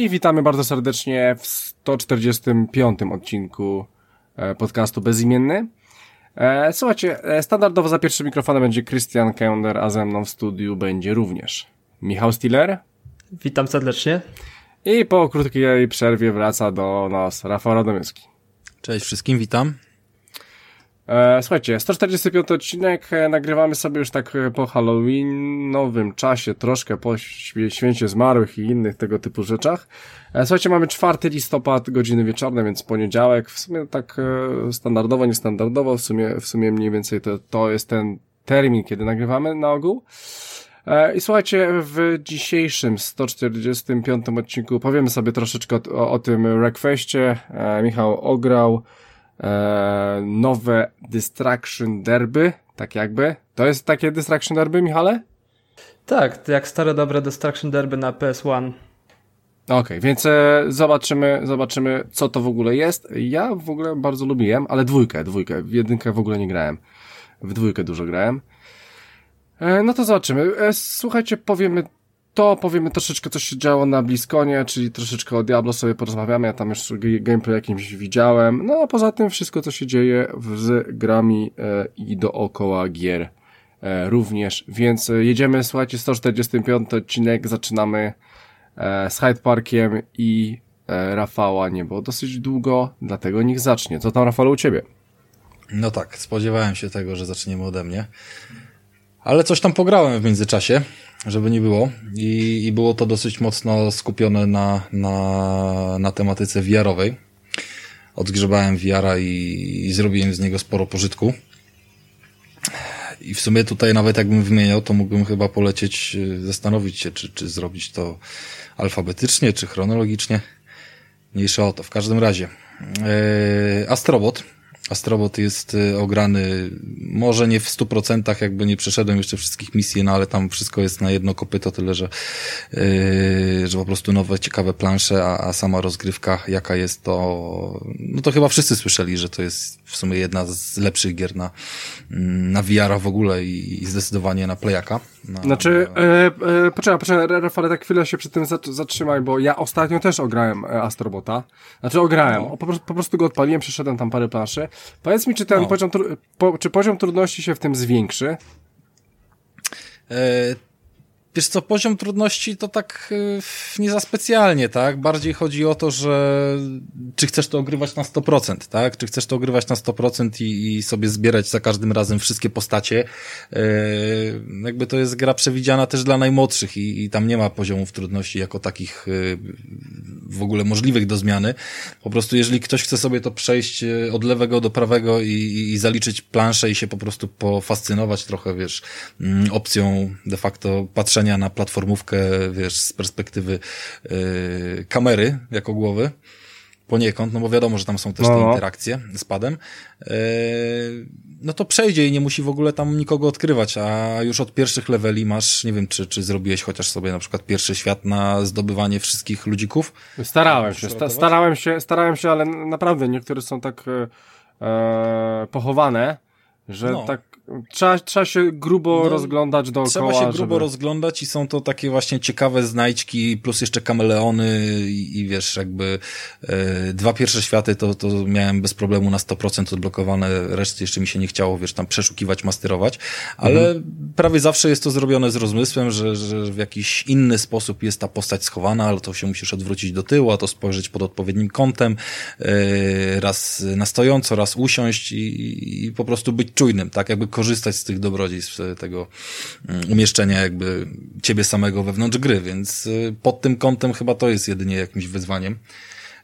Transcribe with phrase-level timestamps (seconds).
[0.00, 3.86] I witamy bardzo serdecznie w 145 odcinku
[4.36, 5.68] e, podcastu Bezimienny.
[6.36, 10.76] E, słuchajcie, e, standardowo za pierwszym mikrofonem będzie Christian Kender, a ze mną w studiu
[10.76, 11.66] będzie również
[12.02, 12.78] Michał Stiller.
[13.32, 14.20] Witam serdecznie.
[14.84, 18.22] I po krótkiej przerwie wraca do nas Rafał Radomyski.
[18.80, 19.74] Cześć wszystkim, witam.
[21.10, 27.18] E, słuchajcie, 145 odcinek e, nagrywamy sobie już tak e, po Halloweenowym czasie, troszkę po
[27.68, 29.88] święcie zmarłych i innych tego typu rzeczach.
[30.34, 34.16] Słuchajcie, mamy 4 listopad, godziny wieczorne, więc poniedziałek, w sumie tak
[34.72, 39.54] standardowo, niestandardowo, w sumie, w sumie mniej więcej to, to jest ten termin, kiedy nagrywamy
[39.54, 40.04] na ogół.
[41.14, 47.36] I słuchajcie, w dzisiejszym 145 odcinku powiemy sobie troszeczkę o, o tym Requestie.
[47.82, 48.82] Michał ograł
[49.40, 53.36] e, nowe Distraction Derby, tak jakby.
[53.54, 55.22] To jest takie Distraction Derby, Michale?
[56.06, 58.72] Tak, jak stare dobre Distraction Derby na PS1.
[59.64, 63.08] Okej, okay, więc e, zobaczymy, zobaczymy, co to w ogóle jest.
[63.16, 65.62] Ja w ogóle bardzo lubiłem, ale dwójkę, dwójkę.
[65.62, 66.78] W jedynkę w ogóle nie grałem.
[67.42, 68.40] W dwójkę dużo grałem.
[69.60, 70.56] E, no to zobaczymy.
[70.56, 71.84] E, słuchajcie, powiemy
[72.40, 76.52] to powiemy troszeczkę, co się działo na Bliskonie, czyli troszeczkę o Diablo sobie porozmawiamy, ja
[76.52, 81.52] tam już gameplay jakimś widziałem, no a poza tym wszystko, co się dzieje z grami
[81.58, 83.28] e, i dookoła gier
[83.82, 88.12] e, również, więc jedziemy, słuchajcie, 145 odcinek, zaczynamy
[88.76, 94.00] e, z Hyde Parkiem i e, Rafała nie było dosyć długo, dlatego niech zacznie.
[94.00, 94.82] Co tam, Rafał, u ciebie?
[95.72, 98.04] No tak, spodziewałem się tego, że zaczniemy ode mnie.
[99.24, 100.82] Ale coś tam pograłem w międzyczasie
[101.26, 101.90] żeby nie było.
[102.16, 107.16] I, i było to dosyć mocno skupione na, na, na tematyce VR-owej.
[108.16, 109.26] Odgrzebałem VR-a i,
[109.84, 111.34] i zrobiłem z niego sporo pożytku.
[113.20, 117.28] I w sumie tutaj nawet jakbym wymieniał, to mógłbym chyba polecieć, y, zastanowić się, czy,
[117.28, 118.18] czy zrobić to
[118.76, 120.40] alfabetycznie, czy chronologicznie.
[121.34, 121.82] Mniejsza o to.
[121.82, 122.48] W każdym razie.
[122.80, 124.44] Yy, Astrobot
[124.90, 130.12] Astrobot jest y, ograny, może nie w 100%, jakby nie przeszedłem jeszcze wszystkich misji, no
[130.12, 132.08] ale tam wszystko jest na jedno kopyto, tyle że,
[132.72, 138.22] yy, że po prostu nowe, ciekawe plansze, a, a sama rozgrywka, jaka jest to, no
[138.22, 141.50] to chyba wszyscy słyszeli, że to jest w sumie jedna z lepszych gier na,
[142.10, 145.00] mm, na VR w ogóle i, i zdecydowanie na Playaka.
[145.28, 146.00] Na, znaczy, na...
[146.00, 146.26] E,
[146.66, 150.64] e, poczekaj, poczekaj, Rafale, tak chwilę się przy tym zatrzymaj, bo ja ostatnio też ograłem
[150.64, 151.42] e, Astrobota.
[151.80, 152.56] Znaczy ograłem, no.
[152.56, 154.68] po, po, prostu go odpaliłem, przeszedłem tam parę planszy.
[155.02, 155.66] Powiedz mi, czy ten no.
[155.68, 155.90] poziom,
[156.38, 158.36] po, czy poziom trudności się w tym zwiększy?
[160.10, 160.16] E,
[161.34, 165.00] Wiesz co, poziom trudności to tak y, nie za specjalnie, tak?
[165.00, 166.56] Bardziej chodzi o to, że
[167.16, 168.96] czy chcesz to ogrywać na 100%, tak?
[168.96, 173.04] Czy chcesz to ogrywać na 100% i, i sobie zbierać za każdym razem wszystkie postacie.
[173.52, 173.60] Yy,
[174.64, 178.38] jakby to jest gra przewidziana też dla najmłodszych i, i tam nie ma poziomów trudności
[178.38, 179.38] jako takich yy,
[180.26, 181.54] w ogóle możliwych do zmiany.
[182.02, 185.72] Po prostu jeżeli ktoś chce sobie to przejść y, od lewego do prawego i, i,
[185.72, 188.82] i zaliczyć planszę i się po prostu pofascynować trochę, wiesz,
[189.20, 192.16] yy, opcją de facto patrzenia patrzenia na platformówkę,
[192.52, 193.58] wiesz, z perspektywy
[194.10, 196.10] yy, kamery jako głowy
[196.86, 198.34] poniekąd, no bo wiadomo, że tam są też no.
[198.34, 199.56] te interakcje z padem,
[200.00, 200.16] yy,
[201.42, 204.88] no to przejdzie i nie musi w ogóle tam nikogo odkrywać, a już od pierwszych
[204.88, 209.00] leveli masz, nie wiem, czy, czy zrobiłeś chociaż sobie na przykład pierwszy świat na zdobywanie
[209.00, 209.92] wszystkich ludzików?
[210.22, 213.84] Starałem się, sta starałem się, starałem się, ale naprawdę niektóre są tak
[214.60, 216.16] e, pochowane,
[216.68, 217.04] że no.
[217.04, 217.20] tak
[217.70, 219.90] Trzeba, trzeba się grubo no, rozglądać dookoła.
[219.90, 220.58] Trzeba się grubo żeby...
[220.58, 225.98] rozglądać i są to takie właśnie ciekawe znajdźki, plus jeszcze kameleony i, i wiesz, jakby
[226.42, 231.06] e, dwa pierwsze światy to, to miałem bez problemu na 100% odblokowane, reszty jeszcze mi
[231.06, 232.98] się nie chciało, wiesz, tam przeszukiwać, masterować,
[233.36, 234.12] ale mhm.
[234.16, 238.08] prawie zawsze jest to zrobione z rozmysłem, że, że w jakiś inny sposób jest ta
[238.08, 241.96] postać schowana, ale to się musisz odwrócić do tyłu, a to spojrzeć pod odpowiednim kątem,
[242.38, 247.76] e, raz na stojąco, raz usiąść i, i po prostu być czujnym, tak jakby korzystać
[247.76, 249.06] z tych dobrodziejstw tego
[249.68, 250.86] mm, umieszczenia jakby
[251.22, 255.58] ciebie samego wewnątrz gry, więc y, pod tym kątem chyba to jest jedynie jakimś wyzwaniem.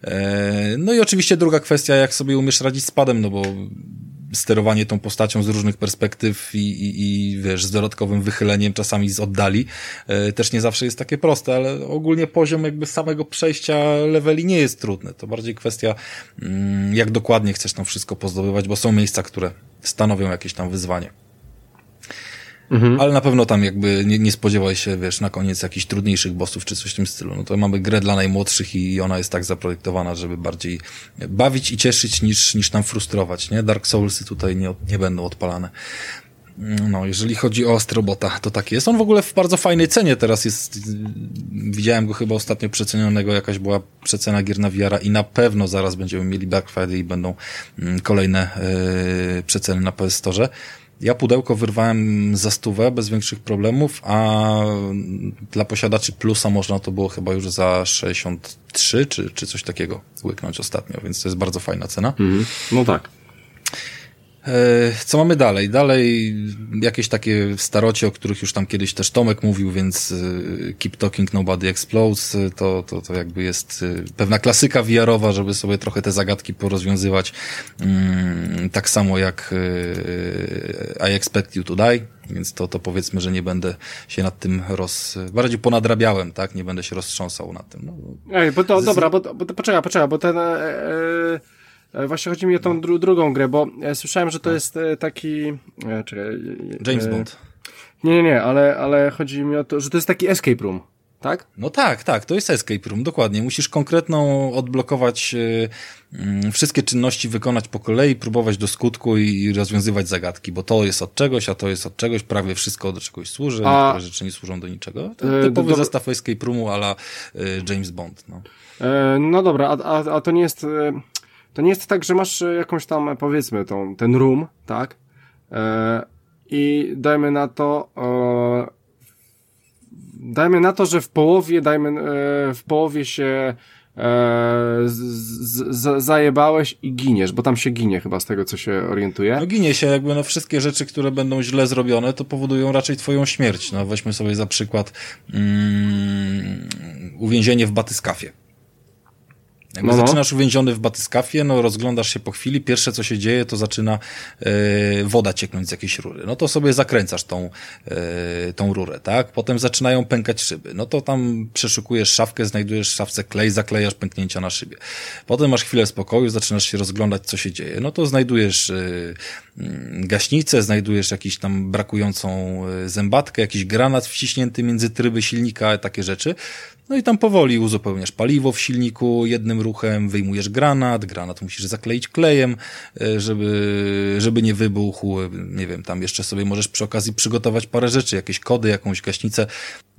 [0.04, 3.42] E, no i oczywiście druga kwestia, jak sobie umiesz radzić z padem, no bo
[4.32, 9.20] sterowanie tą postacią z różnych perspektyw i, i, i wiesz, z dodatkowym wychyleniem czasami z
[9.20, 9.66] oddali
[10.06, 14.58] e, też nie zawsze jest takie proste, ale ogólnie poziom jakby samego przejścia leveli nie
[14.58, 15.14] jest trudny.
[15.14, 15.94] To bardziej kwestia,
[16.42, 19.50] mm, jak dokładnie chcesz tam wszystko pozdobywać, bo są miejsca, które
[19.80, 21.25] stanowią jakieś tam wyzwanie.
[22.70, 23.00] Mhm.
[23.00, 26.64] Ale na pewno tam jakby nie, nie spodziewaj się, wiesz, na koniec jakichś trudniejszych bossów
[26.64, 27.34] czy coś w tym stylu.
[27.36, 30.80] No to mamy grę dla najmłodszych i ona jest tak zaprojektowana, żeby bardziej
[31.28, 33.62] bawić i cieszyć niż, niż tam frustrować, nie?
[33.62, 35.70] Dark Soulsy tutaj nie, nie będą odpalane.
[36.88, 38.88] No, jeżeli chodzi o Astrobota, to tak jest.
[38.88, 40.78] On w ogóle w bardzo fajnej cenie teraz jest.
[41.52, 45.94] Widziałem go chyba ostatnio przecenionego, jakaś była przecena gier na VR i na pewno zaraz
[45.94, 47.34] będziemy mieli Black Friday i będą
[47.78, 48.50] mm, kolejne
[49.36, 50.48] yy, przeceny na PS Store.
[51.00, 54.54] Ja pudełko wyrwałem za stówę bez większych problemów, a
[55.52, 60.60] dla posiadaczy plusa można to było chyba już za 63 czy, czy coś takiego łyknąć
[60.60, 62.08] ostatnio, więc to jest bardzo fajna cena.
[62.08, 62.46] Mhm.
[62.72, 63.08] No tak.
[64.46, 65.70] E, co mamy dalej?
[65.70, 66.34] Dalej
[66.82, 71.32] jakieś takie starocie, o których już tam kiedyś też Tomek mówił, więc e, Keep Talking
[71.32, 73.84] Nobody Explodes e, to, to, to jakby jest
[74.16, 77.32] pewna klasyka VR-owa, żeby sobie trochę te zagadki porozwiązywać.
[77.80, 79.54] Mm, tak samo jak
[81.10, 83.74] I Expect You to Die, więc to, to powiedzmy, że nie będę
[84.08, 85.18] się nad tym roz...
[85.32, 86.54] bardziej ponadrabiałem, tak?
[86.54, 87.80] Nie będę się roztrząsał nad tym.
[87.84, 87.92] No,
[88.38, 88.84] Ej, bo to, z...
[88.84, 90.38] dobra, bo, bo poczekaj, poczekaj, bo ten...
[90.38, 91.55] E,
[92.06, 94.54] właśnie chodzi mi o tą dru drugą grę, bo ja słyszałem, że to tak.
[94.54, 95.48] jest e, taki...
[95.86, 96.24] E, czekaj,
[96.86, 97.36] James Bond.
[98.04, 100.80] Nie, nie, nie, ale, ale chodzi mi o to, że to jest taki escape room.
[101.20, 101.46] Tak?
[101.58, 103.42] No tak, tak, to jest escape room, dokładnie.
[103.42, 110.52] Musisz konkretną odblokować y, wszystkie czynności, wykonać po kolei, próbować do skutku i rozwiązywać zagadki,
[110.52, 113.66] bo to jest od czegoś, a to jest od czegoś, prawie wszystko do czegoś służy,
[113.66, 115.10] a niektóre rzeczy nie służą do niczego.
[115.16, 115.76] To typowy do...
[115.76, 116.96] zestaw escape roomu ala
[117.34, 118.24] y, James Bond.
[118.28, 118.42] No,
[119.20, 120.66] no dobra, a, a, a to nie jest
[121.56, 124.96] to nie jest tak, że masz e, jakąś tam, powiedzmy, tą, ten room, tak?
[125.52, 126.06] E,
[126.50, 128.66] I dajmy na to, e,
[130.20, 133.54] dajmy na to, że w połowie, dajmy, e, w połowie się
[133.96, 134.02] e,
[134.84, 134.96] z,
[135.70, 139.36] z, zajebałeś i giniesz, bo tam się ginie chyba z tego, co się orientuje.
[139.40, 143.24] No ginie się, jakby no wszystkie rzeczy, które będą źle zrobione, to powodują raczej twoją
[143.24, 143.72] śmierć.
[143.72, 144.92] No weźmy sobie za przykład
[145.34, 146.68] mm,
[147.18, 148.32] uwięzienie w batyskafie.
[149.76, 150.06] Jakby no, no.
[150.06, 153.98] zaczynasz uwięziony w batyskafie, no rozglądasz się po chwili, pierwsze co się dzieje, to zaczyna
[154.40, 154.50] e,
[155.04, 156.22] woda cieknąć z jakiejś rury.
[156.26, 157.50] No to sobie zakręcasz tą,
[157.88, 159.32] e, tą rurę, tak?
[159.32, 160.74] Potem zaczynają pękać szyby.
[160.74, 164.76] No to tam przeszukujesz szafkę, znajdujesz w szafce klej, zaklejasz pęknięcia na szybie.
[165.26, 167.80] Potem masz chwilę spokoju, zaczynasz się rozglądać, co się dzieje.
[167.80, 169.14] No to znajdujesz mm,
[170.00, 176.34] gaśnicę, znajdujesz jakiś tam brakującą e, zębatkę, jakiś granat wciśnięty między tryby silnika, takie rzeczy.
[176.88, 182.08] No i tam powoli uzupełniasz paliwo w silniku jednym ruchem, wyjmujesz granat, granat musisz zakleić
[182.08, 182.56] klejem,
[183.00, 185.18] e, żeby, żeby nie wybuchł.
[185.32, 189.46] Nie wiem, tam jeszcze sobie możesz przy okazji przygotować parę rzeczy, jakieś kody, jakąś gaśnicę.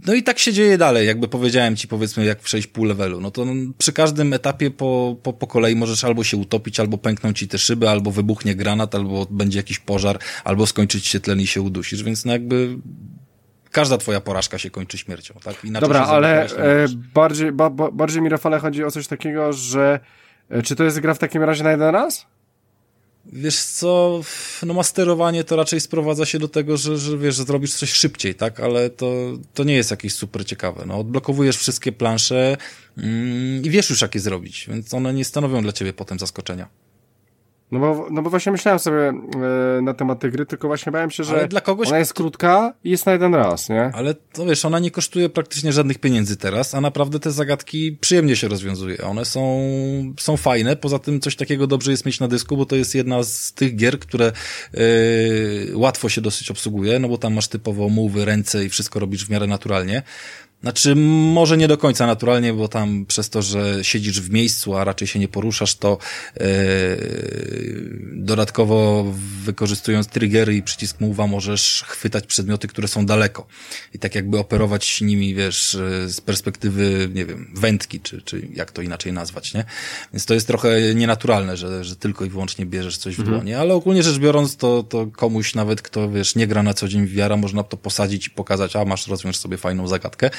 [0.06, 3.22] No i tak się dzieje dalej, jakby powiedziałem ci powiedzmy jak przejść pół levelu.
[3.22, 3.46] No to
[3.78, 7.58] przy każdym etapie po, po, po kolei możesz albo się utopić, albo pękną ci te
[7.58, 12.04] szyby, albo wybuchnie granat, albo będzie jakiś pożar, albo skończyć się tlen i się udusisz,
[12.04, 12.78] więc no jakby
[13.72, 15.64] każda twoja porażka się kończy śmiercią, tak?
[15.64, 20.00] Inaczej Dobra, ale e, bardziej, ba, ba, bardziej mi Rafale chodzi o coś takiego, że
[20.50, 22.26] e, czy to jest gra w takim razie na jeden raz?
[23.34, 24.22] Wiesz co,
[24.66, 28.36] no masterowanie to raczej sprowadza się do tego, że, że wiesz, że zrobisz coś szybciej,
[28.36, 28.60] tak?
[28.60, 29.14] Ale to,
[29.54, 30.84] to nie jest jakieś super ciekawe.
[30.86, 32.58] No, odblokowujesz wszystkie plansze
[32.98, 36.68] mm, i wiesz już, jak je zrobić, więc one nie stanowią dla ciebie potem zaskoczenia.
[37.72, 41.12] No bo, no bo właśnie myślałem sobie e, na temat tej gry, tylko właśnie bałem
[41.12, 41.88] się, że dla kogoś...
[41.88, 43.92] ona jest krótka i jest na jeden raz, nie?
[43.94, 48.36] Ale to wiesz, ona nie kosztuje praktycznie żadnych pieniędzy teraz, a naprawdę te zagadki przyjemnie
[48.36, 48.98] się rozwiązuje.
[48.98, 49.60] One są,
[50.20, 53.24] są fajne, poza tym coś takiego dobrze jest mieć na dysku, bo to jest jedna
[53.24, 54.26] z tych gier, które
[54.74, 54.80] e,
[55.74, 59.30] łatwo się dosyć obsługuje, no bo tam masz typowo mowy, ręce i wszystko robisz w
[59.30, 60.04] miarę naturalnie.
[60.62, 64.84] Znaczy, może nie do końca naturalnie, bo tam przez to, że siedzisz w miejscu, a
[64.84, 65.98] raczej się nie poruszasz, to
[66.40, 66.46] yy,
[68.14, 69.06] dodatkowo
[69.44, 73.48] wykorzystując triggery i przycisk move'a możesz chwytać przedmioty, które są daleko.
[73.94, 78.72] I tak jakby operować nimi, wiesz, e, z perspektywy, nie wiem, wędki, czy, czy jak
[78.72, 79.66] to inaczej nazwać, nie?
[80.14, 83.38] Więc to jest trochę nienaturalne, że, że tylko i wyłącznie bierzesz coś w mhm.
[83.38, 86.88] dłonie, ale ogólnie rzecz biorąc, to, to komuś nawet, kto, wiesz, nie gra na co
[86.88, 90.30] dzień w wiara, można to posadzić i pokazać, a masz, rozwiąż sobie fajną zagadkę.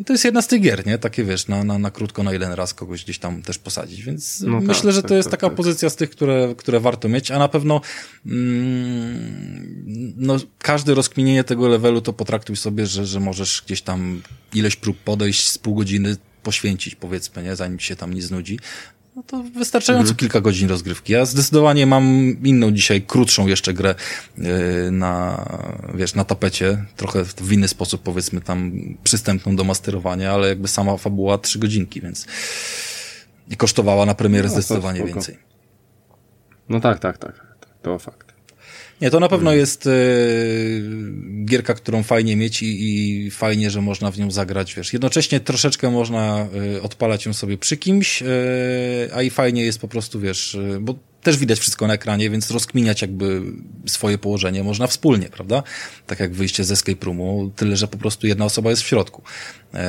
[0.00, 0.98] I to jest jedna z tych gier, nie?
[0.98, 4.02] Takie wiesz, na, na, na krótko, na jeden raz kogoś gdzieś tam też posadzić.
[4.02, 5.56] Więc no myślę, tak, że to tak, jest tak, taka tak.
[5.56, 7.80] pozycja z tych, które, które warto mieć, a na pewno
[8.26, 14.22] mm, no, każde rozkminienie tego levelu to potraktuj sobie, że, że możesz gdzieś tam
[14.54, 17.56] ileś prób podejść z pół godziny poświęcić, powiedzmy, nie?
[17.56, 18.58] Zanim ci się tam nie znudzi
[19.18, 20.16] no to wystarczająco mhm.
[20.16, 21.12] kilka godzin rozgrywki.
[21.12, 22.04] Ja zdecydowanie mam
[22.44, 23.94] inną dzisiaj, krótszą jeszcze grę
[24.38, 24.46] yy,
[24.90, 25.44] na,
[25.94, 26.84] wiesz, na tapecie.
[26.96, 28.72] Trochę w inny sposób, powiedzmy tam,
[29.04, 32.26] przystępną do masterowania, ale jakby sama fabuła trzy godzinki, więc
[33.50, 35.38] i kosztowała na premierę no, zdecydowanie więcej.
[36.68, 37.46] No tak, tak, tak.
[37.82, 38.27] To fakt.
[39.00, 39.90] Nie, to na pewno jest e,
[41.44, 44.92] gierka, którą fajnie mieć i, i, fajnie, że można w nią zagrać, wiesz.
[44.92, 48.26] Jednocześnie troszeczkę można e, odpalać ją sobie przy kimś, e,
[49.14, 53.02] a i fajnie jest po prostu, wiesz, bo też widać wszystko na ekranie, więc rozkminiać
[53.02, 53.42] jakby
[53.86, 55.62] swoje położenie można wspólnie, prawda?
[56.06, 59.22] Tak jak wyjście z escape roomu, tyle, że po prostu jedna osoba jest w środku.
[59.74, 59.80] Eee,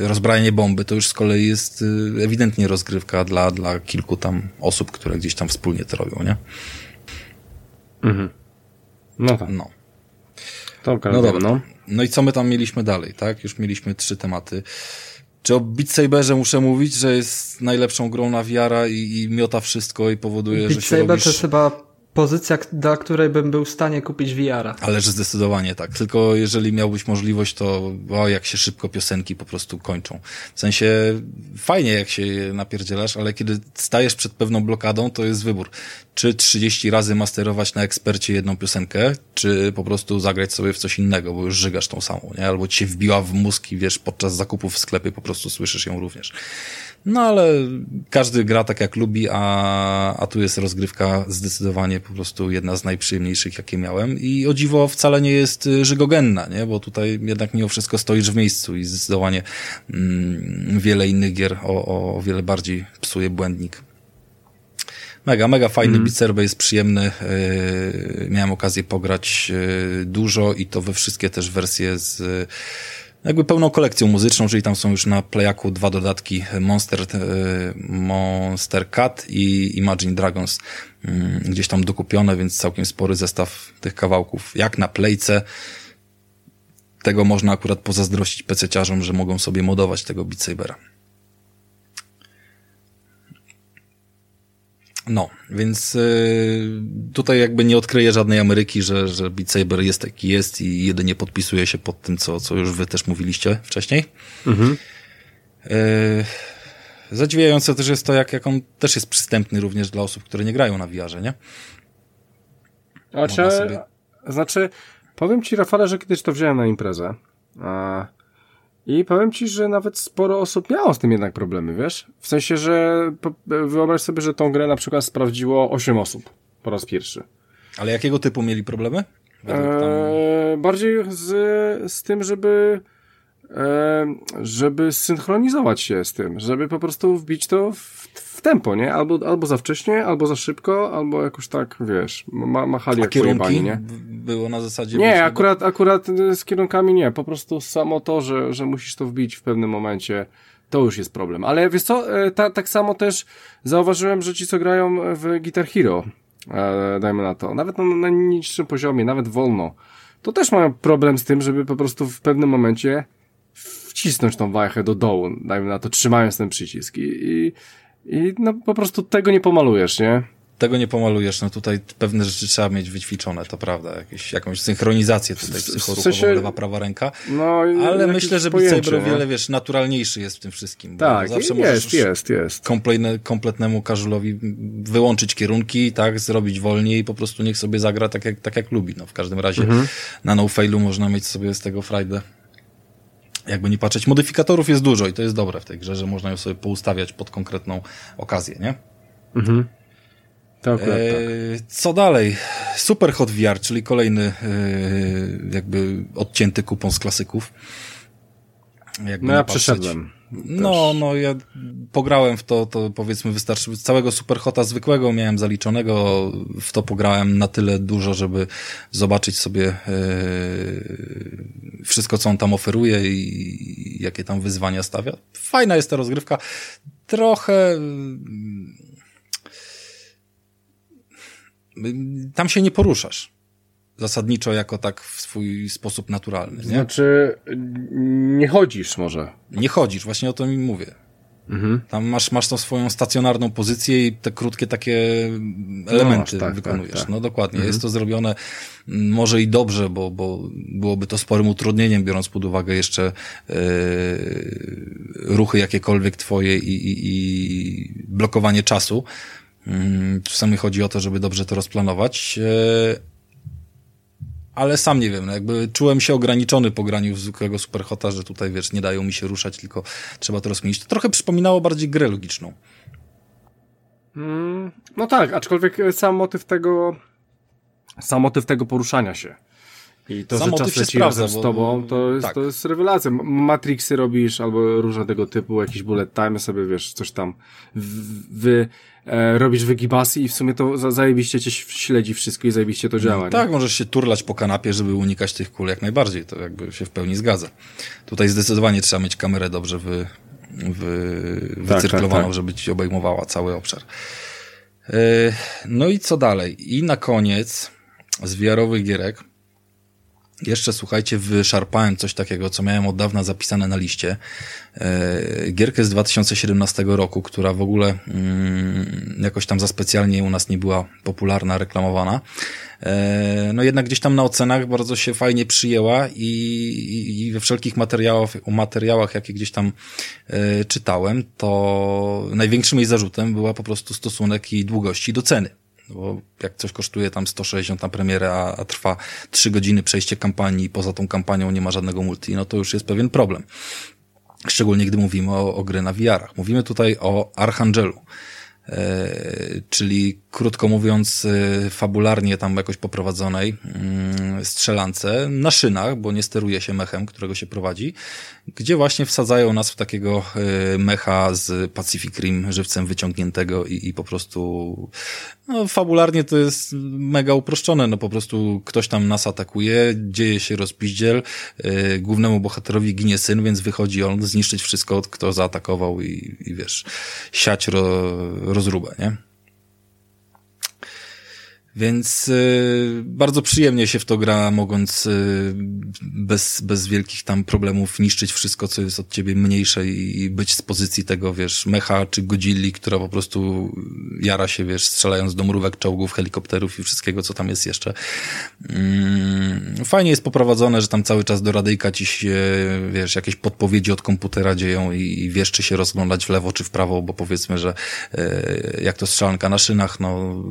[0.00, 1.84] rozbrajanie bomby to już z kolei jest y,
[2.24, 6.36] ewidentnie rozgrywka dla, dla kilku tam osób, które gdzieś tam wspólnie to robią, nie?
[8.02, 8.28] Mhm.
[9.18, 9.48] No tak.
[9.48, 9.68] No.
[10.82, 11.40] To no dobra.
[11.40, 11.60] No.
[11.88, 13.42] no i co my tam mieliśmy dalej, tak?
[13.44, 14.62] Już mieliśmy trzy tematy.
[15.42, 19.60] Czy o Beat Saberze muszę mówić, że jest najlepszą grą na wiara i, i miota
[19.60, 21.24] wszystko i powoduje, Beat że się Saber robisz...
[21.24, 24.76] to jest chyba pozycja, dla której bym był w stanie kupić VR-a.
[24.80, 25.98] Ależ zdecydowanie tak.
[25.98, 30.18] Tylko jeżeli miałbyś możliwość, to o, jak się szybko piosenki po prostu kończą.
[30.54, 30.86] W sensie
[31.58, 35.70] fajnie jak się napierdzielasz, ale kiedy stajesz przed pewną blokadą, to jest wybór.
[36.14, 40.98] Czy 30 razy masterować na ekspercie jedną piosenkę, czy po prostu zagrać sobie w coś
[40.98, 42.48] innego, bo już żygasz tą samą, nie?
[42.48, 45.86] Albo ci się wbiła w mózg i wiesz, podczas zakupów w sklepie po prostu słyszysz
[45.86, 46.32] ją również.
[47.06, 47.52] No ale
[48.10, 52.84] każdy gra tak jak lubi, a, a tu jest rozgrywka zdecydowanie po prostu jedna z
[52.84, 54.18] najprzyjemniejszych, jakie miałem.
[54.18, 56.66] I o dziwo wcale nie jest y, żygogenna, nie?
[56.66, 59.42] Bo tutaj jednak mimo wszystko stoisz w miejscu i zdecydowanie
[59.90, 63.82] mm, wiele innych gier o, o wiele bardziej psuje błędnik.
[65.26, 66.04] Mega, mega fajny mm.
[66.04, 67.10] Beat jest przyjemny.
[68.20, 69.52] Yy, miałem okazję pograć
[69.98, 72.48] yy, dużo i to we wszystkie też wersje z
[73.24, 77.06] jakby pełną kolekcją muzyczną, czyli tam są już na Playaku dwa dodatki Monster, e,
[77.88, 80.58] Monster Cat i Imagine Dragons
[81.04, 84.52] mm, gdzieś tam dokupione, więc całkiem spory zestaw tych kawałków.
[84.56, 85.42] Jak na Playce
[87.02, 90.91] tego można akurat pozazdrościć PC-ciarzom, że mogą sobie modować tego Beat Sabera.
[95.08, 96.82] No, więc y,
[97.12, 101.14] tutaj jakby nie odkryję żadnej Ameryki, że, że Beat Saber jest taki jest i jedynie
[101.14, 104.04] podpisuje się pod tym, co, co już wy też mówiliście wcześniej.
[104.46, 104.76] Mhm.
[105.66, 106.24] Y,
[107.10, 110.52] zadziwiające też jest to, jak, jak on też jest przystępny również dla osób, które nie
[110.52, 111.34] grają na VR-ze, nie?
[113.10, 113.80] Znaczy, sobie...
[114.26, 114.70] znaczy,
[115.16, 117.14] powiem ci Rafale, że kiedyś to wziąłem na imprezę.
[117.60, 118.06] A
[118.86, 122.06] i powiem ci, że nawet sporo osób miało z tym jednak problemy, wiesz?
[122.18, 123.02] W sensie, że
[123.46, 126.30] wyobraź sobie, że tą grę na przykład sprawdziło 8 osób
[126.62, 127.22] po raz pierwszy.
[127.78, 129.04] Ale jakiego typu mieli problemy?
[129.48, 132.80] Eee, bardziej z, z tym, żeby
[134.42, 137.78] żeby synchronizować się z tym, żeby po prostu wbić to w,
[138.14, 138.94] w tempo, nie?
[138.94, 143.10] Albo, albo za wcześnie, albo za szybko, albo jakoś tak, wiesz, ma, machali A jak
[143.10, 143.80] kierunki pojebani, nie?
[144.22, 144.98] Było na zasadzie...
[144.98, 149.34] Nie, akurat, akurat z kierunkami nie, po prostu samo to, że, że musisz to wbić
[149.34, 150.26] w pewnym momencie,
[150.70, 151.44] to już jest problem.
[151.44, 153.24] Ale wiesz co, e, ta, tak samo też
[153.64, 156.04] zauważyłem, że ci, co grają w Guitar Hero,
[156.50, 159.74] e, dajmy na to, nawet na, na niższym poziomie, nawet wolno,
[160.22, 163.04] to też mają problem z tym, żeby po prostu w pewnym momencie
[163.88, 167.52] wcisnąć tą wajchę do dołu, dajmy na to, trzymając ten przycisk i, i,
[168.04, 170.22] i no po prostu tego nie pomalujesz, nie?
[170.62, 175.36] Tego nie pomalujesz, no tutaj pewne rzeczy trzeba mieć wyćwiczone, to prawda, jakieś, jakąś synchronizację
[175.36, 179.26] tutaj psychoruchową, w sensie, lewa, prawa ręka, no, ale myślę, że Beat Saber o wiele,
[179.26, 180.98] wiesz, naturalniejszy jest w tym wszystkim.
[180.98, 182.64] Tak, zawsze jest, jest, jest.
[182.64, 184.38] Kompletne, kompletnemu casualowi
[184.82, 188.72] wyłączyć kierunki, tak, zrobić wolniej i po prostu niech sobie zagra tak jak, tak jak
[188.72, 189.86] lubi, no w każdym razie mhm.
[190.24, 192.20] na no failu można mieć sobie z tego frajdę
[193.46, 196.30] jakby nie patrzeć, modyfikatorów jest dużo i to jest dobre w tej grze, że można
[196.30, 197.80] ją sobie poustawiać pod konkretną
[198.16, 198.74] okazję, nie?
[199.36, 199.81] Mhm.
[200.62, 201.66] To akurat, e, tak.
[201.68, 202.36] Co dalej?
[202.76, 204.34] Super Hot VR, czyli kolejny e,
[205.52, 207.52] jakby odcięty kupon z klasyków.
[209.06, 210.10] Jakby no ja przeszedłem.
[210.44, 211.34] No, no ja
[211.92, 217.48] pograłem w to, to powiedzmy wystarczy, całego Superhota zwykłego miałem zaliczonego, w to pograłem na
[217.48, 218.46] tyle dużo, żeby
[218.90, 219.74] zobaczyć sobie e,
[221.84, 225.16] wszystko, co on tam oferuje i jakie tam wyzwania stawia.
[225.32, 226.38] Fajna jest ta rozgrywka.
[227.06, 227.78] Trochę
[232.34, 233.32] tam się nie poruszasz
[233.96, 236.56] zasadniczo jako tak w swój sposób naturalny.
[236.56, 236.68] Nie?
[236.68, 237.34] Znaczy,
[238.38, 239.32] nie chodzisz może.
[239.50, 240.94] Nie chodzisz, właśnie o to mi mówię.
[241.50, 241.80] Mhm.
[241.88, 245.28] Tam masz, masz tą swoją stacjonarną pozycję i te krótkie takie
[245.86, 246.92] elementy no, tak, wykonujesz.
[246.92, 247.08] Tak, tak.
[247.08, 247.56] No dokładnie.
[247.56, 247.66] Mhm.
[247.66, 248.34] Jest to zrobione
[248.88, 253.12] mm, może i dobrze, bo, bo byłoby to sporym utrudnieniem, biorąc pod uwagę jeszcze
[253.48, 253.54] yy,
[255.14, 259.04] ruchy jakiekolwiek twoje i, i, i blokowanie czasu.
[259.66, 259.74] Yy,
[260.24, 262.36] czasami chodzi o to, żeby dobrze to rozplanować.
[262.36, 263.00] Yy,
[264.54, 268.24] ale sam nie wiem, no jakby czułem się ograniczony po graniu w zwykłego Superhota, że
[268.24, 269.82] tutaj, wiesz, nie dają mi się ruszać, tylko
[270.18, 270.80] trzeba to rozkminić.
[270.80, 272.52] To trochę przypominało bardziej grę logiczną.
[274.16, 276.96] Mm, no tak, aczkolwiek sam motyw tego,
[278.00, 279.34] sam motyw tego poruszania się
[280.08, 282.34] I to, Sam że czas leci razem z tobą, to jest, tak.
[282.34, 283.10] to jest rewelacja.
[283.22, 287.34] Matrixy robisz, albo różne tego typu, jakiś bullet time sobie, wiesz, coś tam
[288.30, 288.68] wy,
[289.06, 292.98] e, robisz wygibasy i w sumie to za, zajebiście cię śledzi wszystko i zajebiście to
[292.98, 293.24] działa.
[293.24, 296.72] No, tak, możesz się turlać po kanapie, żeby unikać tych kul jak najbardziej, to jakby
[296.72, 297.50] się w pełni zgadza.
[298.06, 300.06] Tutaj zdecydowanie trzeba mieć kamerę dobrze wy,
[300.50, 302.34] wy, tak, wycyrklowaną, tak, tak.
[302.34, 303.82] żeby ci obejmowała cały obszar.
[304.88, 304.94] E,
[305.68, 306.76] no i co dalej?
[306.76, 307.70] I na koniec
[308.22, 309.24] z wiarowych gierek
[310.46, 314.16] jeszcze, słuchajcie, wyszarpałem coś takiego, co miałem od dawna zapisane na liście.
[314.74, 320.48] E, gierkę z 2017 roku, która w ogóle mm, jakoś tam za specjalnie u nas
[320.48, 322.20] nie była popularna, reklamowana.
[322.82, 327.76] E, no jednak gdzieś tam na ocenach bardzo się fajnie przyjęła i, i we wszelkich
[327.76, 329.72] materiałach, materiałach, jakie gdzieś tam
[330.26, 336.20] e, czytałem, to największym jej zarzutem była po prostu stosunek i długości do ceny bo
[336.42, 338.96] jak coś kosztuje tam 160 na premierę, a, a trwa
[339.30, 342.74] 3 godziny przejście kampanii i poza tą kampanią nie ma żadnego multi, no to już
[342.74, 343.42] jest pewien problem.
[344.48, 346.36] Szczególnie gdy mówimy o, o gry na VR-ach.
[346.36, 348.00] Mówimy tutaj o Archangelu.
[348.68, 349.14] E,
[349.70, 356.60] czyli krótko mówiąc e, fabularnie tam jakoś poprowadzonej mm, strzelance na szynach, bo nie steruje
[356.60, 357.94] się mechem, którego się prowadzi,
[358.54, 360.24] gdzie właśnie wsadzają nas w takiego
[360.74, 364.90] e, mecha z Pacific Rim żywcem wyciągniętego i, i po prostu
[365.48, 370.56] no, fabularnie to jest mega uproszczone, no po prostu ktoś tam nas atakuje, dzieje się
[370.56, 371.22] rozpiździel,
[372.00, 376.84] głównemu bohaterowi ginie syn, więc wychodzi on zniszczyć wszystko, kto zaatakował i, i wiesz,
[377.32, 378.10] siać ro,
[378.52, 379.31] rozróbę, nie?
[381.76, 385.54] Więc y, bardzo przyjemnie się w to gra, mogąc y,
[386.02, 390.54] bez, bez wielkich tam problemów niszczyć wszystko, co jest od ciebie mniejsze i, i być
[390.54, 393.70] z pozycji tego, wiesz, mecha czy godzilli, która po prostu
[394.20, 397.94] jara się, wiesz, strzelając do mrówek, czołgów, helikopterów i wszystkiego, co tam jest jeszcze.
[398.68, 402.36] Mm, fajnie jest poprowadzone, że tam cały czas do radyjka ci się,
[402.92, 406.64] wiesz, jakieś podpowiedzi od komputera dzieją i, i wiesz, czy się rozglądać w lewo, czy
[406.64, 407.74] w prawo, bo powiedzmy, że
[408.14, 410.42] y, jak to strzelanka na szynach, no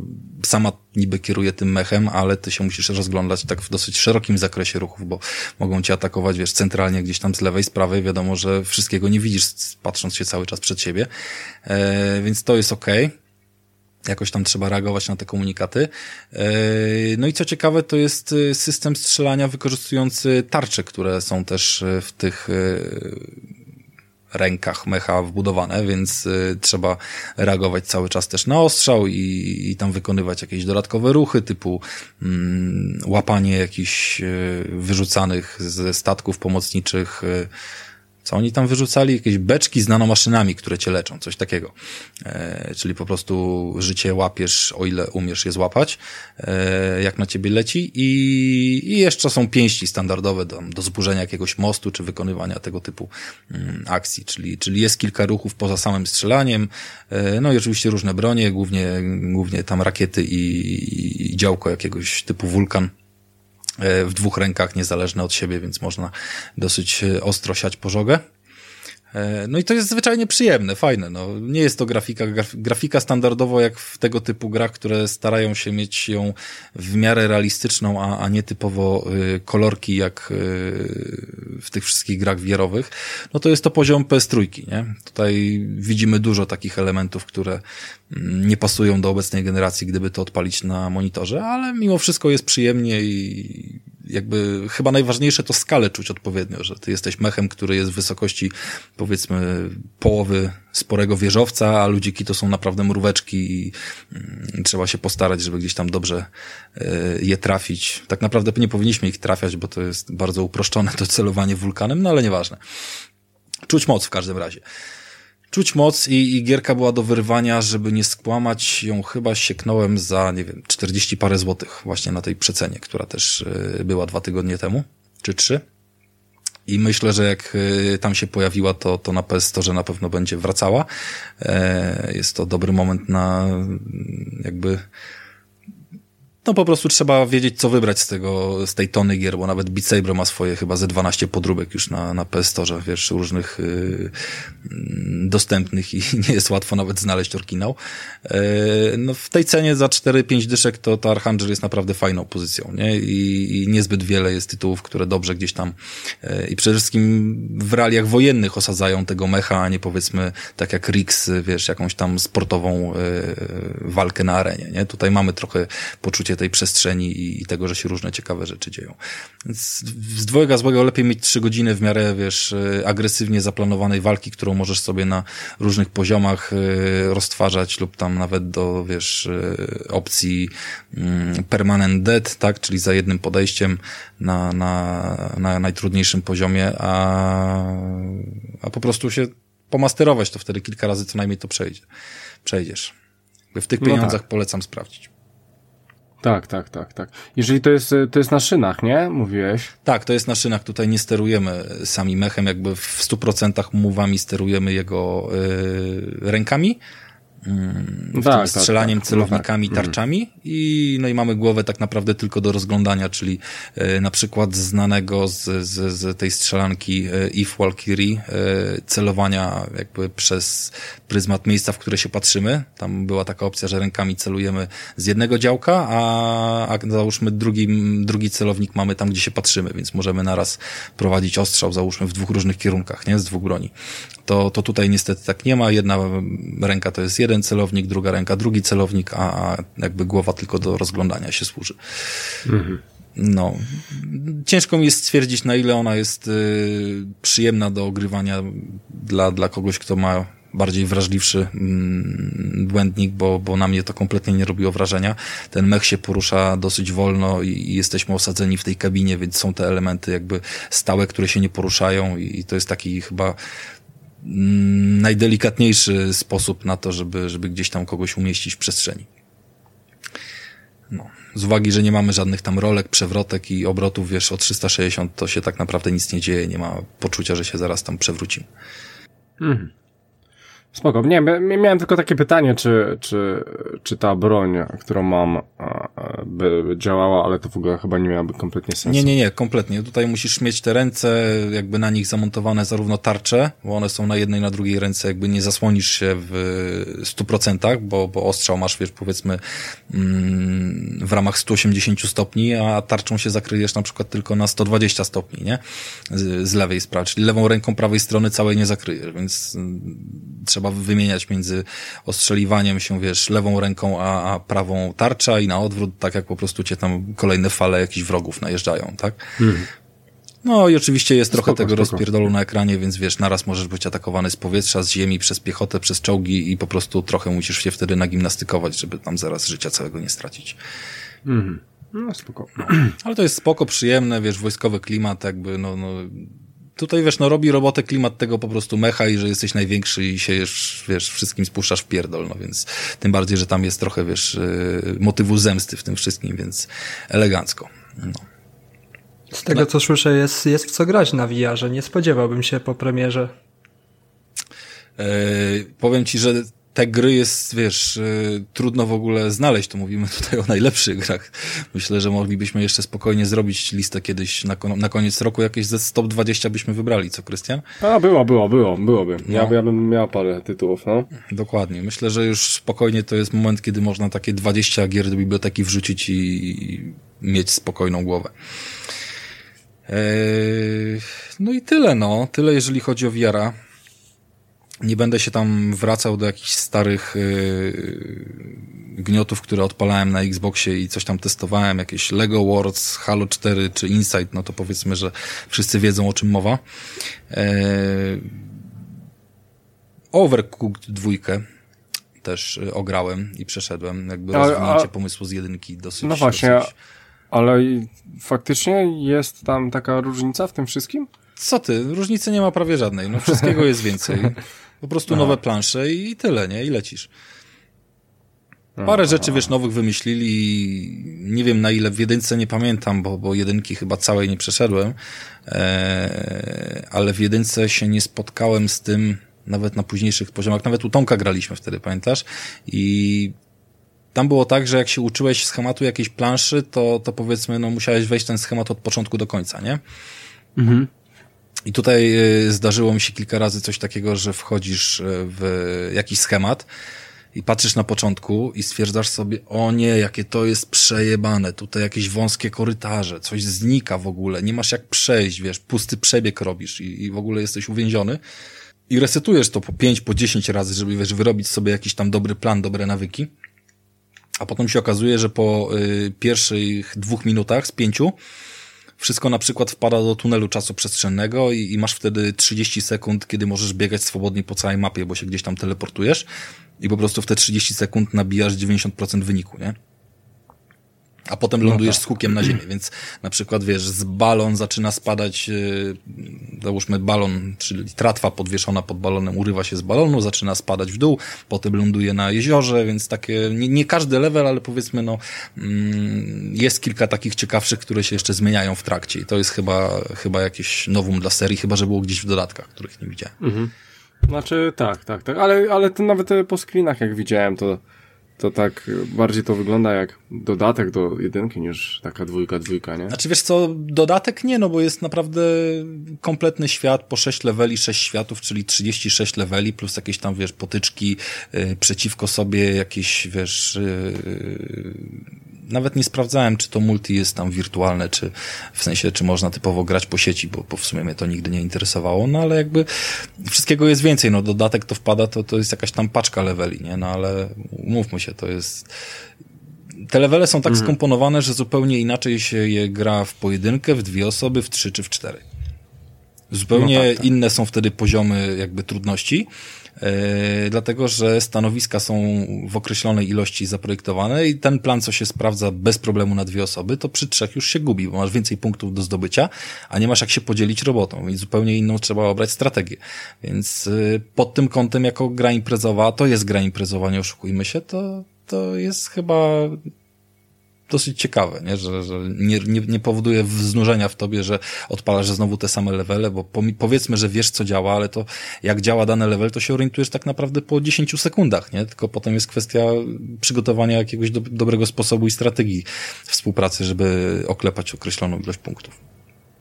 [0.44, 4.80] sama niby kieruje tym mechem, ale ty się musisz rozglądać tak w dosyć szerokim zakresie
[4.80, 5.20] ruchów, bo
[5.60, 9.20] mogą cię atakować, wiesz, centralnie gdzieś tam z lewej, z prawej, wiadomo, że wszystkiego nie
[9.20, 9.46] widzisz,
[9.84, 11.08] patrząc się cały czas przed siebie,
[11.64, 12.72] e, więc to jest.
[12.72, 13.12] Okay
[14.08, 15.88] jakoś tam trzeba reagować na te komunikaty.
[16.34, 16.44] E,
[17.18, 22.02] no i co ciekawe, to jest e, system strzelania wykorzystujący tarcze, które są też e,
[22.02, 22.48] w tych
[24.34, 26.98] rękach mecha wbudowane, więc y, trzeba
[27.38, 31.82] reagować cały czas też na ostrzał i, i tam wykonywać jakieś dodatkowe ruchy typu
[32.22, 37.48] mm, łapanie jakichś y, wyrzucanych ze statków pomocniczych y,
[38.24, 39.14] co oni tam wyrzucali?
[39.14, 41.72] Jakieś beczki z nanomaszynami, które cię leczą, coś takiego.
[42.26, 45.98] E, czyli po prostu życie łapiesz, o ile umiesz je złapać,
[46.38, 51.58] e, jak na ciebie leci i, i jeszcze są pięści standardowe do, do zburzenia jakiegoś
[51.58, 53.10] mostu, czy wykonywania tego typu
[53.52, 56.68] mm, akcji, czyli, czyli jest kilka ruchów poza samym strzelaniem,
[57.10, 58.88] e, no i oczywiście różne bronie, głównie,
[59.34, 62.90] głównie tam rakiety i, i działko jakiegoś typu wulkan,
[63.80, 66.12] w dwóch rękach, niezależne od siebie, więc można
[66.58, 68.20] dosyć e, ostro siać pożogę.
[69.13, 71.10] E, no i to jest zwyczajnie przyjemne, fajne.
[71.10, 75.71] No, nie jest to grafika, grafika standardowo jak w tego typu grach, które starają się
[75.71, 76.34] mieć ją
[76.76, 80.38] w miarę realistyczną, a, a nie typowo y, kolorki jak y,
[81.62, 82.91] w tych wszystkich grach wierowych.
[83.34, 84.86] No to jest to poziom PS3, nie?
[85.04, 87.60] Tutaj widzimy dużo takich elementów, które
[88.15, 92.45] mm, nie pasują do obecnej generacji, gdyby to odpalić na monitorze, ale mimo wszystko jest
[92.45, 97.92] przyjemnie i jakby chyba najważniejsze to skalę czuć odpowiednio, że ty jesteś mechem, który jest
[97.92, 98.52] w wysokości
[98.98, 103.72] powiedzmy połowy sporego wieżowca, a ludziki to są naprawdę mróweczki i
[104.12, 106.26] mm, trzeba się postarać, żeby gdzieś tam dobrze
[106.78, 106.86] y,
[107.22, 108.04] je trafić.
[108.08, 112.10] Tak naprawdę nie powinniśmy ich trafiać, bo to jest bardzo uproszczone to celowanie wulkanem, no
[112.10, 112.58] ale nieważne.
[113.68, 114.62] Czuć moc w każdym razie
[115.52, 120.32] czuć moc i, i gierka była do wyrwania, żeby nie skłamać, ją chyba sieknąłem za,
[120.32, 124.58] nie wiem, 40 parę złotych właśnie na tej przecenie, która też y, była dwa tygodnie
[124.58, 124.84] temu,
[125.22, 125.60] czy trzy.
[126.68, 130.10] I myślę, że jak y, tam się pojawiła, to, to na PS Store na pewno
[130.10, 130.86] będzie wracała.
[131.42, 133.48] E, jest to dobry moment na
[134.44, 134.80] jakby
[136.48, 139.70] no po prostu trzeba wiedzieć, co wybrać z tego, z tej tony gier, bo nawet
[139.70, 143.60] Beat Saber ma swoje chyba ze 12 podróbek już na, na PS Store, wiesz, różnych
[143.60, 144.12] yy,
[145.30, 147.76] dostępnych i nie jest łatwo nawet znaleźć oryginał.
[148.24, 148.32] Yy,
[148.98, 153.00] no w tej cenie za 4-5 dyszek to, to Archangel jest naprawdę fajną pozycją, nie?
[153.00, 155.74] I, I niezbyt wiele jest tytułów, które dobrze gdzieś tam
[156.24, 160.90] yy, i przede wszystkim w realiach wojennych osadzają tego mecha, a nie powiedzmy tak jak
[160.90, 163.36] Rix, wiesz, jakąś tam sportową yy,
[163.82, 164.86] walkę na arenie, nie?
[164.86, 165.68] Tutaj mamy trochę
[166.02, 168.96] poczucie poczucie tej przestrzeni i, i tego, że się różne ciekawe rzeczy dzieją.
[169.46, 169.60] Więc
[170.17, 174.54] z dwojga złego lepiej mieć trzy godziny w miarę, wiesz, e, agresywnie zaplanowanej walki, którą
[174.54, 175.24] możesz sobie na
[175.60, 180.50] różnych poziomach e, roztwarzać lub tam nawet do, wiesz, e, opcji
[180.98, 183.78] mm, permanent dead, tak, czyli za jednym podejściem
[184.20, 187.65] na, na, na najtrudniejszym poziomie, a,
[188.62, 189.28] a po prostu się
[189.70, 191.82] pomasterować, to wtedy kilka razy co najmniej to przejdzie,
[192.44, 192.94] przejdziesz.
[193.56, 194.28] W tych pieniądzach no tak.
[194.28, 195.11] polecam sprawdzić.
[196.22, 197.10] Tak, tak, tak, tak.
[197.36, 199.10] Jeżeli to jest, to jest na szynach, nie?
[199.10, 199.70] Mówiłeś?
[199.84, 200.64] Tak, to jest na szynach.
[200.64, 206.80] Tutaj nie sterujemy sami mechem, jakby w 100% mówami sterujemy jego y, rękami,
[207.48, 209.86] Mm, tak, tak, strzelaniem tak, celownikami, no tak.
[209.86, 213.40] tarczami i no i mamy głowę tak naprawdę tylko do rozglądania, czyli
[213.76, 218.24] e, na przykład znanego z, z, z tej strzelanki e, If Walkyrie e,
[218.86, 220.72] celowania jakby przez
[221.08, 222.64] pryzmat miejsca, w które się patrzymy.
[222.78, 227.68] Tam była taka opcja, że rękami celujemy z jednego działka, a, a załóżmy drugi,
[228.06, 230.60] drugi celownik mamy tam, gdzie się patrzymy, więc możemy naraz
[230.98, 233.20] prowadzić ostrzał, załóżmy w dwóch różnych kierunkach, nie?
[233.20, 233.72] Z dwóch broni.
[234.26, 235.72] To, to tutaj niestety tak nie ma.
[235.72, 235.98] Jedna
[236.62, 240.78] ręka to jest jeden jeden celownik, druga ręka, drugi celownik, a jakby głowa tylko do
[240.78, 241.74] rozglądania się służy.
[242.46, 242.82] Mhm.
[243.15, 243.54] No,
[244.46, 248.44] ciężko mi jest stwierdzić, na ile ona jest y, przyjemna do ogrywania
[248.89, 254.34] dla, dla kogoś, kto ma bardziej wrażliwszy mm, błędnik, bo, bo na mnie to kompletnie
[254.34, 255.15] nie robiło wrażenia.
[255.52, 259.54] Ten mech się porusza dosyć wolno i, i jesteśmy osadzeni w tej kabinie, więc są
[259.54, 260.39] te elementy jakby
[260.70, 263.36] stałe, które się nie poruszają i, i to jest taki chyba
[264.24, 269.06] najdelikatniejszy sposób na to, żeby, żeby gdzieś tam kogoś umieścić w przestrzeni.
[270.92, 271.10] No.
[271.36, 275.28] Z uwagi, że nie mamy żadnych tam rolek, przewrotek i obrotów, wiesz, o 360 to
[275.28, 278.46] się tak naprawdę nic nie dzieje, nie ma poczucia, że się zaraz tam przewrócimy.
[279.42, 279.81] Mhm.
[280.74, 281.02] Spoko.
[281.02, 283.44] Nie, miałem tylko takie pytanie, czy, czy,
[283.84, 285.42] czy ta broń, którą mam,
[286.26, 288.90] by działała, ale to w ogóle chyba nie miałaby kompletnie sensu.
[288.98, 289.84] Nie, nie, nie, kompletnie.
[289.84, 294.18] Tutaj musisz mieć te ręce, jakby na nich zamontowane zarówno tarcze, bo one są na
[294.18, 298.92] jednej, na drugiej ręce, jakby nie zasłonisz się w 100%, bo, bo ostrzał masz, wiesz,
[298.92, 299.40] powiedzmy
[299.94, 305.44] mm, w ramach 180 stopni, a tarczą się zakryjesz na przykład tylko na 120 stopni,
[305.44, 305.60] nie?
[306.12, 309.82] Z, z lewej sprawy, czyli lewą ręką prawej strony całej nie zakryjesz, więc mm,
[310.46, 311.63] trzeba trzeba wymieniać między
[312.06, 316.36] ostrzeliwaniem się, wiesz, lewą ręką, a, a prawą tarcza i na odwrót, tak jak po
[316.36, 319.13] prostu cię tam kolejne fale jakichś wrogów najeżdżają, tak?
[319.41, 319.65] Mhm.
[320.45, 321.91] No i oczywiście jest trochę spoko, tego spoko.
[321.91, 325.80] rozpierdolu na ekranie, więc wiesz, naraz możesz być atakowany z powietrza, z ziemi, przez piechotę,
[325.80, 330.00] przez czołgi i po prostu trochę musisz się wtedy nagimnastykować, żeby tam zaraz życia całego
[330.00, 330.58] nie stracić.
[331.26, 331.60] Mhm.
[331.93, 332.47] No spoko.
[333.04, 335.88] Ale to jest spoko, przyjemne, wiesz, wojskowy klimat, jakby, no, no
[336.82, 340.20] tutaj wiesz, no robi robotę klimat tego po prostu mecha i że jesteś największy i
[340.20, 342.65] się już, wiesz, wszystkim spuszczasz w pierdol, no więc
[343.00, 346.67] tym bardziej, że tam jest trochę, wiesz, y, motywu zemsty w tym wszystkim, więc
[347.10, 347.70] elegancko.
[347.98, 348.12] No.
[349.34, 349.65] Z tego, no.
[349.65, 351.70] co słyszę, jest, jest w co grać na VR-ze.
[351.70, 353.30] Nie spodziewałbym się po premierze.
[354.98, 355.06] Yy,
[355.80, 356.34] powiem ci, że
[356.74, 361.32] te gry jest, wiesz, y, trudno w ogóle znaleźć, to mówimy tutaj o najlepszych grach.
[361.74, 366.08] Myślę, że moglibyśmy jeszcze spokojnie zrobić listę kiedyś na, na koniec roku, jakieś ze top
[366.08, 367.62] 20 byśmy wybrali, co Krystian?
[367.82, 369.18] A, było, było, było, byłoby.
[369.28, 369.34] No.
[369.36, 371.04] Ja, ja bym miał parę tytułów, no.
[371.32, 371.84] Dokładnie.
[371.84, 376.10] Myślę, że już spokojnie to jest moment, kiedy można takie 20 gier do biblioteki wrzucić
[376.10, 376.14] i,
[376.74, 378.30] i mieć spokojną głowę.
[379.90, 381.02] Eee,
[381.40, 382.28] no i tyle, no.
[382.32, 383.54] Tyle, jeżeli chodzi o wiara.
[384.84, 388.62] Nie będę się tam wracał do jakichś starych yy,
[388.98, 393.88] gniotów, które odpalałem na Xboxie i coś tam testowałem, jakieś Lego Wars, Halo 4 czy
[393.88, 395.12] Insight, no to powiedzmy, że
[395.50, 396.58] wszyscy wiedzą o czym mowa.
[397.30, 397.38] Yy,
[400.12, 401.41] Overcooked dwójkę
[402.24, 406.04] też y, ograłem i przeszedłem, jakby a, rozwinięcie a, pomysłu z jedynki dosyć...
[406.04, 406.76] No właśnie, dosyć...
[407.32, 407.60] ale
[408.20, 411.08] faktycznie jest tam taka różnica w tym wszystkim?
[411.36, 414.20] Co ty, różnicy nie ma prawie żadnej, no wszystkiego jest więcej.
[414.82, 416.65] Po prostu nowe plansze i tyle, nie?
[416.65, 417.10] I lecisz.
[418.76, 421.04] Parę rzeczy, wiesz, nowych wymyślili.
[421.20, 424.94] Nie wiem na ile w jedynce nie pamiętam, bo, bo jedynki chyba całej nie przeszedłem.
[425.48, 429.17] Eee, ale w jedynce się nie spotkałem z tym
[429.48, 430.65] nawet na późniejszych poziomach.
[430.65, 432.26] Nawet u Tomka graliśmy wtedy, pamiętasz?
[432.67, 433.34] I
[434.13, 438.06] tam było tak, że jak się uczyłeś schematu jakiejś planszy, to, to powiedzmy, no musiałeś
[438.06, 439.80] wejść ten schemat od początku do końca, nie?
[440.58, 440.88] Mhm.
[441.65, 446.19] I tutaj e, zdarzyło mi się kilka razy coś takiego, że wchodzisz e, w jakiś
[446.19, 446.65] schemat
[447.36, 452.10] i patrzysz na początku i stwierdzasz sobie, o nie, jakie to jest przejebane, tutaj jakieś
[452.10, 457.04] wąskie korytarze, coś znika w ogóle, nie masz jak przejść, wiesz, pusty przebieg robisz i,
[457.04, 458.19] i w ogóle jesteś uwięziony.
[458.89, 462.36] I resetujesz to po 5, po 10 razy, żeby wiesz, wyrobić sobie jakiś tam dobry
[462.36, 463.28] plan, dobre nawyki.
[464.39, 468.12] A potem się okazuje, że po y, pierwszych dwóch minutach z pięciu
[469.02, 473.74] wszystko na przykład wpada do tunelu czasoprzestrzennego i, i masz wtedy 30 sekund, kiedy możesz
[473.74, 476.26] biegać swobodnie po całej mapie, bo się gdzieś tam teleportujesz
[476.82, 479.74] i po prostu w te 30 sekund nabijasz 90% wyniku, nie?
[481.30, 482.92] A potem lądujesz z hukiem na ziemię, więc
[483.24, 485.96] na przykład wiesz, z balon zaczyna spadać, yy,
[486.64, 491.18] załóżmy balon, czyli tratwa podwieszona pod balonem urywa się z balonu, zaczyna spadać w dół,
[491.50, 495.18] potem ląduje na jeziorze, więc takie, nie, nie każdy level, ale powiedzmy no,
[495.58, 499.90] mm, jest kilka takich ciekawszych, które się jeszcze zmieniają w trakcie i to jest chyba,
[500.16, 503.36] chyba jakieś nowum dla serii, chyba, że było gdzieś w dodatkach, których nie widziałem.
[503.42, 503.70] Mhm.
[504.28, 507.78] Znaczy, tak, tak, tak, ale, ale to nawet po screenach jak widziałem, to
[508.42, 513.08] to tak bardziej to wygląda jak dodatek do jedynki niż taka dwójka, dwójka, nie?
[513.08, 515.42] Znaczy wiesz co, dodatek nie, no bo jest naprawdę
[516.22, 521.18] kompletny świat po 6 leveli, 6 światów, czyli 36 leveli plus jakieś tam, wiesz, potyczki
[521.54, 524.94] yy, przeciwko sobie, jakieś, wiesz, yy,
[525.72, 528.32] nawet nie sprawdzałem, czy to multi jest tam wirtualne, czy
[528.74, 531.50] w sensie, czy można typowo grać po sieci, bo, bo w sumie mnie to nigdy
[531.50, 532.86] nie interesowało, no ale jakby
[533.50, 536.98] wszystkiego jest więcej, no dodatek to wpada, to, to jest jakaś tam paczka leveli, nie,
[536.98, 538.90] no ale umówmy się, to jest
[540.10, 540.86] te levele są tak mhm.
[540.86, 545.04] skomponowane, że zupełnie inaczej się je gra w pojedynkę, w dwie osoby, w trzy czy
[545.04, 545.40] w cztery.
[546.52, 547.26] Zupełnie no tak, tak.
[547.26, 549.48] inne są wtedy poziomy jakby trudności
[550.70, 555.98] dlatego że stanowiska są w określonej ilości zaprojektowane i ten plan, co się sprawdza bez
[555.98, 559.02] problemu na dwie osoby, to przy trzech już się gubi, bo masz więcej punktów do
[559.02, 559.50] zdobycia,
[559.90, 562.98] a nie masz jak się podzielić robotą, więc zupełnie inną trzeba obrać strategię.
[563.44, 567.82] Więc e, pod tym kątem, jako gra imprezowa, to jest gra imprezowa, nie oszukujmy się,
[567.82, 569.70] to, to jest chyba
[570.92, 571.78] dosyć ciekawe, nie?
[571.78, 576.32] że, że nie, nie, nie powoduje wznużenia w tobie, że odpalasz znowu te same levele,
[576.32, 576.44] bo
[576.78, 578.26] powiedzmy, że wiesz co działa, ale to
[578.64, 581.86] jak działa dany level, to się orientujesz tak naprawdę po 10 sekundach, nie?
[581.86, 582.82] Tylko potem jest kwestia
[583.42, 585.84] przygotowania jakiegoś do, dobrego sposobu i strategii
[586.26, 589.12] współpracy, żeby oklepać określoną ilość punktów.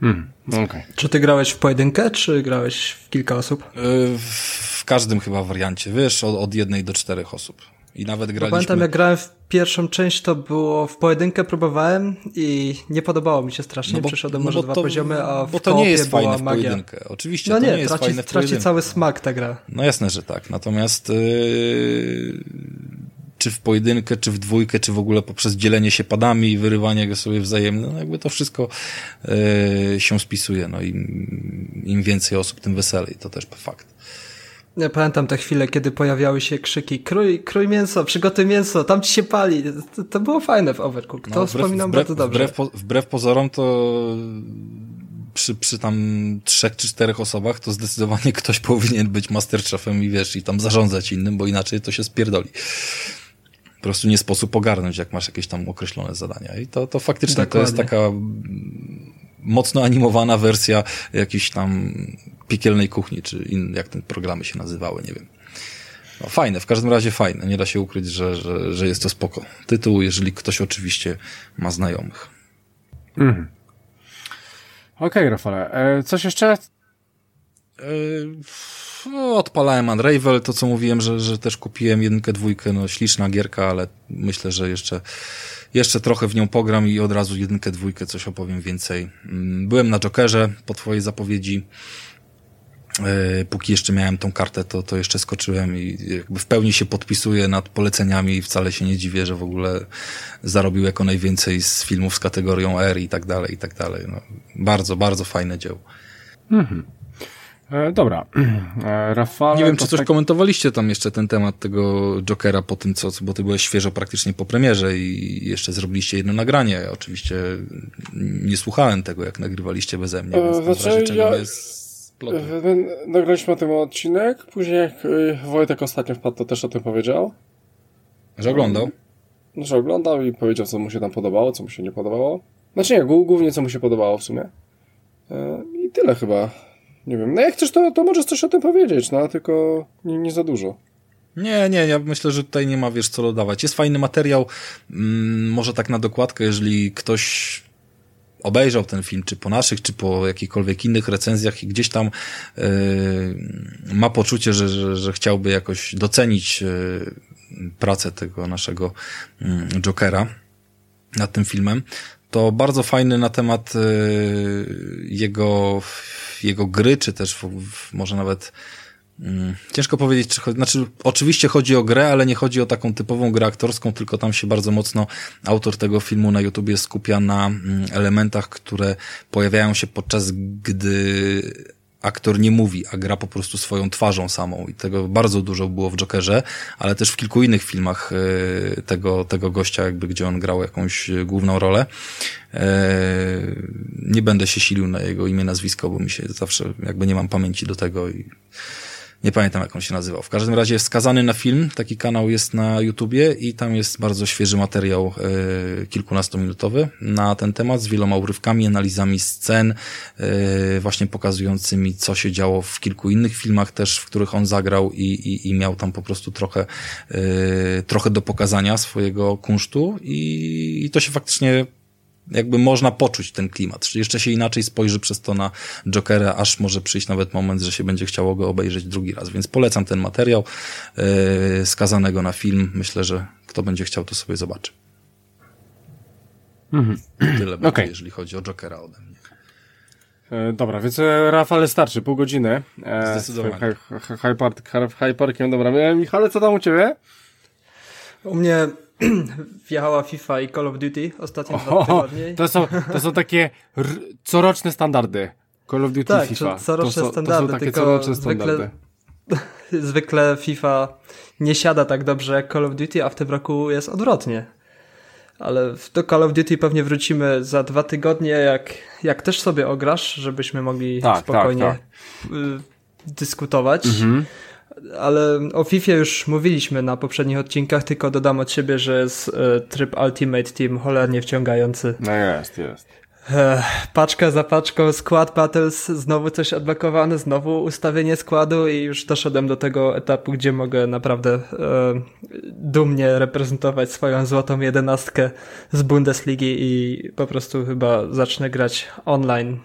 [0.00, 0.30] Hmm,
[0.64, 0.82] okay.
[0.96, 3.64] Czy ty grałeś w pojedynkę, czy grałeś w kilka osób?
[3.74, 7.62] W, w każdym chyba wariancie, wiesz, od, od jednej do czterech osób.
[7.94, 8.50] I nawet graliśmy...
[8.50, 13.52] pamiętam, jak grałem w pierwszą część, to było w pojedynkę próbowałem i nie podobało mi
[13.52, 13.92] się strasznie.
[13.92, 16.38] No bo, Przeszedłem no może dwa to, poziomy, a w Bo to nie jest fajne
[16.38, 17.04] w pojedynkę.
[17.08, 19.56] Oczywiście, no nie, to nie jest traci, fajne w traci cały smak ta gra.
[19.68, 20.50] No jasne, że tak.
[20.50, 22.44] Natomiast yy,
[23.38, 27.08] czy w pojedynkę, czy w dwójkę, czy w ogóle poprzez dzielenie się padami i wyrywanie
[27.08, 28.68] go sobie wzajemne, no jakby to wszystko
[29.92, 30.68] yy, się spisuje.
[30.68, 33.16] No im, im więcej osób, tym weselej.
[33.20, 33.89] To też fakt.
[34.80, 39.12] Ja pamiętam te chwile, kiedy pojawiały się krzyki krój, krój mięso, przygotuj mięso, tam ci
[39.12, 39.62] się pali.
[39.96, 41.34] To, to było fajne w Overcooked.
[41.34, 42.48] To no, wbrew, wspominam wbrew, bardzo dobrze.
[42.48, 44.16] Wbrew, wbrew pozorom to
[45.34, 45.94] przy, przy tam
[46.44, 51.12] trzech czy czterech osobach to zdecydowanie ktoś powinien być masterchefem i wiesz, i tam zarządzać
[51.12, 52.48] innym, bo inaczej to się spierdoli.
[53.76, 56.56] Po prostu nie sposób ogarnąć, jak masz jakieś tam określone zadania.
[56.56, 57.52] I to, to faktycznie Dokładnie.
[57.52, 58.10] to jest taka
[59.42, 61.94] mocno animowana wersja jakiejś tam
[62.48, 65.26] piekielnej kuchni, czy in, jak te programy się nazywały, nie wiem.
[66.20, 67.46] No, fajne, w każdym razie fajne.
[67.46, 69.44] Nie da się ukryć, że, że, że jest to spoko.
[69.66, 71.16] Tytuł, jeżeli ktoś oczywiście
[71.58, 72.28] ma znajomych.
[73.18, 73.48] Mhm.
[74.96, 75.70] Okej, okay, Rafale.
[75.70, 76.52] E, coś jeszcze?
[76.52, 76.56] E,
[79.06, 83.66] no, odpalałem Unravel, to co mówiłem, że, że też kupiłem jedynkę, dwójkę, no śliczna gierka,
[83.66, 85.00] ale myślę, że jeszcze,
[85.74, 89.10] jeszcze trochę w nią pogram i od razu jedynkę, dwójkę coś opowiem więcej.
[89.24, 91.66] Mm, byłem na Jokerze po twojej zapowiedzi.
[93.00, 96.86] E, póki jeszcze miałem tą kartę, to, to jeszcze skoczyłem i jakby w pełni się
[96.86, 99.86] podpisuję nad poleceniami i wcale się nie dziwię, że w ogóle
[100.42, 104.04] zarobił jako najwięcej z filmów z kategorią R i tak dalej, i tak dalej.
[104.08, 104.20] No,
[104.56, 105.78] bardzo, bardzo fajne dzieło.
[106.50, 106.99] Mhm.
[107.70, 108.26] E, dobra.
[108.84, 109.56] E, Rafał.
[109.56, 110.06] Nie wiem, czy coś tak...
[110.06, 114.32] komentowaliście tam jeszcze ten temat tego Jokera po tym, co, bo ty byłeś świeżo praktycznie
[114.32, 116.80] po premierze i jeszcze zrobiliście jedno nagranie.
[116.92, 117.36] Oczywiście
[118.42, 121.36] nie słuchałem tego, jak nagrywaliście beze mnie, więc e, znaczy, ja...
[121.36, 122.40] jest ploty.
[123.06, 124.92] Nagraliśmy o tym odcinek, później jak
[125.44, 127.32] Wojtek ostatnio wpadł, to też o tym powiedział.
[128.38, 128.90] Że oglądał?
[129.56, 132.40] No, że oglądał i powiedział, co mu się tam podobało, co mu się nie podobało.
[132.74, 134.48] Znaczy nie, głównie co mu się podobało w sumie.
[135.30, 136.50] E, I tyle chyba.
[137.06, 137.34] Nie wiem.
[137.34, 140.44] No jak chcesz, to, to możesz coś o tym powiedzieć, no tylko nie, nie za
[140.44, 140.76] dużo.
[141.36, 143.62] Nie, nie, ja myślę, że tutaj nie ma, wiesz, co dodawać.
[143.62, 144.46] Jest fajny materiał,
[144.90, 147.62] mm, może tak na dokładkę, jeżeli ktoś
[148.42, 152.10] obejrzał ten film, czy po naszych, czy po jakichkolwiek innych recenzjach i gdzieś tam
[152.56, 152.64] yy,
[153.94, 157.14] ma poczucie, że, że, że chciałby jakoś docenić yy,
[157.78, 158.92] pracę tego naszego
[159.40, 160.26] yy, Jokera
[161.16, 161.82] nad tym filmem,
[162.30, 163.72] to bardzo fajny na temat
[165.04, 165.82] jego,
[166.42, 167.38] jego gry, czy też
[167.92, 168.52] może nawet
[169.22, 173.32] Mm, ciężko powiedzieć, czy znaczy oczywiście chodzi o grę, ale nie chodzi o taką typową
[173.32, 175.06] grę aktorską, tylko tam się bardzo mocno
[175.44, 178.96] autor tego filmu na YouTubie skupia na mm, elementach, które
[179.30, 181.42] pojawiają się podczas gdy
[182.02, 185.90] aktor nie mówi, a gra po prostu swoją twarzą samą i tego bardzo dużo było
[185.90, 186.42] w Jokerze,
[186.78, 188.12] ale też w kilku innych filmach
[188.78, 191.86] e, tego, tego gościa, jakby gdzie on grał jakąś główną rolę.
[192.54, 192.66] E,
[194.02, 197.28] nie będę się silił na jego imię, nazwisko, bo mi się zawsze jakby nie mam
[197.28, 198.24] pamięci do tego i
[199.24, 200.22] nie pamiętam jak on się nazywał.
[200.22, 204.26] W każdym razie wskazany na film, taki kanał jest na YouTubie i tam jest bardzo
[204.26, 205.14] świeży materiał
[205.82, 209.74] e, kilkunastominutowy na ten temat z wieloma urywkami, analizami scen,
[210.16, 214.92] e, właśnie pokazującymi co się działo w kilku innych filmach też, w których on zagrał
[214.92, 216.66] i, i, i miał tam po prostu trochę,
[217.10, 221.66] e, trochę do pokazania swojego kunsztu i, i to się faktycznie
[222.30, 223.80] jakby można poczuć ten klimat.
[223.80, 225.50] Czyli jeszcze się inaczej spojrzy przez to na
[225.86, 229.30] Jokera, aż może przyjść nawet moment, że się będzie chciało go obejrzeć drugi raz.
[229.30, 230.44] Więc polecam ten materiał
[230.96, 232.72] yy, skazanego na film.
[232.74, 234.72] Myślę, że kto będzie chciał, to sobie zobaczy.
[236.72, 236.98] Mhm.
[237.18, 237.86] Tyle będzie, okay.
[237.86, 239.10] jeżeli chodzi o Jokera ode mnie.
[240.30, 242.62] E, dobra, więc e, Rafale starczy, pół godziny.
[242.82, 243.74] E, Zdecydowanie.
[245.00, 245.94] High Parkiem, dobra.
[245.94, 246.96] Michale, co tam u Ciebie?
[248.24, 248.68] U mnie
[249.68, 252.34] wjechała FIFA i Call of Duty ostatnie dwa tygodnie.
[252.34, 253.50] To są, to są takie
[254.24, 255.30] coroczne standardy.
[255.70, 256.56] Call of Duty tak, FIFA.
[256.58, 258.70] coroczne to standardy, to są takie coroczne standardy.
[259.28, 260.88] Zwykle, zwykle FIFA
[261.40, 264.46] nie siada tak dobrze jak Call of Duty, a w tym roku jest odwrotnie.
[265.38, 270.14] Ale do Call of Duty pewnie wrócimy za dwa tygodnie, jak, jak też sobie ograsz,
[270.14, 271.78] żebyśmy mogli tak, tak spokojnie tak,
[272.22, 272.30] tak.
[273.06, 273.86] dyskutować.
[273.86, 274.24] Mhm
[274.98, 279.30] ale o FIFA już mówiliśmy na poprzednich odcinkach, tylko dodam od siebie, że jest
[279.68, 281.94] tryb Ultimate Team cholernie wciągający.
[282.00, 283.00] No jest, jest.
[283.92, 289.56] Paczka za paczką, Squad Battles, znowu coś odblokowane, znowu ustawienie składu i już doszedłem do
[289.56, 291.40] tego etapu, gdzie mogę naprawdę e,
[292.52, 295.30] dumnie reprezentować swoją złotą jedenastkę
[295.72, 299.58] z Bundesligi i po prostu chyba zacznę grać online.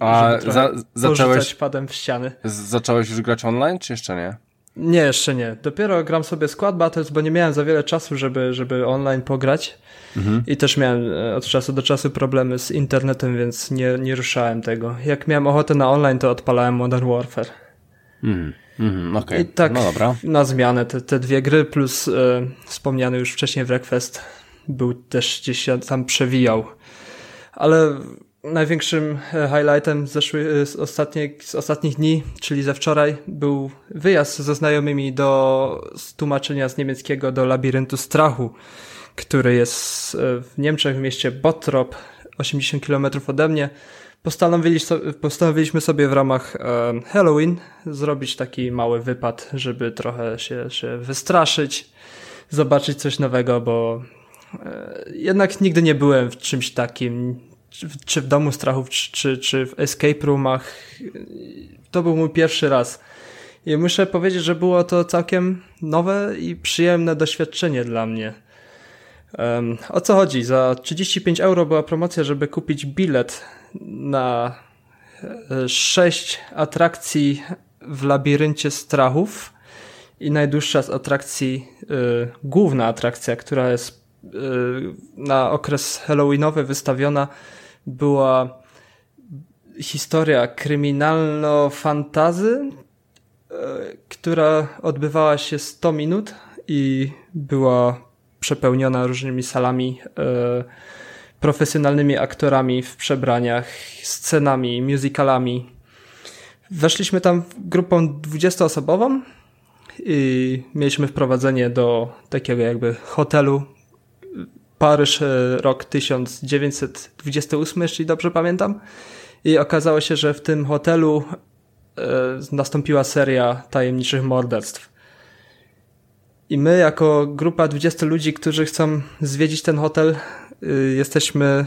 [0.00, 2.32] A za, zacząłeś padem w ściany.
[2.44, 4.49] Zacząłeś już grać online, czy jeszcze nie?
[4.76, 5.56] Nie, jeszcze nie.
[5.62, 9.78] Dopiero gram sobie Squad Battles, bo nie miałem za wiele czasu, żeby, żeby online pograć.
[10.16, 10.42] Mhm.
[10.46, 14.62] I też miałem e, od czasu do czasu problemy z internetem, więc nie, nie ruszałem
[14.62, 14.96] tego.
[15.04, 17.48] Jak miałem ochotę na online, to odpalałem Modern Warfare.
[18.24, 18.52] Mhm.
[18.80, 19.40] Mhm, okay.
[19.40, 20.14] I tak no dobra.
[20.24, 22.12] na zmianę te, te dwie gry plus e,
[22.66, 24.20] wspomniany już wcześniej Wreckfest
[24.68, 26.64] był też gdzieś się tam przewijał.
[27.52, 27.98] Ale
[28.44, 34.38] Największym e, highlightem zeszły, e, z, ostatnie, z ostatnich dni, czyli ze wczoraj, był wyjazd
[34.38, 38.54] ze znajomymi do tłumaczenia z niemieckiego do labiryntu strachu,
[39.16, 41.96] który jest e, w Niemczech, w mieście Bottrop,
[42.38, 43.70] 80 km ode mnie.
[45.20, 46.56] Postanowiliśmy sobie w ramach
[47.06, 51.90] Halloween zrobić taki mały wypad, żeby trochę się, się wystraszyć,
[52.50, 54.02] zobaczyć coś nowego, bo
[55.14, 57.40] jednak nigdy nie byłem w czymś takim
[58.06, 60.74] czy w Domu Strachów, czy, czy w Escape Roomach.
[61.90, 63.00] To był mój pierwszy raz.
[63.66, 68.34] I muszę powiedzieć, że było to całkiem nowe i przyjemne doświadczenie dla mnie.
[69.38, 70.42] Um, o co chodzi?
[70.42, 73.44] Za 35 euro była promocja, żeby kupić bilet
[73.80, 74.54] na
[75.66, 77.42] 6 e, atrakcji
[77.82, 79.52] w labiryncie strachów
[80.20, 81.86] i najdłuższa z atrakcji, y,
[82.44, 84.28] główna atrakcja, która jest y,
[85.16, 87.28] na okres halloweenowy wystawiona
[87.86, 88.60] była
[89.80, 92.70] historia kryminalno-fantazy, e,
[94.08, 96.34] która odbywała się 100 minut
[96.68, 98.00] i była
[98.40, 100.64] przepełniona różnymi salami, e,
[101.40, 103.66] profesjonalnymi aktorami w przebraniach,
[104.02, 105.70] scenami, musicalami.
[106.70, 109.20] Weszliśmy tam grupą 20-osobową
[109.98, 113.62] i mieliśmy wprowadzenie do takiego jakby hotelu
[114.80, 118.80] Paryż, e, rok 1928, jeśli dobrze pamiętam.
[119.44, 121.24] I okazało się, że w tym hotelu
[121.98, 122.02] e,
[122.52, 124.92] nastąpiła seria tajemniczych morderstw.
[126.50, 130.16] I my, jako grupa 20 ludzi, którzy chcą zwiedzić ten hotel,
[130.62, 131.66] e, jesteśmy.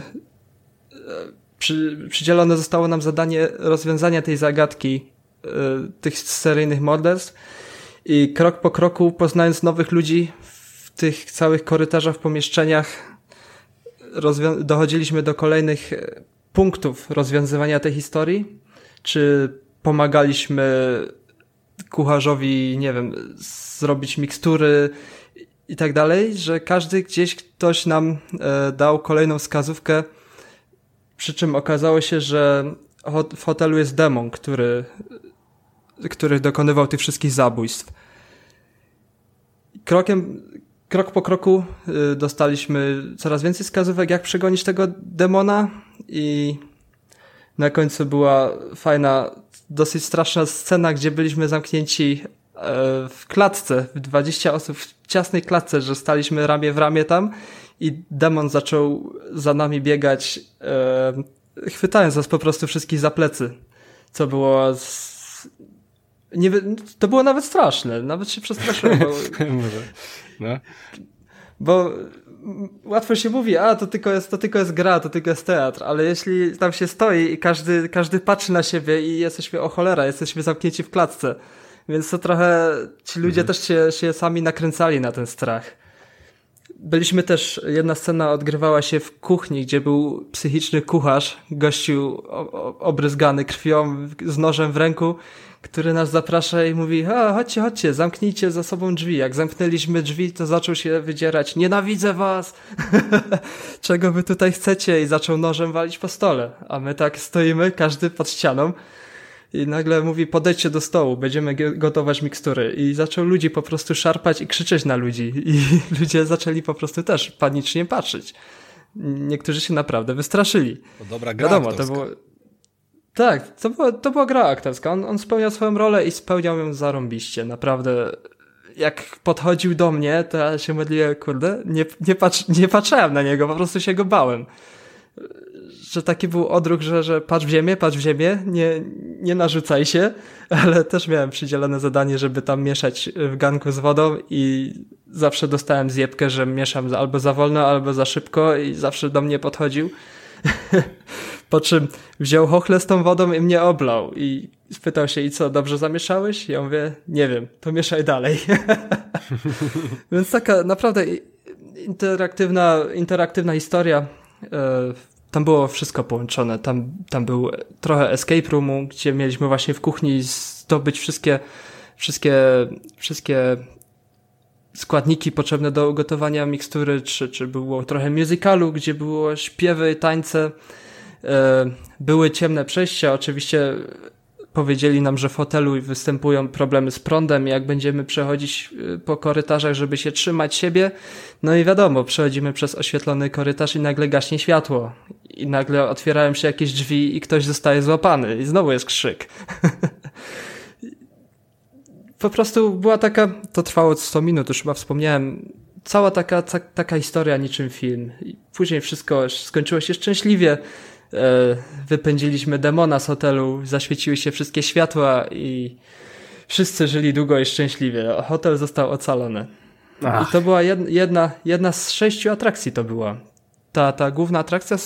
[1.58, 5.06] Przy, przydzielone zostało nam zadanie rozwiązania tej zagadki,
[6.00, 7.34] tych seryjnych morderstw.
[8.04, 10.32] I krok po kroku, poznając nowych ludzi,
[10.96, 12.86] tych całych korytarzach, pomieszczeniach
[14.58, 16.22] dochodziliśmy do kolejnych e,
[16.52, 18.58] punktów rozwiązywania tej historii?
[19.02, 20.64] Czy pomagaliśmy
[21.90, 23.34] kucharzowi, nie wiem,
[23.78, 24.90] zrobić mikstury
[25.68, 30.02] i tak dalej, że każdy gdzieś ktoś nam e, dał kolejną wskazówkę,
[31.16, 32.74] przy czym okazało się, że
[33.36, 34.84] w hotelu jest demon, który
[36.10, 37.92] który dokonywał tych wszystkich zabójstw.
[39.84, 40.42] Krokiem,
[40.88, 41.64] krok po kroku
[42.12, 45.70] y, dostaliśmy coraz więcej wskazówek, jak przegonić tego demona
[46.08, 46.56] i
[47.58, 49.30] na końcu była fajna,
[49.70, 52.28] dosyć straszna scena, gdzie byliśmy zamknięci e,
[53.08, 57.30] w klatce, w 20 osób w ciasnej klatce, że staliśmy ramię w ramię tam
[57.80, 61.12] i demon zaczął za nami biegać, e,
[61.70, 63.54] chwytając nas po prostu wszystkich za plecy,
[64.12, 65.48] co było z...
[66.36, 66.50] nie,
[66.98, 68.98] to było nawet straszne, nawet się przestraszyłem.
[68.98, 69.06] Bo...
[70.40, 70.58] No.
[71.60, 71.90] Bo
[72.84, 75.82] łatwo się mówi, a to tylko, jest, to tylko jest gra, to tylko jest teatr,
[75.84, 80.06] ale jeśli tam się stoi i każdy, każdy patrzy na siebie i jesteśmy o cholera,
[80.06, 81.34] jesteśmy zamknięci w klatce,
[81.88, 82.70] więc to trochę
[83.04, 83.46] ci ludzie mhm.
[83.46, 85.76] też się, się sami nakręcali na ten strach.
[86.78, 92.22] Byliśmy też, jedna scena odgrywała się w kuchni, gdzie był psychiczny kucharz, gościu
[92.78, 95.14] obryzgany krwią, z nożem w ręku,
[95.64, 99.16] który nas zaprasza i mówi, a chodźcie, chodźcie, zamknijcie za sobą drzwi.
[99.16, 102.54] Jak zamknęliśmy drzwi, to zaczął się wydzierać, nienawidzę was,
[103.80, 106.50] czego wy tutaj chcecie i zaczął nożem walić po stole.
[106.68, 108.72] A my tak stoimy, każdy pod ścianą
[109.52, 112.74] i nagle mówi, podejdźcie do stołu, będziemy gotować mikstury.
[112.76, 115.32] I zaczął ludzi po prostu szarpać i krzyczeć na ludzi.
[115.54, 115.60] I
[116.00, 118.34] ludzie zaczęli po prostu też panicznie patrzeć.
[118.96, 120.76] Niektórzy się naprawdę wystraszyli.
[120.98, 122.06] To dobra gra Wiadomo, to było
[123.14, 124.92] tak, to, było, to była gra aktorska.
[124.92, 127.44] On, on spełniał swoją rolę i spełniał ją zarąbiście.
[127.44, 128.16] Naprawdę,
[128.76, 133.22] jak podchodził do mnie, to ja się modliłem, kurde, nie, nie, patrz, nie patrzyłem na
[133.22, 134.46] niego, po prostu się go bałem.
[135.90, 138.82] Że taki był odruch, że, że patrz w ziemię, patrz w ziemię, nie,
[139.20, 140.14] nie narzucaj się,
[140.64, 144.72] ale też miałem przydzielone zadanie, żeby tam mieszać w ganku z wodą i
[145.10, 149.38] zawsze dostałem zjebkę, że mieszam albo za wolno, albo za szybko i zawsze do mnie
[149.38, 149.90] podchodził.
[151.54, 151.88] Po czym
[152.20, 156.48] wziął chochle z tą wodą i mnie oblał i spytał się, i co, dobrze zamieszałeś?
[156.48, 158.38] Ja mówię, nie wiem, to mieszaj dalej.
[160.12, 161.04] Więc taka naprawdę
[161.86, 164.06] interaktywna, interaktywna historia.
[164.52, 164.92] E,
[165.30, 166.58] tam było wszystko połączone.
[166.58, 167.50] Tam, tam był
[167.80, 171.40] trochę escape roomu, gdzie mieliśmy właśnie w kuchni zdobyć wszystkie,
[171.96, 172.34] wszystkie,
[172.96, 173.56] wszystkie
[174.76, 180.50] składniki potrzebne do ugotowania mikstury, czy, czy było trochę musicalu, gdzie było śpiewy, tańce.
[181.24, 181.70] E,
[182.00, 183.74] były ciemne przejścia, oczywiście
[184.52, 189.74] powiedzieli nam, że w hotelu występują problemy z prądem, jak będziemy przechodzić e, po korytarzach,
[189.74, 190.90] żeby się trzymać siebie.
[191.42, 194.92] No i wiadomo, przechodzimy przez oświetlony korytarz i nagle gaśnie światło.
[195.30, 198.36] I nagle otwierają się jakieś drzwi i ktoś zostaje złapany.
[198.36, 199.28] I znowu jest krzyk.
[202.18, 205.52] po prostu była taka, to trwało 100 minut, już chyba wspomniałem,
[205.84, 208.12] cała taka, ta, taka historia niczym film.
[208.22, 210.58] I później wszystko skończyło się szczęśliwie.
[211.12, 211.18] E,
[211.88, 215.76] wypędziliśmy demona z hotelu, zaświeciły się wszystkie światła i
[216.48, 218.04] wszyscy żyli długo i szczęśliwie.
[218.28, 219.46] Hotel został ocalony.
[220.04, 220.28] Ach.
[220.28, 223.16] I to była jedna, jedna z sześciu atrakcji to była.
[223.72, 224.76] Ta, ta główna atrakcja,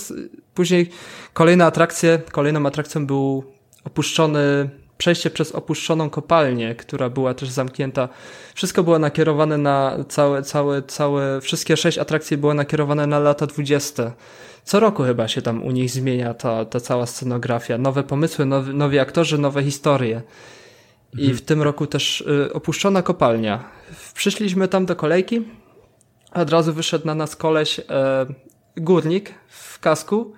[0.54, 0.90] później
[1.32, 3.44] kolejna atrakcja, kolejną atrakcją był
[3.84, 8.08] opuszczony przejście przez opuszczoną kopalnię, która była też zamknięta.
[8.54, 14.12] Wszystko było nakierowane na całe, całe, całe, wszystkie sześć atrakcji było nakierowane na lata dwudzieste.
[14.64, 17.78] Co roku chyba się tam u nich zmienia ta, ta cała scenografia.
[17.78, 20.22] Nowe pomysły, nowi, nowi aktorzy, nowe historie.
[21.12, 21.36] I mhm.
[21.36, 23.64] w tym roku też y, opuszczona kopalnia.
[24.14, 25.42] Przyszliśmy tam do kolejki,
[26.32, 27.82] od razu wyszedł na nas koleś, y,
[28.76, 30.34] górnik w kasku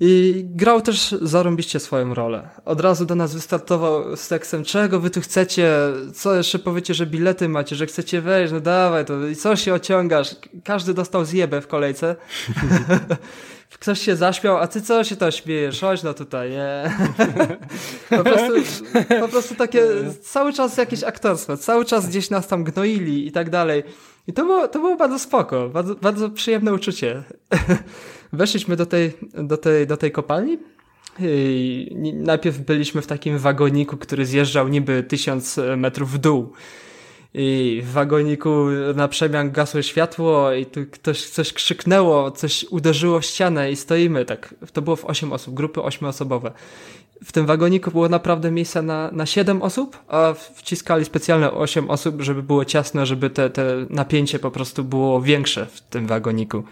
[0.00, 2.48] i grał też zarąbiście swoją rolę.
[2.64, 5.72] Od razu do nas wystartował z tekstem, czego wy tu chcecie,
[6.14, 9.74] co jeszcze powiecie, że bilety macie, że chcecie wejść, no dawaj to i co się
[9.74, 10.36] ociągasz.
[10.64, 12.16] Każdy dostał zjebę w kolejce.
[13.80, 15.80] Ktoś się zaśmiał, a ty co się to śmiejesz?
[15.80, 16.96] Chodź no tutaj, nie?
[18.18, 18.52] po, prostu,
[19.20, 19.82] po prostu takie
[20.22, 23.82] cały czas jakieś aktorstwo, cały czas gdzieś nas tam gnoili i tak dalej.
[24.26, 27.22] I to było, to było bardzo spoko, bardzo, bardzo przyjemne uczucie.
[28.32, 30.58] Weszliśmy do tej, do tej, do tej kopalni.
[31.20, 36.52] I najpierw byliśmy w takim wagoniku, który zjeżdżał niby tysiąc metrów w dół.
[37.34, 43.24] I w wagoniku na przemian gasło światło i tu ktoś coś krzyknęło, coś uderzyło w
[43.24, 44.54] ścianę i stoimy tak.
[44.72, 46.52] To było w 8 osób, grupy ośmioosobowe.
[47.24, 52.22] W tym wagoniku było naprawdę miejsce na, na 7 osób, a wciskali specjalne 8 osób,
[52.22, 56.64] żeby było ciasno, żeby te, te napięcie po prostu było większe w tym wagoniku.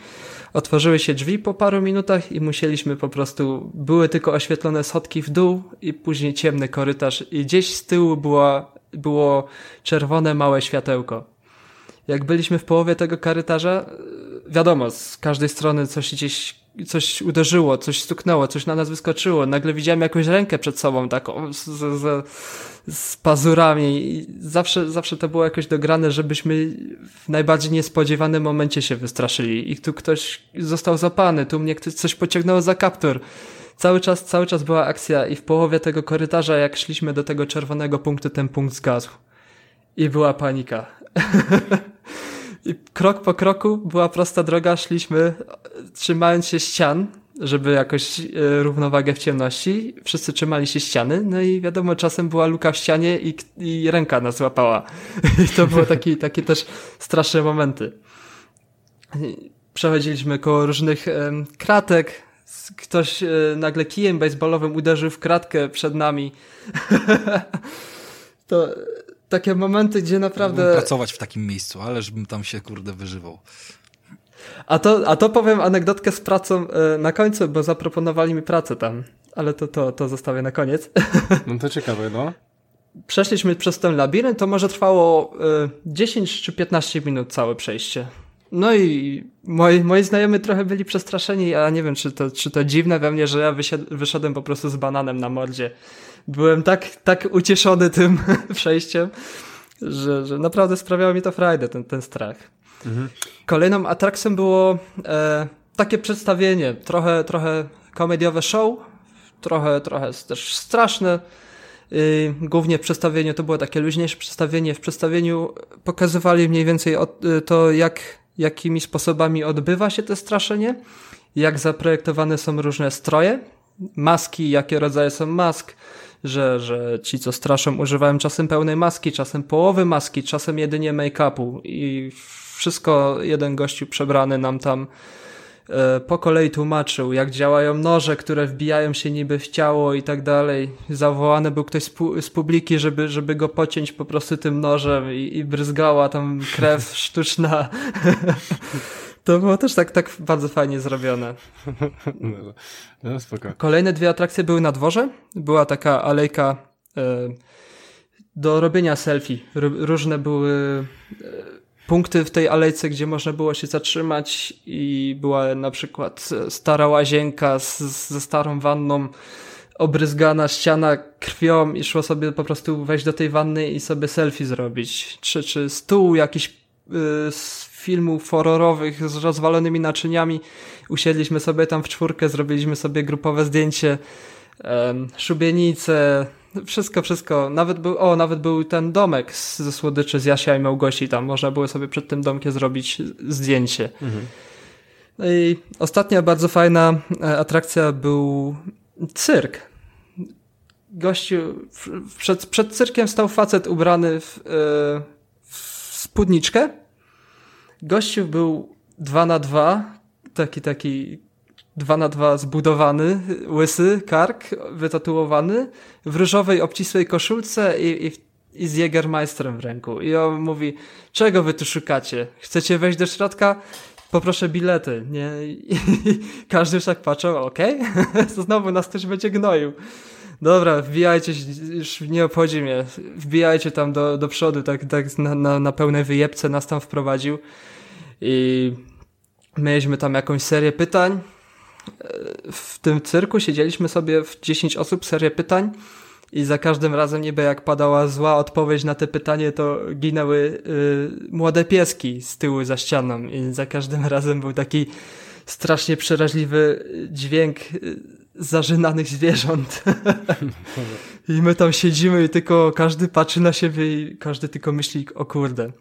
[0.53, 5.31] Otworzyły się drzwi po paru minutach i musieliśmy po prostu, były tylko oświetlone schodki w
[5.31, 9.47] dół i później ciemny korytarz i gdzieś z tyłu była, było
[9.83, 11.25] czerwone małe światełko.
[12.09, 13.87] Jak byliśmy w połowie tego korytarza,
[14.49, 19.47] wiadomo, z każdej strony coś gdzieś coś uderzyło, coś stuknęło, coś na nas wyskoczyło.
[19.47, 22.27] Nagle widziałem jakąś rękę przed sobą, taką z, z,
[22.89, 24.11] z pazurami.
[24.11, 26.77] I zawsze, zawsze to było jakoś dograne, żebyśmy
[27.25, 29.73] w najbardziej niespodziewanym momencie się wystraszyli.
[29.73, 33.21] I tu ktoś został zapany, tu mnie ktoś coś pociągnęło za kaptur.
[33.77, 37.47] Cały czas, cały czas była akcja i w połowie tego korytarza, jak szliśmy do tego
[37.47, 39.11] czerwonego punktu, ten punkt zgasł.
[39.97, 40.87] I była panika.
[42.67, 45.35] I krok po kroku była prosta droga, szliśmy
[45.95, 47.07] trzymając się ścian,
[47.41, 49.95] żeby jakoś e, równowagę w ciemności.
[50.05, 54.21] Wszyscy trzymali się ściany, no i wiadomo, czasem była luka w ścianie i, i ręka
[54.21, 54.83] nas łapała.
[55.45, 56.67] I to były takie, takie też
[56.99, 57.93] straszne momenty.
[59.75, 61.07] Przechodziliśmy koło różnych
[61.59, 62.23] kratek,
[62.77, 66.33] ktoś e, nagle kijem baseballowym uderzył w kratkę przed nami.
[68.49, 68.69] to
[69.29, 70.63] takie momenty, gdzie naprawdę...
[70.63, 73.39] Mógłbym pracować w takim miejscu, ale żebym tam się, kurde, wyżywał.
[74.67, 78.77] A to, a to powiem anegdotkę z pracą e, na końcu, bo zaproponowali mi pracę
[78.77, 79.03] tam,
[79.37, 80.91] ale to, to, to zostawię na koniec.
[81.47, 82.33] No to ciekawe, no.
[83.07, 85.35] Przeszliśmy przez ten labirynt, to może trwało
[85.87, 88.07] 10 e, czy 15 minut całe przejście.
[88.53, 92.65] No i moi, moi znajomi trochę byli przestraszeni, a nie wiem, czy to, czy to
[92.65, 93.55] dziwne we mnie, że ja
[93.91, 95.71] wyszedłem po prostu z bananem na mordzie.
[96.29, 98.19] Byłem tak, tak ucieszony tym
[98.55, 99.09] przejściem,
[99.83, 102.37] że, że naprawdę sprawiało mi to frajdę, ten, ten strach.
[102.87, 103.09] Mhm.
[103.47, 105.47] Kolejną atrakcją było e,
[105.77, 107.65] takie przedstawienie, trochę, trochę
[107.95, 108.79] komediowe show,
[109.41, 111.21] trochę, trochę też straszne.
[111.91, 114.75] Yy, głównie w przedstawieniu to było takie luźniejsze przedstawienie.
[114.75, 115.55] W przedstawieniu
[115.85, 116.97] pokazywali mniej więcej
[117.47, 118.01] to, jak
[118.39, 120.75] jakimi sposobami odbywa się to straszenie,
[121.37, 123.39] jak zaprojektowane są różne stroje,
[123.97, 125.75] maski, jakie rodzaje są mask,
[126.29, 131.61] że, że ci, co straszą, używają czasem pełnej maski, czasem połowy maski, czasem jedynie make-upu
[131.65, 132.11] i
[132.57, 134.87] wszystko jeden gościu przebrany nam tam
[135.69, 140.23] e, po kolei tłumaczył, jak działają noże, które wbijają się niby w ciało i tak
[140.23, 140.71] dalej.
[140.91, 145.37] Zawołany był ktoś z, z publiki, żeby, żeby go pociąć po prostu tym nożem i,
[145.37, 147.69] i bryzgała tam krew sztuczna.
[149.27, 151.35] To było też tak, tak bardzo fajnie zrobione.
[152.21, 152.55] No,
[153.03, 153.49] no spoko.
[153.57, 155.09] Kolejne dwie atrakcje były na dworze.
[155.35, 156.57] Była taka alejka
[156.97, 157.29] e,
[158.37, 159.39] do robienia selfie.
[159.57, 160.85] R różne były
[161.23, 161.27] e,
[161.87, 167.59] punkty w tej alejce, gdzie można było się zatrzymać i była na przykład stara łazienka
[167.59, 169.09] z, ze starą wanną,
[169.79, 174.47] obryzgana ściana krwią i szło sobie po prostu wejść do tej wanny i sobie selfie
[174.47, 175.19] zrobić.
[175.21, 176.53] Czy, czy stół jakiś y,
[177.31, 180.41] z filmów horrorowych z rozwalonymi naczyniami.
[180.89, 183.99] Usiedliśmy sobie tam w czwórkę, zrobiliśmy sobie grupowe zdjęcie,
[184.65, 186.27] um, szubienice,
[186.65, 187.51] wszystko, wszystko.
[187.51, 191.25] Nawet był, o, nawet był ten domek z, ze słodyczy z Jasia i Małgosi, tam
[191.25, 193.89] można było sobie przed tym domkiem zrobić zdjęcie.
[194.03, 194.27] Mhm.
[195.19, 198.57] No i ostatnia bardzo fajna e, atrakcja był
[199.15, 199.61] cyrk.
[200.91, 201.37] Gościu,
[202.19, 204.41] przed, przed cyrkiem stał facet ubrany w, e,
[205.43, 205.57] w
[205.93, 206.86] spódniczkę.
[207.87, 208.69] Gościu był
[208.99, 209.85] dwa na dwa,
[210.35, 211.19] taki, taki
[211.77, 215.71] dwa na dwa zbudowany, łysy, kark, wytatuowany,
[216.07, 218.13] w różowej, obcisłej koszulce i, i,
[218.55, 220.01] i z Jägermeisterem w ręku.
[220.01, 220.75] I on mówi,
[221.13, 222.27] czego wy tu szukacie?
[222.41, 223.61] Chcecie wejść do środka?
[224.11, 225.31] Poproszę bilety, nie?
[225.45, 225.79] I,
[226.49, 227.81] każdy już tak patrzył, okej,
[228.11, 228.45] okay?
[228.45, 229.73] znowu nas ktoś będzie gnoił.
[230.43, 231.33] Dobra, wbijajcie,
[231.71, 232.85] już nie obchodzi mnie,
[233.17, 237.39] wbijajcie tam do, do przodu, tak, tak na, na, na pełnej wyjebce nas tam wprowadził.
[238.21, 238.73] I
[239.59, 241.21] mieliśmy tam jakąś serię pytań,
[242.53, 245.71] w tym cyrku siedzieliśmy sobie w 10 osób, serię pytań
[246.33, 250.63] i za każdym razem niby jak padała zła odpowiedź na te pytanie, to ginęły
[251.27, 254.87] y, młode pieski z tyłu za ścianą i za każdym razem był taki
[255.47, 258.01] strasznie przeraźliwy dźwięk y,
[258.35, 259.85] zażynanych zwierząt.
[261.29, 265.25] I my tam siedzimy i tylko każdy patrzy na siebie i każdy tylko myśli, o
[265.25, 265.73] kurde.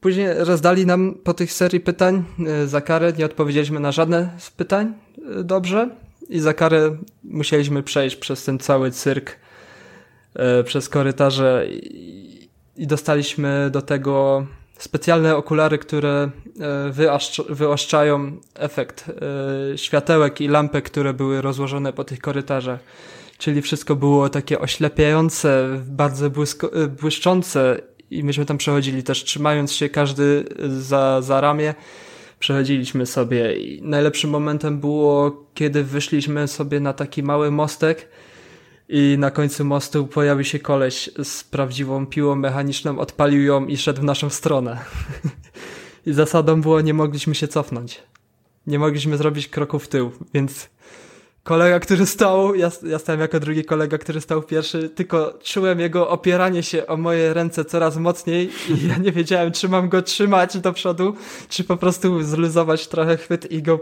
[0.00, 4.50] Później rozdali nam po tych serii pytań e, za karę, nie odpowiedzieliśmy na żadne z
[4.50, 4.94] pytań
[5.40, 5.90] e, dobrze
[6.28, 9.36] i za karę musieliśmy przejść przez ten cały cyrk,
[10.34, 14.46] e, przez korytarze i, dostaliśmy do tego
[14.78, 16.30] specjalne okulary, które
[17.48, 19.10] wyoszczają efekt
[19.76, 22.80] światełek i lampek, które były rozłożone po tych korytarzach.
[23.38, 26.70] Czyli wszystko było takie oślepiające, bardzo błysko,
[27.00, 27.80] błyszczące
[28.18, 30.44] i myśmy tam przechodzili też trzymając się każdy
[30.78, 31.74] za, za ramię.
[32.38, 38.08] Przechodziliśmy sobie i najlepszym momentem było, kiedy wyszliśmy sobie na taki mały mostek
[38.88, 44.00] i na końcu mostu pojawił się koleś z prawdziwą piłą mechaniczną, odpalił ją i szedł
[44.00, 44.78] w naszą stronę.
[46.06, 48.02] I zasadą było, nie mogliśmy się cofnąć.
[48.66, 50.68] nie mogliśmy zrobić kroku w tył, więc
[51.44, 56.08] kolega, który stał, ja, ja stałem jako drugi kolega, który stał pierwszy, tylko czułem jego
[56.08, 60.58] opieranie się o moje ręce coraz mocniej i ja nie wiedziałem, czy mam go trzymać
[60.58, 61.14] do przodu,
[61.48, 63.80] czy po prostu zluzować trochę chwyt i go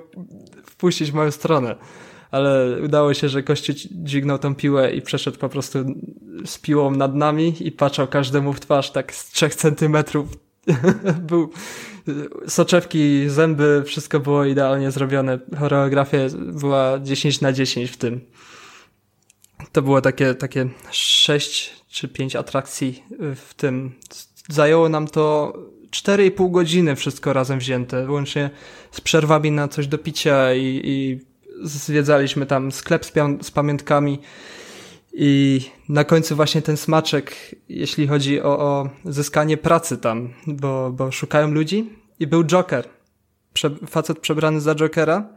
[0.65, 1.77] wpuścić w moją stronę.
[2.31, 5.79] Ale udało się, że kościół dźwignął tą piłę i przeszedł po prostu
[6.45, 10.29] z piłą nad nami i patrzał każdemu w twarz tak z trzech centymetrów.
[11.29, 11.51] Był
[12.49, 15.39] soczewki, zęby, wszystko było idealnie zrobione.
[15.59, 18.21] Choreografia była 10 na 10 w tym.
[19.73, 23.03] To było takie, takie 6 czy 5 atrakcji
[23.37, 23.93] w tym.
[24.49, 25.53] Zajęło nam to
[25.91, 28.51] 4,5 godziny wszystko razem wzięte, łącznie
[28.91, 31.21] z przerwami na coś do picia i, i
[31.63, 34.19] zwiedzaliśmy tam sklep z, z pamiątkami
[35.13, 37.37] i na końcu właśnie ten smaczek,
[37.69, 41.91] jeśli chodzi o, o zyskanie pracy tam, bo, bo szukają ludzi
[42.21, 42.89] i był Joker,
[43.53, 45.29] Prze facet przebrany za Jokera,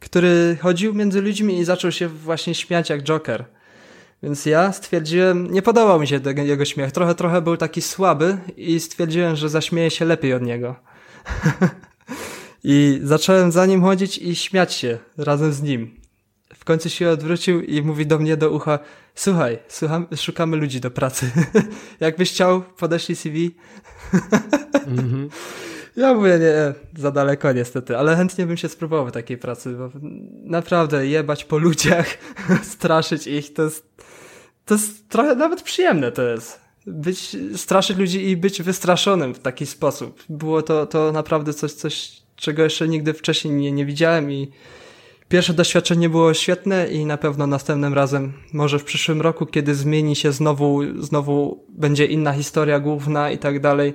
[0.00, 3.44] który chodził między ludźmi i zaczął się właśnie śmiać jak Joker.
[4.22, 8.38] Więc ja stwierdziłem, nie podobał mi się tego, jego śmiech, trochę, trochę był taki słaby
[8.56, 10.76] i stwierdziłem, że zaśmieję się lepiej od niego.
[12.64, 16.00] I zacząłem za nim chodzić i śmiać się razem z nim.
[16.54, 18.78] W końcu się odwrócił i mówi do mnie do ucha,
[19.18, 21.30] słuchaj, słucham, szukamy ludzi do pracy.
[22.00, 23.54] Jakbyś chciał, podeślij CV.
[24.86, 25.28] mm -hmm.
[25.96, 29.90] Ja mówię, nie, za daleko niestety, ale chętnie bym się spróbował takiej pracy, bo
[30.44, 32.06] naprawdę jebać po ludziach,
[32.74, 33.86] straszyć ich, to jest,
[34.64, 36.60] to jest trochę nawet przyjemne to jest.
[36.86, 40.24] Być, straszyć ludzi i być wystraszonym w taki sposób.
[40.28, 44.52] Było to, to naprawdę coś, coś, czego jeszcze nigdy wcześniej nie, nie widziałem i
[45.28, 50.16] pierwsze doświadczenie było świetne i na pewno następnym razem, może w przyszłym roku, kiedy zmieni
[50.16, 53.94] się znowu, znowu będzie inna historia główna i tak dalej,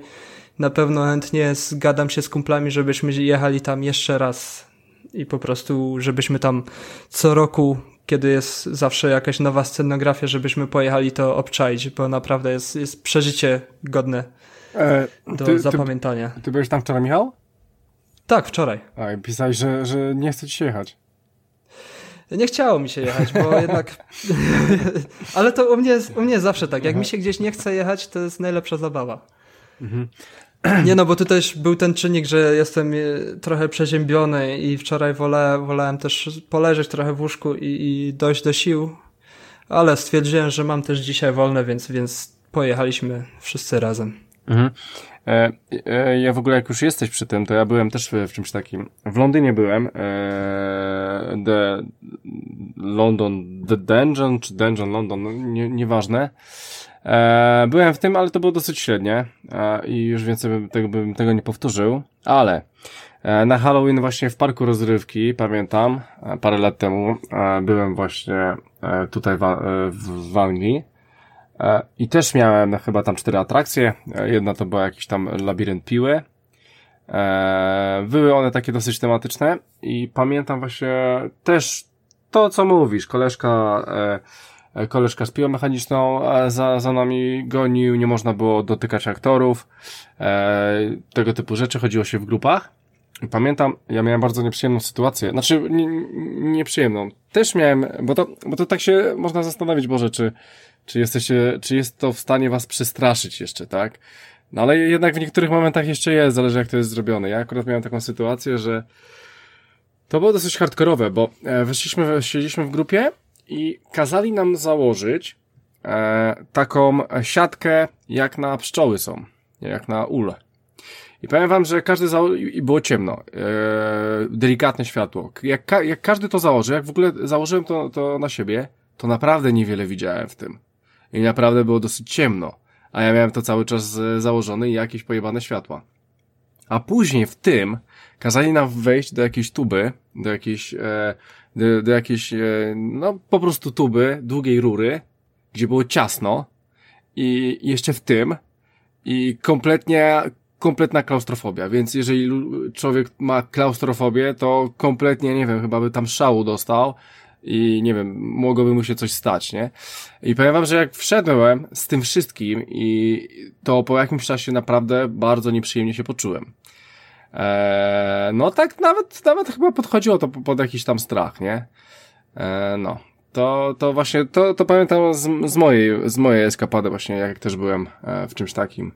[0.58, 4.66] na pewno chętnie zgadam się z kumplami, żebyśmy jechali tam jeszcze raz
[5.14, 6.62] i po prostu, żebyśmy tam
[7.08, 7.76] co roku,
[8.06, 13.60] kiedy jest zawsze jakaś nowa scenografia, żebyśmy pojechali to obczaić, bo naprawdę jest, jest przeżycie
[13.84, 14.24] godne
[14.74, 16.28] e, do ty, zapamiętania.
[16.28, 17.32] Ty, ty byłeś tam wczoraj, Michał?
[18.26, 18.80] Tak, wczoraj.
[18.96, 21.03] A, pisałeś, że, że nie chce ci się jechać.
[22.30, 24.04] Nie chciało mi się jechać, bo jednak.
[25.34, 26.84] Ale to u mnie, jest, u mnie zawsze tak.
[26.84, 29.26] Jak mi się gdzieś nie chce jechać, to jest najlepsza zabawa.
[29.80, 30.08] Mhm.
[30.84, 32.96] Nie no, bo tu też był ten czynnik, że jestem e,
[33.40, 38.52] trochę przeziębiony i wczoraj wolałem, wolałem też poleżeć trochę w łóżku i, i dojść do
[38.52, 38.96] sił,
[39.68, 44.20] ale stwierdziłem, że mam też dzisiaj wolne, więc, więc pojechaliśmy wszyscy razem.
[44.46, 44.70] Mhm.
[45.26, 45.52] E,
[45.86, 48.32] e, ja w ogóle jak już jesteś przy tym, to ja byłem też w, w
[48.32, 48.90] czymś takim.
[49.06, 49.86] W Londynie byłem.
[49.86, 49.90] E,
[51.44, 51.82] the
[52.76, 56.30] London, The Dungeon, czy Dungeon London, no, nie, nieważne.
[57.04, 60.88] E, byłem w tym, ale to było dosyć średnie e, i już więcej bym tego,
[60.88, 62.62] bym tego nie powtórzył, ale
[63.22, 68.56] e, na Halloween właśnie w parku rozrywki, pamiętam, e, parę lat temu e, byłem właśnie
[68.82, 69.40] e, tutaj w,
[69.90, 70.93] w, w Anglii
[71.98, 73.92] i też miałem chyba tam cztery atrakcje.
[74.24, 76.22] Jedna to była jakiś tam labirynt piły.
[78.08, 81.84] Były one takie dosyć tematyczne i pamiętam właśnie też
[82.30, 83.82] to, co mówisz, koleżka
[84.74, 89.68] E, koleżka z piłą mechaniczną za, za nami gonił, nie można było dotykać aktorów,
[90.20, 92.72] e, tego typu rzeczy, chodziło się w grupach.
[93.30, 95.86] Pamiętam, ja miałem bardzo nieprzyjemną sytuację, znaczy nie,
[96.40, 97.08] nieprzyjemną.
[97.32, 100.32] Też miałem, bo to, bo to tak się można zastanowić, Boże, czy,
[100.86, 103.98] czy jesteście, czy jest to w stanie was przestraszyć jeszcze, tak?
[104.52, 107.28] No ale jednak w niektórych momentach jeszcze jest, zależy jak to jest zrobione.
[107.28, 108.84] Ja akurat miałem taką sytuację, że
[110.08, 113.10] to było dosyć hardkorowe, bo e, wyszliśmy, siedzieliśmy w grupie
[113.48, 115.36] i kazali nam założyć
[115.84, 119.24] e, taką siatkę, jak na pszczoły są,
[119.60, 120.34] jak na ule.
[121.22, 123.22] I powiem wam, że każdy założył, i było ciemno, e,
[124.30, 125.32] delikatne światło.
[125.42, 129.06] Jak, ka jak każdy to założy, jak w ogóle założyłem to, to na siebie, to
[129.06, 130.58] naprawdę niewiele widziałem w tym.
[131.14, 132.54] I naprawdę było dosyć ciemno.
[132.92, 135.82] A ja miałem to cały czas założone i jakieś pojebane światła.
[136.68, 137.78] A później w tym
[138.18, 141.14] kazali nam wejść do jakiejś tuby, do jakiejś e,
[141.56, 142.38] do, do jakiejś, e,
[142.76, 145.00] no po prostu tuby, długiej rury,
[145.52, 146.46] gdzie było ciasno
[147.16, 148.36] i jeszcze w tym
[149.04, 150.22] i kompletnie,
[150.58, 152.30] kompletna klaustrofobia, więc jeżeli
[152.72, 156.94] człowiek ma klaustrofobię, to kompletnie, nie wiem, chyba by tam szału dostał
[157.44, 159.70] i nie wiem, mogłoby mu się coś stać, nie?
[160.22, 163.28] I powiem wam, że jak wszedłem z tym wszystkim i
[163.64, 166.52] to po jakimś czasie naprawdę bardzo nieprzyjemnie się poczułem.
[167.32, 171.66] Eee, no tak nawet, nawet chyba podchodziło to pod jakiś tam strach, nie?
[172.36, 172.98] Eee, no.
[173.32, 177.56] To, to właśnie, to, to pamiętam z, z mojej, z mojej eskapady właśnie, jak też
[177.56, 178.92] byłem e, w czymś takim.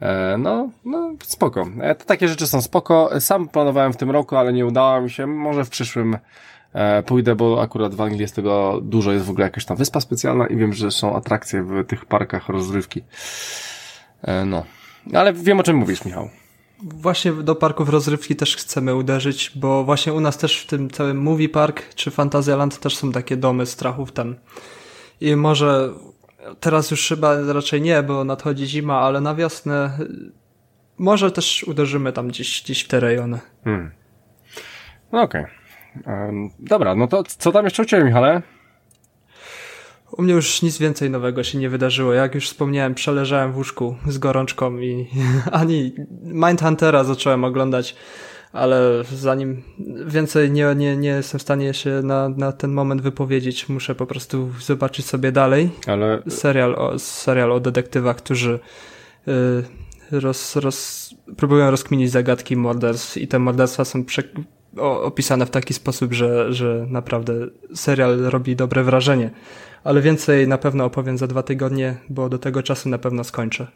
[0.00, 1.66] E, no, no, spoko.
[1.80, 3.20] E, takie rzeczy są spoko.
[3.20, 5.26] Sam planowałem w tym roku, ale nie udało mi się.
[5.26, 6.18] Może w przyszłym
[7.06, 9.12] pójdę, bo akurat w Anglii jest tego dużo.
[9.12, 12.48] Jest w ogóle jakaś tam wyspa specjalna i wiem, że są atrakcje w tych parkach
[12.48, 13.02] rozrywki.
[14.22, 14.64] E, no.
[15.14, 16.30] Ale wiem, o czym mówisz, Michał.
[16.82, 21.22] Właśnie do parków rozrywki też chcemy uderzyć, bo właśnie u nas też w tym całym
[21.22, 24.36] Movie Park czy Fantasyland też są takie domy strachów tam.
[25.20, 25.92] I może
[26.60, 29.98] teraz już chyba raczej nie, bo nadchodzi zima, ale na wiosnę
[30.98, 33.38] może też uderzymy tam gdzieś, gdzieś w te rejony.
[33.64, 33.90] Hmm.
[35.12, 35.42] No okej.
[35.42, 35.65] Okay.
[36.58, 38.42] Dobra, no to co tam jeszcze u Ciebie, Michale?
[40.12, 42.12] U mnie już nic więcej nowego się nie wydarzyło.
[42.12, 45.06] Jak już wspomniałem, przeleżałem w łóżku z gorączką i
[45.52, 45.92] ani
[46.22, 47.96] Mindhuntera zacząłem oglądać,
[48.52, 49.62] ale zanim
[50.06, 54.06] więcej nie, nie, nie jestem w stanie się na, na ten moment wypowiedzieć, muszę po
[54.06, 55.70] prostu zobaczyć sobie dalej.
[55.86, 56.22] Ale...
[56.28, 58.58] Serial o, serial o detektywach, którzy
[59.26, 64.22] yy, roz, roz, próbują rozkminić zagadki morderstw i te morderstwa są prze,
[64.78, 67.32] opisane w taki sposób, że, że naprawdę
[67.74, 69.30] serial robi dobre wrażenie
[69.86, 73.66] ale więcej na pewno opowiem za dwa tygodnie, bo do tego czasu na pewno skończę.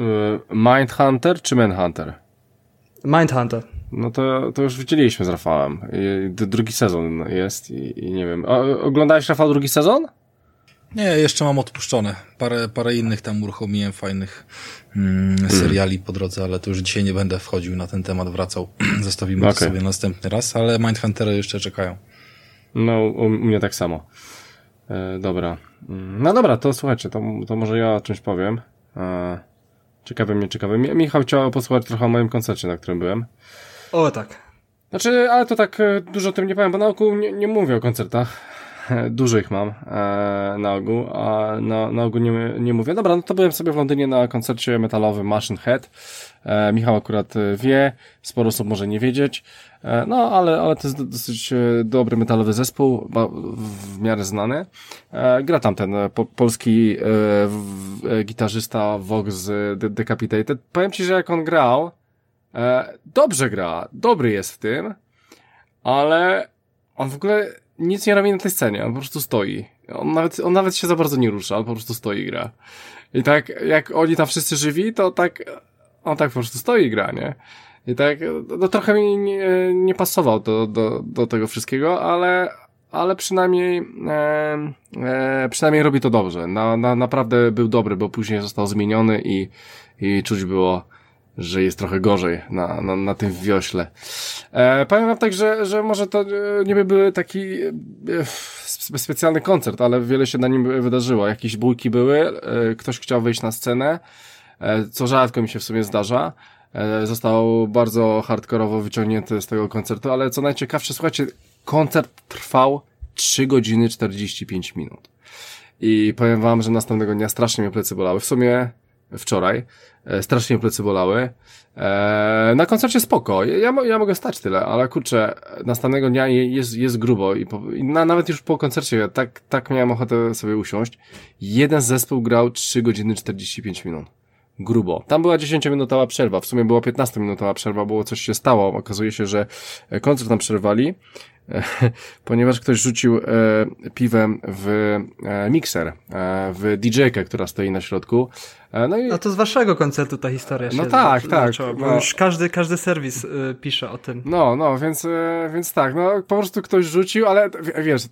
[0.00, 0.02] Y,
[0.50, 2.12] Mindhunter czy Manhunter?
[3.04, 3.62] Mindhunter.
[3.92, 5.80] No to, to już widzieliśmy z Rafałem.
[6.30, 8.44] drugi sezon jest i, i nie wiem.
[8.48, 10.06] O, oglądałeś Rafał drugi sezon?
[10.94, 12.14] Nie, jeszcze mam odpuszczone.
[12.38, 14.46] Parę, parę innych tam uruchomiłem fajnych
[14.96, 18.68] mm, seriali po drodze, ale to już dzisiaj nie będę wchodził na ten temat, wracał.
[19.02, 19.54] Zostawimy okay.
[19.54, 21.96] to sobie następny raz, ale Mindhuntery jeszcze czekają.
[22.74, 24.06] No, u mnie tak samo.
[24.90, 25.56] E, dobra.
[25.88, 28.60] Mm, no dobra, to słuchajcie, to, to może ja o czymś powiem.
[28.96, 29.38] E,
[30.04, 30.78] ciekawe mnie, ciekawe.
[30.78, 33.24] Michał chciał posłuchać trochę o moim koncercie, na którym byłem.
[33.92, 34.38] O, tak.
[34.90, 37.48] Znaczy, ale to tak e, dużo o tym nie powiem, bo na ogół nie, nie
[37.48, 38.50] mówię o koncertach.
[39.10, 42.94] Dużo ich mam e, na ogół, a na, na ogół nie, nie mówię.
[42.94, 45.90] Dobra, no to byłem sobie w Londynie na koncercie metalowym Machine Head.
[46.44, 49.44] E, Michał akurat wie, sporo osób może nie wiedzieć.
[49.84, 53.10] E, no, ale, ale to jest dosyć e, dobry metalowy zespół,
[53.66, 54.66] w miarę znany.
[55.12, 56.96] E, gra tam ten po, polski
[58.24, 60.58] gitarzysta Vox z Decapitated.
[60.72, 61.90] Powiem ci, że jak on grał,
[63.14, 64.94] dobrze gra, dobry jest w tym,
[65.82, 66.48] ale
[66.96, 67.46] on w ogóle
[67.80, 69.64] nic nie robi na tej scenie, on po prostu stoi.
[69.92, 72.50] On nawet, on nawet się za bardzo nie rusza, on po prostu stoi i gra.
[73.14, 75.42] I tak, jak oni tam wszyscy żywi, to tak,
[76.04, 77.34] on tak po prostu stoi i gra, nie?
[77.86, 78.18] I tak,
[78.58, 82.48] no trochę mi nie, nie pasował do, do, do tego wszystkiego, ale,
[82.92, 86.46] ale przynajmniej, e, e, przynajmniej robi to dobrze.
[86.46, 89.48] Na, na, naprawdę był dobry, bo później został zmieniony i,
[90.00, 90.84] i czuć było,
[91.40, 93.86] że jest trochę gorzej na, na, na tym wiośle.
[94.52, 96.24] E, powiem wam tak, że, że może to e,
[96.66, 101.26] nie by był taki e, specjalny koncert, ale wiele się na nim wydarzyło.
[101.28, 103.98] Jakieś bójki były, e, ktoś chciał wyjść na scenę,
[104.60, 106.32] e, co rzadko mi się w sumie zdarza.
[106.74, 111.26] E, został bardzo hardkorowo wyciągnięty z tego koncertu, ale co najciekawsze, słuchajcie,
[111.64, 112.82] koncert trwał
[113.14, 115.08] 3 godziny 45 minut.
[115.80, 118.20] I powiem wam, że następnego dnia strasznie mnie plecy bolały.
[118.20, 118.70] W sumie
[119.18, 119.64] wczoraj
[120.20, 121.28] strasznie mnie plecy bolały.
[121.76, 123.44] E, na koncercie spoko.
[123.44, 125.34] Ja, ja mogę stać tyle, ale kurczę,
[125.64, 129.70] następnego dnia jest, jest grubo i, po, i na, nawet już po koncercie tak, tak
[129.70, 130.98] miałem ochotę sobie usiąść.
[131.40, 134.19] Jeden zespół grał 3 godziny 45 minut
[134.60, 135.04] grubo.
[135.06, 138.76] Tam była 10-minutowa przerwa, w sumie była 15-minutowa przerwa, było coś się stało.
[138.76, 139.46] Okazuje się, że
[139.90, 140.94] e, koncert nam przerwali,
[141.48, 141.62] e,
[142.24, 143.20] ponieważ ktoś rzucił e,
[143.94, 144.68] piwem w
[145.24, 145.92] e, mikser, e,
[146.54, 148.28] w DJ-kę, która stoi na środku.
[148.72, 149.06] E, no, i...
[149.06, 151.46] no to z waszego koncertu ta historia no się No tak, tak.
[151.46, 151.94] Zaczęła, bo no.
[151.94, 153.26] już każdy, każdy serwis
[153.60, 154.22] pisze o tym.
[154.24, 155.06] No, no, więc,
[155.54, 158.02] więc tak, no po prostu ktoś rzucił, ale wiesz,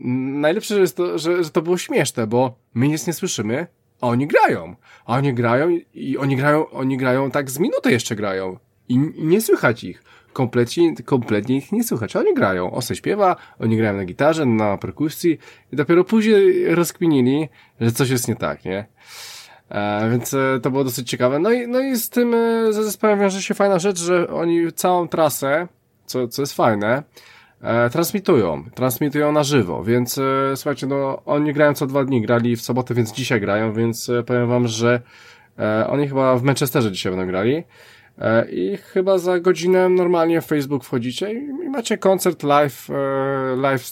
[0.00, 3.66] najlepsze jest to, że, że to było śmieszne, bo my nic nie słyszymy,
[4.00, 4.76] a oni grają.
[5.06, 8.58] A oni grają i, oni grają, oni grają tak z minuty jeszcze grają.
[8.88, 10.02] I, i nie słychać ich.
[10.32, 12.16] Kompletnie, kompletnie ich nie słychać.
[12.16, 12.72] Oni grają.
[12.72, 15.38] Ose śpiewa, oni grają na gitarze, na perkusji
[15.72, 17.48] i dopiero później rozkminili,
[17.80, 18.86] że coś jest nie tak, nie?
[19.68, 21.38] E, więc e, to było dosyć ciekawe.
[21.38, 24.72] No i, no i z tym e, ze zespołem wiąże się fajna rzecz, że oni
[24.72, 25.68] całą trasę,
[26.06, 27.02] co, co jest fajne,
[27.64, 32.56] e, transmitują, transmitują na żywo, więc e, słuchajcie, no oni grają co dwa dni, grali
[32.56, 35.00] w sobotę, więc dzisiaj grają, więc e, powiem wam, że
[35.88, 37.64] oni chyba w Manchesterze dzisiaj będą grali.
[38.50, 43.82] I chyba za godzinę normalnie w Facebook wchodzicie i, i macie koncert live, e, live,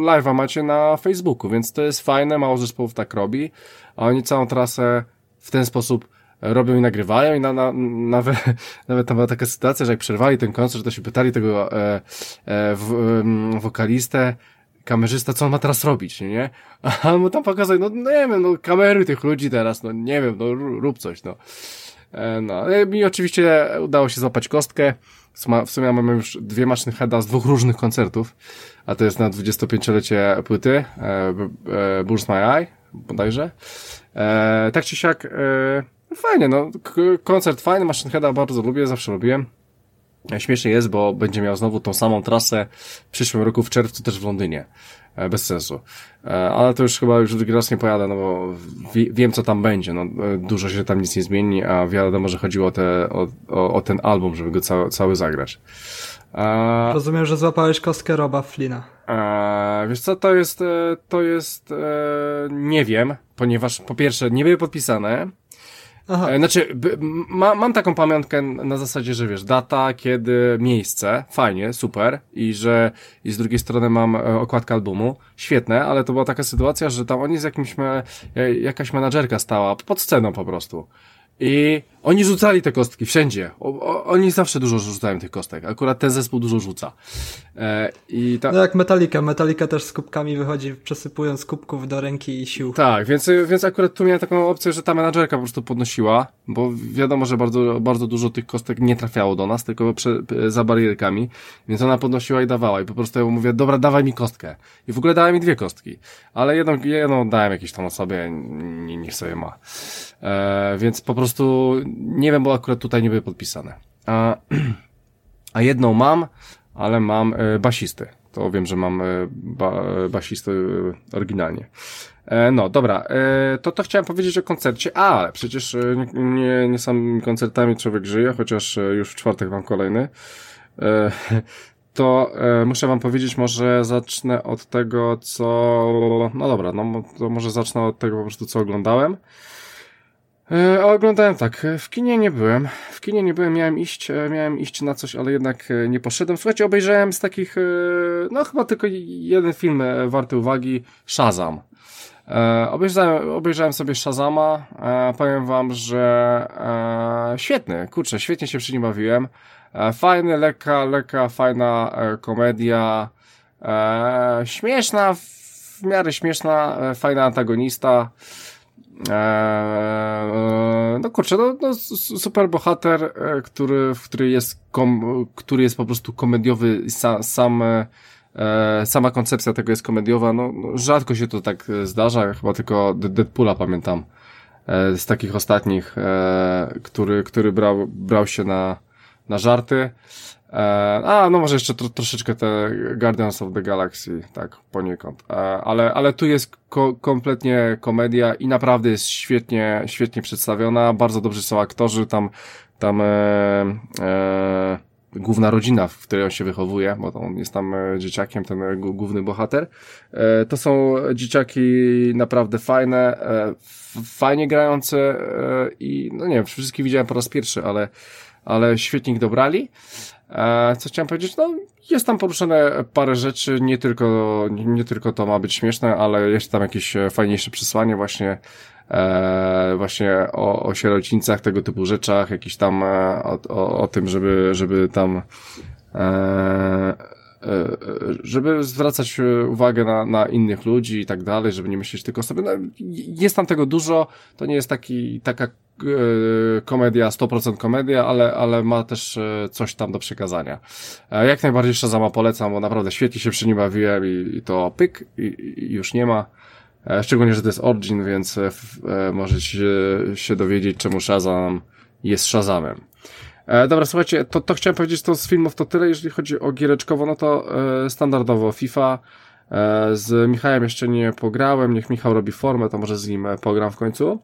[0.00, 3.50] live'a macie na Facebooku, więc to jest fajne, mało zespołów tak robi,
[3.96, 5.04] a oni całą trasę
[5.38, 6.08] w ten sposób
[6.52, 8.36] robią i nagrywają i na, na, nawet,
[8.88, 11.96] nawet tam była taka sytuacja, że jak przerwali ten koncert, to się pytali tego e,
[11.96, 12.00] e,
[12.76, 12.92] w,
[13.54, 14.34] e, wokalistę,
[14.84, 16.50] kamerzysta, co on ma teraz robić, nie?
[17.02, 20.22] A on mu tam pokazuje, no, nie wiem, no kamery tych ludzi teraz, no nie
[20.22, 21.36] wiem, no rób coś, no.
[22.12, 24.94] E, no, mi oczywiście udało się złapać kostkę.
[25.66, 28.36] W sumie mamy już dwie maszyny heada z dwóch różnych koncertów,
[28.86, 31.34] a to jest na 25-lecie płyty e,
[32.00, 33.50] e, Burst My Eye, bodajże.
[34.16, 35.30] E, tak czy siak, e,
[36.16, 36.70] fajnie, no,
[37.24, 39.46] koncert fajny, maszyn heada bardzo lubię, zawsze lubiłem.
[40.32, 42.66] E, śmiesznie jest, bo będzie miał znowu tą samą trasę
[43.06, 44.64] w przyszłym roku w czerwcu też w Londynie.
[45.16, 45.80] E, bez sensu.
[46.24, 48.54] E, ale to już chyba już drugi raz nie pojadę, no bo
[48.94, 49.92] wiem co tam będzie.
[49.92, 50.04] No,
[50.38, 54.00] dużo się tam nic nie zmieni, a wiadomo, że chodziło te, o, o, o ten
[54.02, 55.60] album, żeby go cały, cały zagrać.
[56.34, 58.82] E, Rozumiem, że złapałeś kostkę Roba Flina.
[59.08, 60.60] E, wiesz co, to jest,
[61.08, 61.76] to jest, e,
[62.50, 65.28] nie wiem, ponieważ po pierwsze nie były podpisane,
[66.08, 66.30] Aha.
[66.30, 66.76] E, znaczy,
[67.28, 72.90] ma, mam taką pamiątkę na zasadzie, że wiesz, data, kiedy, miejsce, fajnie, super, i że
[73.24, 77.04] i z drugiej strony mam e, okładkę albumu, świetne, ale to była taka sytuacja, że
[77.04, 78.02] tam oni z jakimś, me,
[78.60, 80.86] jakaś menadżerka stała pod sceną po prostu.
[81.40, 83.50] I oni rzucali te kostki wszędzie.
[83.60, 85.64] O, o, oni zawsze dużo rzucają tych kostek.
[85.64, 86.92] Akurat ten zespół dużo rzuca.
[87.56, 88.52] E, i ta...
[88.52, 89.22] No jak Metallica.
[89.22, 92.72] Metallica też z kubkami wychodzi, przesypując kubków do ręki i sił.
[92.72, 96.70] Tak, więc, więc akurat tu miałem taką opcję, że ta menadżerka po prostu podnosiła, bo
[96.92, 101.28] wiadomo, że bardzo, bardzo dużo tych kostek nie trafiało do nas, tylko prze, za barierkami,
[101.68, 102.80] więc ona podnosiła i dawała.
[102.80, 104.56] I po prostu ja mówię, dobra, dawaj mi kostkę.
[104.88, 105.98] I w ogóle dała mi dwie kostki.
[106.34, 109.58] Ale jedną, jedną dałem jakiejś tam osobie, nie, niech sobie ma.
[110.22, 113.74] E, więc po prostu nie wiem, bo akurat tutaj nie były podpisane.
[114.06, 114.36] A,
[115.54, 116.26] a jedną mam,
[116.74, 118.06] ale mam e, basisty.
[118.34, 120.50] To wiem, że mam e, ba, basisty
[121.12, 121.66] e, oryginalnie.
[122.26, 123.04] E, no, dobra,
[123.62, 128.04] to to chciałem powiedzieć o koncercie, a, ale przecież e, nie, nie samymi koncertami człowiek
[128.04, 130.08] żyje, chociaż już w czwartek mam kolejny.
[131.94, 132.32] To
[132.66, 136.28] muszę wam powiedzieć, może zacznę od tego, co...
[136.34, 139.16] No dobra, no to może zacznę od tego po prostu, co oglądałem.
[140.52, 142.68] E, oglądałem tak, w kinie nie byłem.
[142.90, 146.00] W kinie nie byłem, miałem iść, e, miałem iść na coś, ale jednak e, nie
[146.00, 146.36] poszedłem.
[146.36, 147.60] Słuchajcie, obejrzałem z takich, e,
[148.30, 151.60] no chyba tylko jeden film e, warty uwagi, Shazam.
[152.28, 156.46] E, obejrzałem, obejrzałem sobie Shazama, e, powiem wam, że
[157.34, 159.28] e, świetny, kurczę, świetnie się przy nim bawiłem.
[159.72, 163.08] E, fajny, lekka, lekka, fajna e, komedia,
[163.62, 168.10] e, śmieszna, w miarę śmieszna, e, fajna antagonista.
[169.10, 171.74] Eee, no kurczę, no, no
[172.18, 177.86] super bohater, e, który, który jest kom, który jest po prostu komediowy sam, sam e,
[178.84, 183.54] sama koncepcja tego jest komediowa, no, no, rzadko się to tak zdarza, chyba tylko Deadpoola
[183.54, 184.04] pamiętam
[184.66, 188.76] e, z takich ostatnich, e, który, który brał, brał się na,
[189.28, 189.90] na żarty.
[190.54, 195.24] E, a, no może jeszcze tro, troszeczkę te Guardians of the Galaxy, tak, poniekąd.
[195.30, 201.20] E, ale, ale tu jest ko kompletnie komedia i naprawdę jest świetnie, świetnie przedstawiona, bardzo
[201.20, 202.30] dobrzy są aktorzy, tam,
[202.78, 203.04] tam e,
[204.00, 204.78] e,
[205.16, 209.22] główna rodzina, w której on się wychowuje, bo on jest tam e, dzieciakiem, ten główny
[209.22, 209.66] bohater.
[210.12, 211.60] E, to są dzieciaki
[212.14, 213.18] naprawdę fajne,
[214.04, 215.16] fajnie grające
[215.80, 217.88] i no nie wiem, wszystkich widziałem po raz pierwszy, ale,
[218.44, 219.68] ale świetnie ich dobrali.
[220.30, 221.36] E, co chciałem powiedzieć?
[221.36, 221.54] No,
[221.90, 226.50] jest tam poruszone parę rzeczy, nie tylko, nie tylko to ma być śmieszne, ale jeszcze
[226.50, 228.38] tam jakieś fajniejsze przesłanie właśnie,
[228.90, 232.86] e, właśnie o, o sierocińcach, tego typu rzeczach, jakiś tam e,
[233.24, 235.22] o, o, o tym, żeby, żeby tam
[235.94, 237.14] e, e,
[238.22, 242.24] żeby zwracać uwagę na, na innych ludzi i tak dalej, żeby nie myśleć tylko o
[242.24, 242.42] sobie.
[242.42, 242.50] No,
[243.06, 245.48] jest tam tego dużo, to nie jest taki, taka
[245.82, 250.60] E, komedia, 100% komedia, ale, ale ma też e, coś tam do przekazania.
[251.10, 254.70] E, jak najbardziej Shazama polecam, bo naprawdę świetnie się przy nim bawiłem i, i to
[254.76, 256.26] pyk i, i, już nie ma.
[257.02, 258.38] Szczególnie, że to jest Origin, więc
[259.12, 259.58] możecie
[260.14, 261.60] się dowiedzieć, czemu Shazam
[262.04, 262.80] jest Shazamem.
[263.68, 267.06] Dobra, słuchajcie, to, to chciałem powiedzieć to z filmów to tyle, jeżeli chodzi o giereczkowo,
[267.06, 267.48] no to
[267.88, 268.98] standardowo FIFA,
[269.92, 273.76] z Michałem jeszcze nie pograłem, niech Michał robi formę, to może z nim pogram w
[273.76, 274.20] końcu.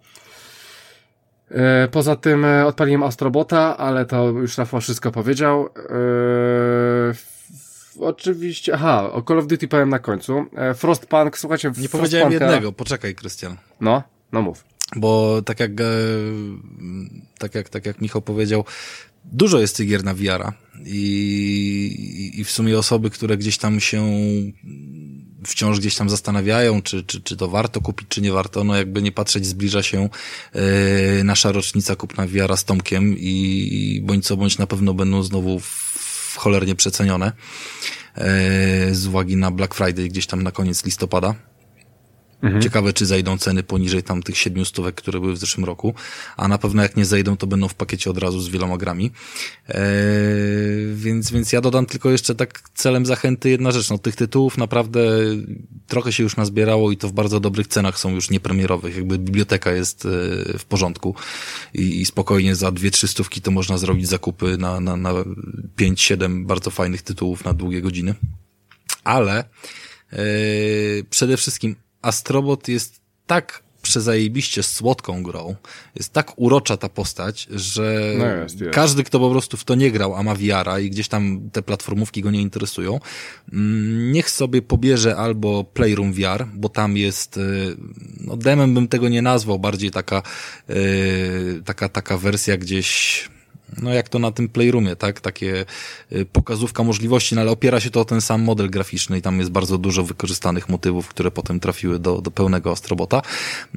[1.51, 5.69] E, poza tym e, odpaliłem Astrobota, ale to już Rafał wszystko powiedział.
[8.01, 10.45] Oczywiście, aha, o Call of Duty powiem na końcu.
[10.57, 13.57] E, Frostpunk, słuchajcie, Nie powiedziałem jednego, poczekaj, Krystian.
[13.81, 14.03] No,
[14.33, 14.70] no mów.
[14.97, 15.71] Bo tak jak,
[17.39, 18.65] tak jak, tak jak Michał powiedział,
[19.25, 20.53] dużo jest tych gier na VR-a
[20.85, 24.13] i, i w sumie osoby, które gdzieś tam się
[25.47, 29.03] wciąż gdzieś tam zastanawiają, czy, czy, czy to warto kupić, czy nie warto, no jakby
[29.03, 30.09] nie patrzeć, zbliża się
[30.55, 35.61] yy, nasza rocznica kupna wiara z Tomkiem i bądź co bądź na pewno będą znowu
[35.61, 37.33] w cholernie przecenione
[38.15, 41.35] e, z uwagi na Black Friday gdzieś tam na koniec listopada.
[42.43, 42.63] Mhm.
[42.63, 45.95] Ciekawe, czy zejdą ceny poniżej tam tych siedmiu stówek, które były w zeszłym roku,
[46.37, 49.11] a na pewno jak nie zejdą, to będą w pakiecie od razu z wieloma grami.
[49.69, 49.81] Eee,
[50.95, 55.01] więc, więc ja dodam tylko jeszcze tak celem zachęty jedna rzecz, no tych tytułów naprawdę
[55.87, 59.73] trochę się już nazbierało i to w bardzo dobrych cenach są już niepremierowych, jakby biblioteka
[59.73, 60.09] jest e,
[60.59, 61.15] w porządku
[61.75, 65.13] i, i spokojnie za dwie, trzy stówki to można zrobić zakupy na, na, na
[65.77, 68.15] pięć, siedem bardzo fajnych tytułów na długie godziny.
[69.05, 69.45] Ale
[70.13, 70.19] e,
[71.11, 75.57] przede wszystkim Astrobot jest tak przezajebiście słodką grą,
[75.95, 78.75] jest tak urocza ta postać, że no jest, jest.
[78.75, 81.63] każdy, kto po prostu w to nie grał, a ma wiara i gdzieś tam te
[81.63, 83.01] platformówki go nie interesują,
[83.53, 87.77] mm, niech sobie pobierze albo Playroom VR, bo tam jest, y,
[88.21, 90.23] no demem bym tego nie nazwał, bardziej taka,
[90.71, 93.29] y, taka, taka wersja gdzieś
[93.79, 95.21] no jak to na tym Playroomie, tak?
[95.21, 95.65] Takie
[96.13, 99.39] y, pokazówka możliwości, no ale opiera się to o ten sam model graficzny i tam
[99.39, 103.23] jest bardzo dużo wykorzystanych motywów, które potem trafiły do, do pełnego Astrobota.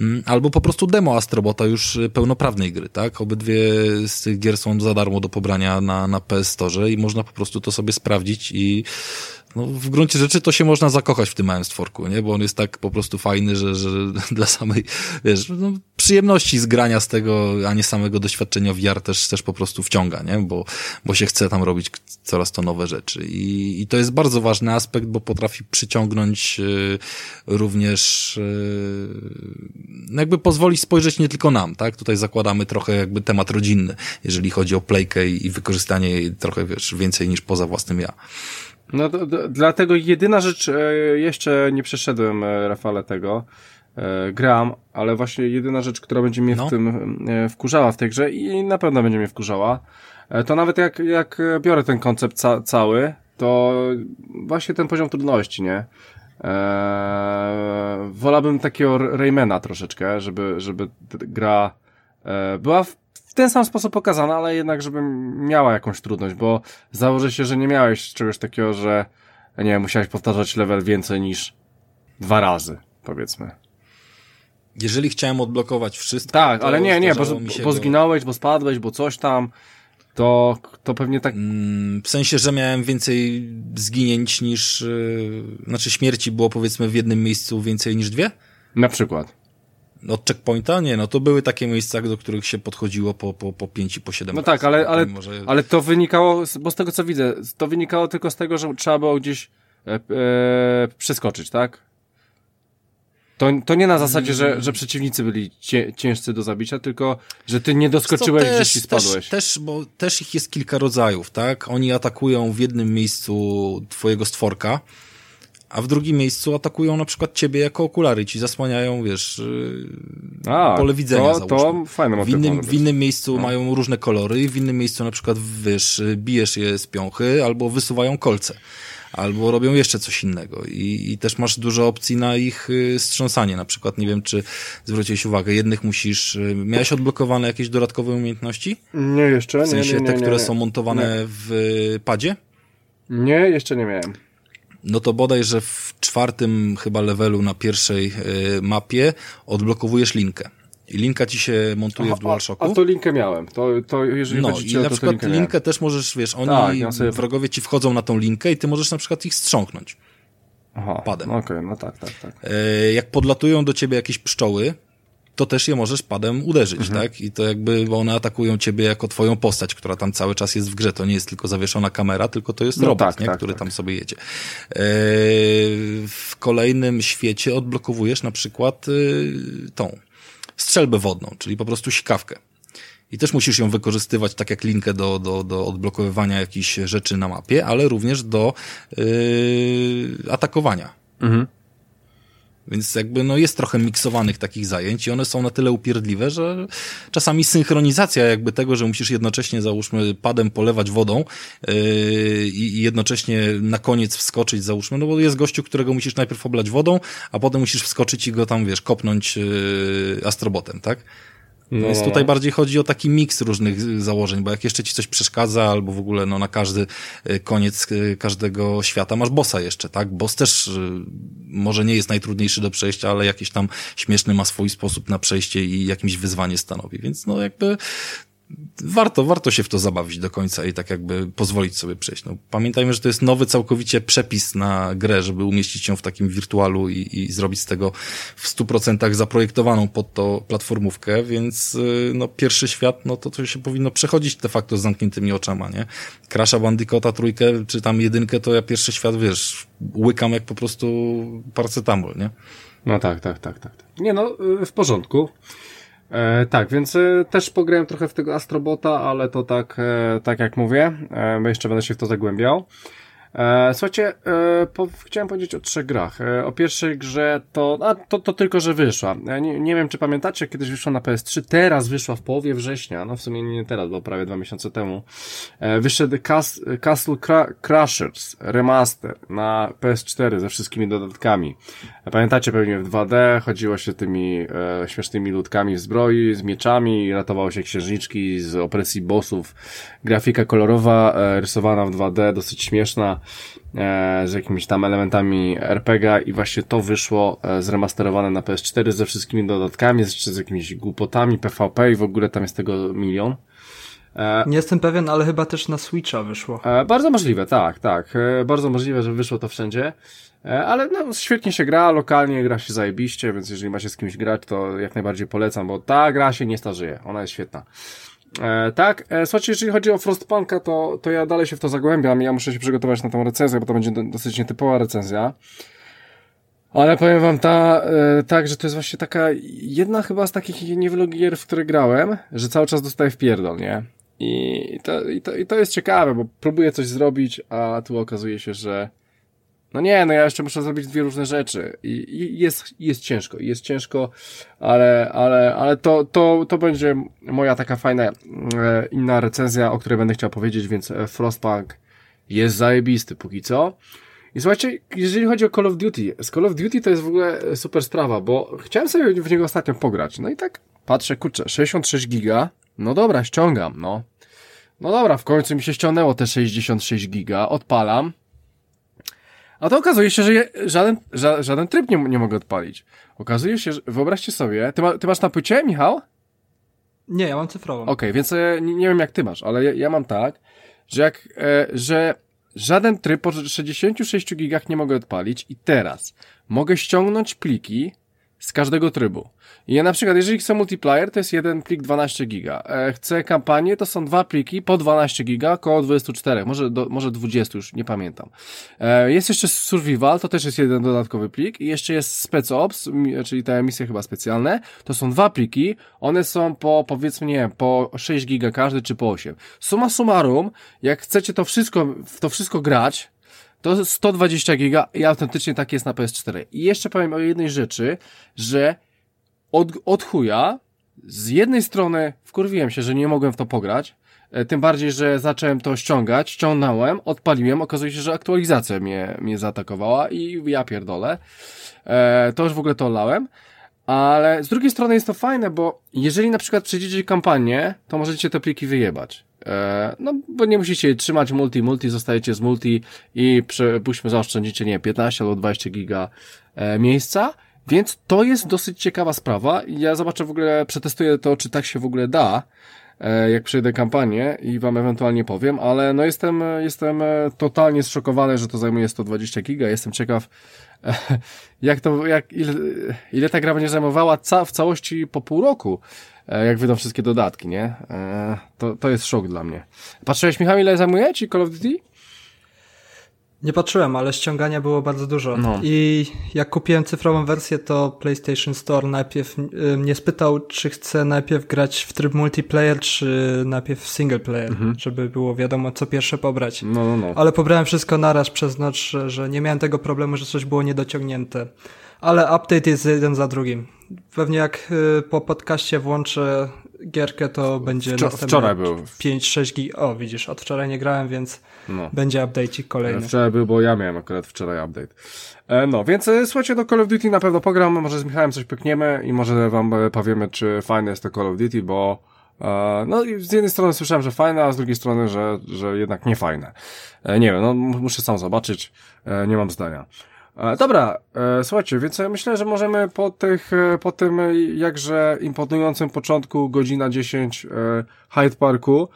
[0.01, 3.21] Mm, albo po prostu demo Astrobota już y, pełnoprawnej gry, tak?
[3.21, 3.55] Obydwie
[4.07, 7.33] z tych gier są za darmo do pobrania na, na PS Store i można po
[7.33, 8.83] prostu to sobie sprawdzić i
[9.55, 12.21] no, w gruncie rzeczy to się można zakochać w tym małym stworku, nie?
[12.21, 13.89] Bo on jest tak po prostu fajny, że, że
[14.31, 14.83] dla samej,
[15.25, 19.83] wiesz, no, przyjemności zgrania z tego, a nie samego doświadczenia VR też, też po prostu
[19.83, 20.39] wciąga, nie?
[20.39, 20.65] Bo,
[21.05, 21.91] bo się chce tam robić
[22.23, 23.25] coraz to nowe rzeczy.
[23.25, 26.99] I, i to jest bardzo ważny aspekt, bo potrafi przyciągnąć y,
[27.47, 29.13] również y,
[30.11, 31.95] jakby pozwolić spojrzeć nie tylko nam, tak?
[31.95, 36.65] Tutaj zakładamy trochę jakby temat rodzinny, jeżeli chodzi o playkę i, i wykorzystanie jej trochę,
[36.65, 38.13] wiesz, więcej niż poza własnym ja.
[38.93, 40.73] No do, do, dlatego jedyna rzecz, e,
[41.19, 43.43] jeszcze nie przeszedłem, e, Rafale, tego,
[43.95, 46.67] e, gram, ale właśnie jedyna rzecz, która będzie mnie no.
[46.67, 47.17] w tym
[47.49, 49.79] wkurzała w tej grze i na pewno będzie mnie wkurzała,
[50.45, 53.73] to nawet jak, jak biorę ten koncept ca cały, to
[54.45, 55.85] właśnie ten poziom trudności, nie?
[56.43, 61.71] Eee, wolałbym takiego Raymana troszeczkę, żeby, żeby gra
[62.25, 63.02] e, była w
[63.33, 65.01] w ten sam sposób pokazana, ale jednak, żeby
[65.37, 66.61] miała jakąś trudność, bo
[66.91, 69.05] założę się, że nie miałeś czegoś takiego, że
[69.57, 71.53] nie wiem, musiałeś powtarzać level więcej niż
[72.19, 73.51] dwa razy, powiedzmy.
[74.81, 76.31] Jeżeli chciałem odblokować wszystko.
[76.31, 77.25] Tak, ale nie, nie, bo,
[77.63, 79.49] bo zginąłeś, bo spadłeś, bo coś tam,
[80.13, 81.35] to, to pewnie tak.
[81.35, 84.81] Mm, w sensie, że miałem więcej zginięć niż.
[84.81, 88.31] Yy, znaczy śmierci było powiedzmy w jednym miejscu więcej niż dwie?
[88.75, 89.42] Na przykład.
[90.09, 90.81] Od checkpointa?
[90.81, 94.01] Nie, no to były takie miejsca, do których się podchodziło po, po, po 5 i
[94.01, 95.43] po 7 No tak, ale, ale, może...
[95.45, 98.99] ale to wynikało, bo z tego co widzę, to wynikało tylko z tego, że trzeba
[98.99, 99.49] było gdzieś
[99.87, 99.99] e, e,
[100.97, 101.81] przeskoczyć, tak?
[103.37, 107.61] To, to nie na zasadzie, że, że przeciwnicy byli cie, ciężcy do zabicia, tylko że
[107.61, 109.13] ty nie doskoczyłeś też, gdzieś i spadłeś.
[109.13, 111.67] Też, też, bo też ich jest kilka rodzajów, tak?
[111.67, 114.79] Oni atakują w jednym miejscu twojego stworka,
[115.73, 119.41] a w drugim miejscu atakują na przykład ciebie jako okulary, ci zasłaniają, wiesz,
[120.45, 123.41] yy, a, pole widzenia, to, to fajne w innym, w innym miejscu no.
[123.41, 128.17] mają różne kolory, w innym miejscu na przykład, wiesz, bijesz je z piąchy, albo wysuwają
[128.17, 128.57] kolce,
[129.13, 130.63] albo robią jeszcze coś innego.
[130.67, 134.43] I, i też masz dużo opcji na ich y, strząsanie, na przykład, nie wiem, czy
[134.85, 138.77] zwróciłeś uwagę, jednych musisz, y, miałeś odblokowane jakieś dodatkowe umiejętności?
[138.93, 141.49] Nie, jeszcze, W sensie nie, nie, te, które są montowane w
[142.05, 142.35] padzie?
[143.09, 144.13] Nie, jeszcze nie miałem
[144.83, 148.13] no to bodaj, że w czwartym chyba levelu na pierwszej
[148.57, 149.13] y, mapie
[149.45, 150.49] odblokowujesz linkę.
[150.87, 152.65] I linka ci się montuje Aha, w DualShocku.
[152.65, 153.47] A to linkę miałem.
[153.47, 156.77] To, to jeżeli no, i na to, przykład to linkę też możesz, wiesz, oni, tak,
[156.77, 157.11] ja sobie...
[157.11, 159.97] wrogowie ci wchodzą na tą linkę i ty możesz na przykład ich strząknąć.
[160.73, 161.29] Aha, padem.
[161.29, 162.35] Okej, okay, no tak, tak, tak.
[162.43, 164.73] E, jak podlatują do ciebie jakieś pszczoły,
[165.35, 167.01] to też je możesz padem uderzyć, mhm.
[167.01, 167.21] tak?
[167.21, 170.71] I to jakby, bo one atakują ciebie jako twoją postać, która tam cały czas jest
[170.71, 170.93] w grze.
[170.93, 173.25] To nie jest tylko zawieszona kamera, tylko to jest no robot, tak, nie?
[173.25, 173.59] Tak, który tak.
[173.59, 174.15] tam sobie jedzie.
[174.15, 174.81] Eee,
[176.07, 179.97] w kolejnym świecie odblokowujesz na przykład y, tą
[180.57, 182.35] strzelbę wodną, czyli po prostu sikawkę.
[183.11, 187.27] I też musisz ją wykorzystywać tak jak linkę do, do, do odblokowywania jakichś rzeczy na
[187.27, 188.53] mapie, ale również do
[188.97, 190.93] yy, atakowania.
[191.21, 191.47] Mhm.
[192.67, 196.67] Więc jakby no jest trochę miksowanych takich zajęć i one są na tyle upierdliwe, że
[197.11, 201.25] czasami synchronizacja jakby tego, że musisz jednocześnie załóżmy padem polewać wodą
[201.67, 201.73] yy,
[202.47, 206.99] i jednocześnie na koniec wskoczyć załóżmy, no bo jest gościu, którego musisz najpierw oblać wodą,
[207.31, 210.99] a potem musisz wskoczyć i go tam wiesz, kopnąć yy, astrobotem, tak?
[211.73, 212.27] No, Więc no, tutaj no.
[212.27, 215.99] bardziej chodzi o taki miks różnych założeń, bo jak jeszcze ci coś przeszkadza, albo w
[215.99, 216.87] ogóle no, na każdy
[217.29, 220.13] y, koniec y, każdego świata masz bossa jeszcze, tak?
[220.13, 220.79] Boss też y,
[221.39, 225.65] może nie jest najtrudniejszy do przejścia, ale jakiś tam śmieszny ma swój sposób na przejście
[225.65, 226.99] i jakimś wyzwanie stanowi.
[226.99, 227.77] Więc no jakby
[228.83, 232.25] warto, warto się w to zabawić do końca i tak jakby pozwolić sobie przejść.
[232.25, 236.29] No, pamiętajmy, że to jest nowy całkowicie przepis na grę, żeby umieścić ją w takim
[236.29, 237.91] wirtualu i, i zrobić z tego
[238.35, 243.45] w stu procentach zaprojektowaną pod to platformówkę, więc y, no pierwszy świat, no to to
[243.45, 245.85] się powinno przechodzić de facto z zamkniętymi oczama, nie?
[246.29, 250.87] Crasha Bandicota trójkę, czy tam jedynkę, to ja pierwszy świat, wiesz, łykam jak po prostu
[251.53, 252.29] paracetamol, nie?
[252.85, 253.71] No tak, tak, tak, tak.
[253.99, 255.29] Nie no, y, w porządku.
[256.13, 260.39] E, tak, więc e, też pograłem trochę w tego Astrobota, ale to tak, e, tak
[260.39, 262.65] jak mówię, e, jeszcze będę się w to zagłębiał.
[263.35, 264.13] E, słuchajcie,
[264.61, 266.21] e, po, chciałem powiedzieć o trzech grach.
[266.21, 269.15] E, o pierwszej grze to, a, to, to tylko, że wyszła.
[269.41, 273.15] Nie, nie wiem, czy pamiętacie, kiedyś wyszła na PS3, teraz wyszła w połowie września, no
[273.15, 275.03] w sumie nie teraz, bo prawie dwa miesiące temu.
[275.81, 277.15] Wyszedł Cas Castle
[277.61, 281.55] Crushers Remaster na PS4 ze wszystkimi dodatkami.
[282.11, 284.47] Pamiętacie pewnie w 2D chodziło się tymi
[284.83, 289.55] e, śmiesznymi ludkami w zbroi, z mieczami, ratowało się księżniczki z opresji bossów.
[290.03, 293.19] Grafika kolorowa, e, rysowana w 2D, dosyć śmieszna
[294.25, 299.47] z jakimiś tam elementami RPG i właśnie to wyszło e, zremasterowane na PS4 ze wszystkimi
[299.47, 303.35] dodatkami, jeszcze z jakimiś głupotami PvP i w ogóle tam jest tego milion.
[304.47, 306.59] Nie jestem pewien, ale chyba też na Switcha wyszło.
[306.65, 308.13] E, bardzo możliwe, tak, tak.
[308.15, 309.93] E, bardzo możliwe, że wyszło to wszędzie.
[310.45, 314.17] E, ale no, świetnie się gra, lokalnie gra się zajebiście, więc jeżeli macie z kimś
[314.17, 317.63] grać, to jak najbardziej polecam, bo ta gra się nie starzeje, ona jest świetna.
[318.41, 321.69] E, tak, e, słuchajcie, jeżeli chodzi o Frostpunka, to, to ja dalej się w to
[321.69, 325.33] zagłębiam ja muszę się przygotować na tą recenzję, bo to będzie do, dosyć nietypowa recenzja.
[326.73, 329.27] Ale powiem wam ta, e, tak, że to jest właśnie taka
[329.61, 333.57] jedna chyba z takich niewielu gier, w które grałem, że cały czas dostaję w pierdol,
[333.57, 333.83] nie?
[334.19, 338.39] I to, i, to, I to jest ciekawe, bo próbuję coś zrobić, a tu okazuje
[338.39, 338.89] się, że
[339.73, 343.37] no nie, no ja jeszcze muszę zrobić dwie różne rzeczy i, i jest, jest ciężko,
[343.39, 344.09] jest ciężko,
[344.59, 348.11] ale, ale, ale to, to, to będzie moja taka fajna, e,
[348.91, 351.77] inna recenzja, o której będę chciał powiedzieć, więc e, Frostpunk
[352.29, 353.77] jest zajebisty póki co.
[354.35, 357.07] I słuchajcie, jeżeli chodzi o Call of Duty, z Call of Duty to jest w
[357.07, 361.43] ogóle super sprawa, bo chciałem sobie w niego ostatnio pograć, no i tak patrzę, kurczę,
[361.47, 364.03] 66 giga, no dobra, ściągam, no.
[364.81, 368.13] No dobra, w końcu mi się ściągnęło te 66 giga, odpalam,
[369.63, 372.85] a to okazuje się, że je, żaden, ża, żaden tryb nie, nie mogę odpalić.
[373.17, 376.01] Okazuje się, że wyobraźcie sobie, ty, ma, ty masz na płycie, Michał?
[377.07, 377.81] Nie, ja mam cyfrową.
[377.81, 380.39] Okej, okay, więc e, nie, wiem jak ty masz, ale ja, ja mam tak,
[380.87, 382.15] że jak, e, że
[382.55, 386.13] żaden tryb po 66 gigach nie mogę odpalić i teraz
[386.49, 387.93] mogę ściągnąć pliki
[388.43, 389.29] z każdego trybu.
[389.67, 392.63] Ja na przykład, jeżeli chcę multiplayer, to jest jeden plik 12 giga.
[392.65, 397.11] E, chcę kampanię, to są dwa pliki po 12 giga, około 24, może, do, może
[397.11, 398.29] 20, już nie pamiętam.
[398.79, 402.89] E, jest jeszcze survival, to też jest jeden dodatkowy plik i jeszcze jest spec ops,
[403.25, 407.51] czyli te misje chyba specjalne, to są dwa pliki, one są po, powiedzmy, nie wiem,
[407.51, 409.35] po 6 giga każdy, czy po 8.
[409.59, 413.12] Suma summarum, jak chcecie to wszystko, w to wszystko grać,
[413.63, 416.45] to 120 giga i autentycznie tak jest na PS4.
[416.51, 417.97] I jeszcze powiem o jednej rzeczy,
[418.35, 418.75] że
[419.51, 420.59] od, od chuja,
[421.03, 423.95] z jednej strony wkurwiłem się, że nie mogłem w to pograć,
[424.31, 429.37] e, tym bardziej, że zacząłem to ściągać, ściągnąłem, odpaliłem, okazuje się, że aktualizacja mnie, mnie
[429.37, 431.17] zaatakowała i ja pierdolę.
[431.85, 433.27] E, to już w ogóle to olałem.
[433.85, 438.29] Ale z drugiej strony jest to fajne, bo jeżeli na przykład przejdziecie kampanię, to możecie
[438.29, 439.23] te pliki wyjebać.
[439.45, 441.31] E, no, bo nie musicie trzymać.
[441.31, 442.81] Multi, multi, zostajecie z multi
[443.15, 446.09] i przypuśćmy zaoszczędzicie, nie 15 albo 20 giga
[446.55, 447.33] e, miejsca,
[447.67, 449.61] więc to jest dosyć ciekawa sprawa.
[449.67, 452.43] Ja zobaczę w ogóle, przetestuję to, czy tak się w ogóle da,
[452.99, 457.03] e, jak przejdę kampanię i wam ewentualnie powiem, ale no jestem, jestem
[457.37, 460.29] totalnie zszokowany, że to zajmuje 120 giga, jestem ciekaw,
[461.61, 462.53] jak to, jak, ile,
[463.13, 465.79] ile ta gra będzie zajmowała ca w całości po pół roku,
[466.27, 467.75] jak wydą wszystkie dodatki, nie?
[468.57, 469.65] To, to jest szok dla mnie.
[470.05, 471.77] Patrzyłeś, Michał, ile zajmuje ci Call of Duty?
[473.43, 475.37] Nie patrzyłem, ale ściągania było bardzo dużo.
[475.37, 475.59] No.
[475.63, 481.47] I jak kupiłem cyfrową wersję, to PlayStation Store najpierw y, mnie spytał, czy chcę najpierw
[481.47, 484.75] grać w tryb multiplayer, czy najpierw single player, mhm.
[484.79, 486.61] żeby było wiadomo, co pierwsze pobrać.
[486.61, 487.13] No, no, no.
[487.15, 488.75] Ale pobrałem wszystko naraz przez noc,
[489.07, 491.47] że nie miałem tego problemu, że coś było niedociągnięte.
[492.03, 493.67] Ale update jest jeden za drugim.
[494.15, 496.49] Pewnie jak y, po podcaście włączę
[496.89, 498.75] gierkę, to będzie Wczor Wczoraj był.
[498.75, 499.77] 5-6 gig.
[499.77, 501.89] O, widzisz, od wczoraj nie grałem, więc no.
[501.93, 503.01] będzie update kolejny.
[503.01, 504.93] Wczoraj był, bo ja miałem akurat wczoraj update.
[505.47, 508.31] E, no, więc e, słuchajcie, do Call of Duty na pewno pogram, może z Michałem
[508.31, 512.03] coś pykniemy i może wam e, powiemy, czy fajne jest to Call of Duty, bo
[512.41, 516.05] e, no z jednej strony słyszałem, że fajne, a z drugiej strony, że, że jednak
[516.05, 516.51] nie fajne.
[517.03, 518.73] E, nie wiem, no muszę sam zobaczyć,
[519.27, 519.85] nie mam zdania.
[520.37, 520.97] E, dobra,
[521.39, 524.17] e, słuchajcie, więc myślę, że możemy po tych, e, po tym
[524.55, 527.47] jakże imponującym początku, godzina 10
[528.09, 528.89] Hyde Parku,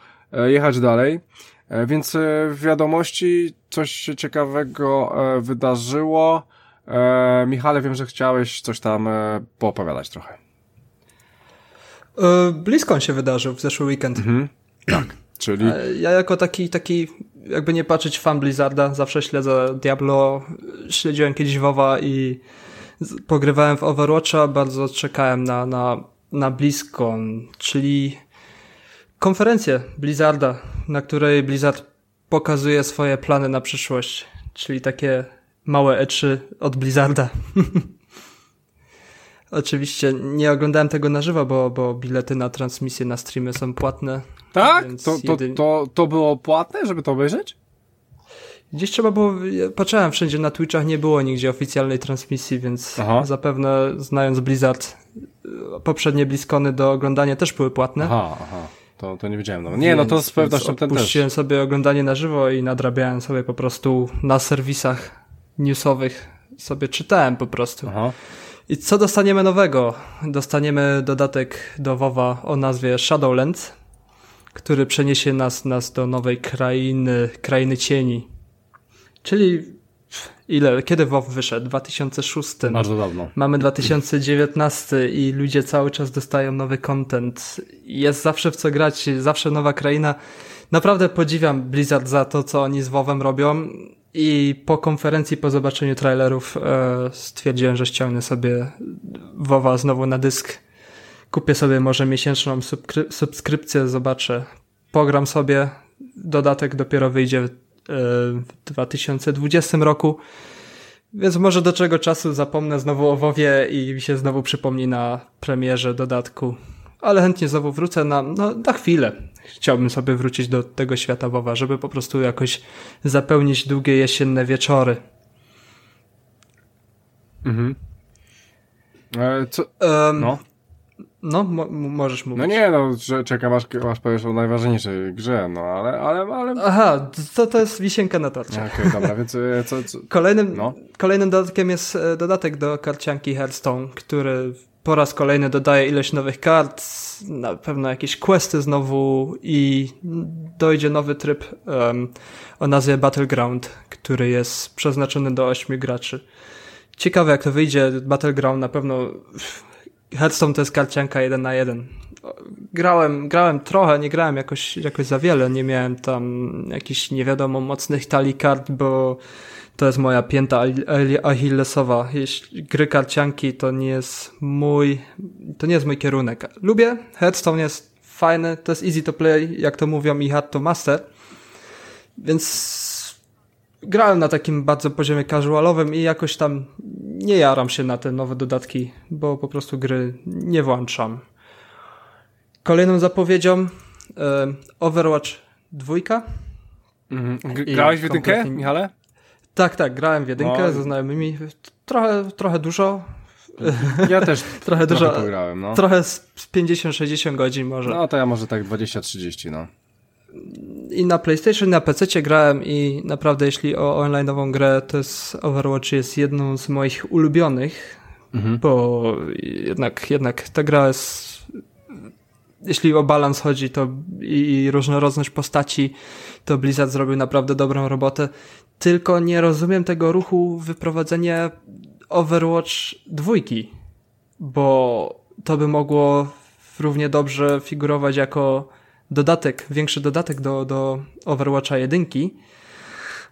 [0.46, 1.20] jechać dalej.
[1.86, 2.16] Więc
[2.50, 6.46] w wiadomości coś się ciekawego wydarzyło.
[7.46, 9.08] Michale, wiem, że chciałeś coś tam
[9.58, 10.38] poopowiadać trochę.
[12.52, 14.18] Bliskon się wydarzył w zeszły weekend.
[14.18, 14.48] Mhm.
[14.86, 15.04] Tak,
[15.38, 15.64] czyli...
[16.00, 17.08] Ja jako taki, taki
[17.48, 20.42] jakby nie patrzeć fan Blizzarda, zawsze śledzę Diablo,
[20.90, 22.40] śledziłem kiedyś WoWa i
[23.26, 28.18] pogrywałem w Overwatcha, bardzo czekałem na, na, na BlizzCon, czyli
[29.18, 30.58] konferencję Blizzarda,
[30.88, 31.84] na której Blizzard
[32.28, 35.24] pokazuje swoje plany na przyszłość, czyli takie
[35.64, 37.28] małe E3 od Blizzarda.
[39.50, 44.20] Oczywiście nie oglądałem tego na żywo, bo, bo bilety na transmisję na streamy są płatne.
[44.52, 44.86] Tak?
[45.04, 47.56] To, to, to, to było płatne, żeby to obejrzeć?
[48.72, 49.34] Gdzieś trzeba było,
[49.76, 53.24] patrzyłem wszędzie na Twitchach, nie było nigdzie oficjalnej transmisji, więc Aha.
[53.24, 54.96] zapewne znając Blizzard,
[55.84, 58.04] poprzednie Bliskony do oglądania też były płatne.
[58.04, 58.66] Aha, aha.
[58.98, 59.64] To, to nie wiedziałem.
[59.64, 59.76] No.
[59.76, 60.98] Nie, no to z pewnością ten też.
[60.98, 65.24] Puściłem sobie oglądanie na żywo i nadrabiałem sobie po prostu na serwisach
[65.58, 67.86] newsowych, sobie czytałem po prostu.
[67.90, 68.12] Aha.
[68.68, 69.94] I co dostaniemy nowego?
[70.22, 73.72] Dostaniemy dodatek do WoWa o nazwie Shadowlands,
[74.52, 78.28] który przeniesie nas, nas do nowej krainy, krainy cieni.
[79.22, 79.62] Czyli
[80.48, 81.66] ile, kiedy WoW wyszedł?
[81.66, 82.56] 2006.
[82.72, 83.28] Bardzo dawno.
[83.36, 87.60] Mamy 2019 i ludzie cały czas dostają nowy content.
[87.84, 90.14] Jest zawsze w co grać, zawsze nowa kraina.
[90.72, 93.68] Naprawdę podziwiam Blizzard za to, co oni z WoWem robią.
[94.14, 96.60] I po konferencji, po zobaczeniu trailerów e,
[97.12, 98.66] stwierdziłem, że ściągnę sobie
[99.34, 100.58] WoWa znowu na dysk.
[101.30, 104.44] Kupię sobie może miesięczną subskry subskrypcję, zobaczę.
[104.92, 105.68] Pogram sobie.
[106.16, 107.48] Dodatek dopiero wyjdzie e,
[107.88, 110.18] w 2020 roku.
[111.14, 115.20] Więc może do czego czasu zapomnę znowu o WoWie i mi się znowu przypomni na
[115.40, 116.54] premierze dodatku.
[117.00, 119.12] Ale chętnie znowu wrócę na, no, na chwilę
[119.56, 122.62] chciałbym sobie wrócić do tego świata WoWa, żeby po prostu jakoś
[123.04, 124.96] zapełnić długie jesienne wieczory.
[127.44, 127.74] Mhm.
[129.18, 129.64] E, co?
[130.14, 130.38] No.
[131.22, 132.40] No, mo możesz mówić.
[132.40, 132.90] No nie, no,
[133.24, 136.54] czekam aż, aż powiesz o najważniejszej grze, no, ale, ale, ale...
[136.64, 138.64] Aha, to, to jest wisienka na torcie.
[138.64, 139.98] Okej, okay, dobra, więc e, co, co...
[140.08, 140.74] Kolejnym, no.
[140.98, 144.54] kolejnym dodatkiem jest e, dodatek do karcianki Hearthstone, który
[144.88, 146.82] po raz kolejny dodaje ileś nowych kart,
[147.28, 149.88] na pewno jakieś questy znowu i
[150.58, 152.08] dojdzie nowy tryb um,
[152.60, 156.24] o nazwie Battleground, który jest przeznaczony do 8 graczy.
[156.96, 158.98] Ciekawe jak to wyjdzie, Battleground na pewno
[160.14, 161.86] Hearthstone to jest karcianka 1 na 1.
[162.72, 167.60] Grałem, grałem trochę, nie grałem jakoś, jakoś za wiele, nie miałem tam jakichś nie wiadomo
[167.60, 169.16] mocnych talii kart, bo
[169.78, 170.62] to jest moja pięta
[171.22, 172.08] achillesowa.
[172.12, 175.00] Jeśli gry karcianki to nie jest mój,
[175.58, 176.50] to nie jest mój kierunek.
[176.62, 180.60] Lubię, Headstone jest fajny, to jest easy to play, jak to mówią i hard to
[180.60, 181.02] master.
[182.18, 183.18] Więc
[183.82, 186.64] grałem na takim bardzo poziomie casualowym i jakoś tam
[187.04, 191.18] nie jaram się na te nowe dodatki, bo po prostu gry nie włączam.
[192.62, 193.66] Kolejną zapowiedzią
[194.16, 195.30] e, Overwatch
[195.72, 195.94] 2.
[197.10, 197.38] Mhm.
[197.54, 198.97] Grałeś w jedynkę, Michale?
[199.58, 200.72] Tak, tak, grałem w jedynkę no.
[200.72, 201.38] ze znajomymi.
[201.86, 203.02] Trochę, trochę dużo.
[204.08, 205.10] Ja też trochę dużo.
[205.10, 205.74] Pograłem, no.
[205.74, 207.90] Trochę z 50-60 godzin może.
[207.90, 209.66] No to ja może tak 20-30, no.
[210.90, 215.36] I na PlayStation, i na PC grałem i naprawdę jeśli o online'ową grę, to jest
[215.42, 217.96] Overwatch jest jedną z moich ulubionych,
[218.34, 218.58] mhm.
[218.58, 219.02] bo
[219.42, 221.38] jednak, jednak ta gra jest
[222.62, 223.88] jeśli o balans chodzi to
[224.20, 225.94] i, i różnorodność postaci,
[226.44, 228.28] to Blizzard zrobił naprawdę dobrą robotę.
[228.78, 231.50] Tylko nie rozumiem tego ruchu wyprowadzenia
[232.08, 232.70] Overwatch
[233.06, 233.70] dwójki,
[234.40, 236.32] bo to by mogło
[236.80, 238.68] równie dobrze figurować jako
[239.10, 242.34] dodatek, większy dodatek do, do Overwatcha jedynki,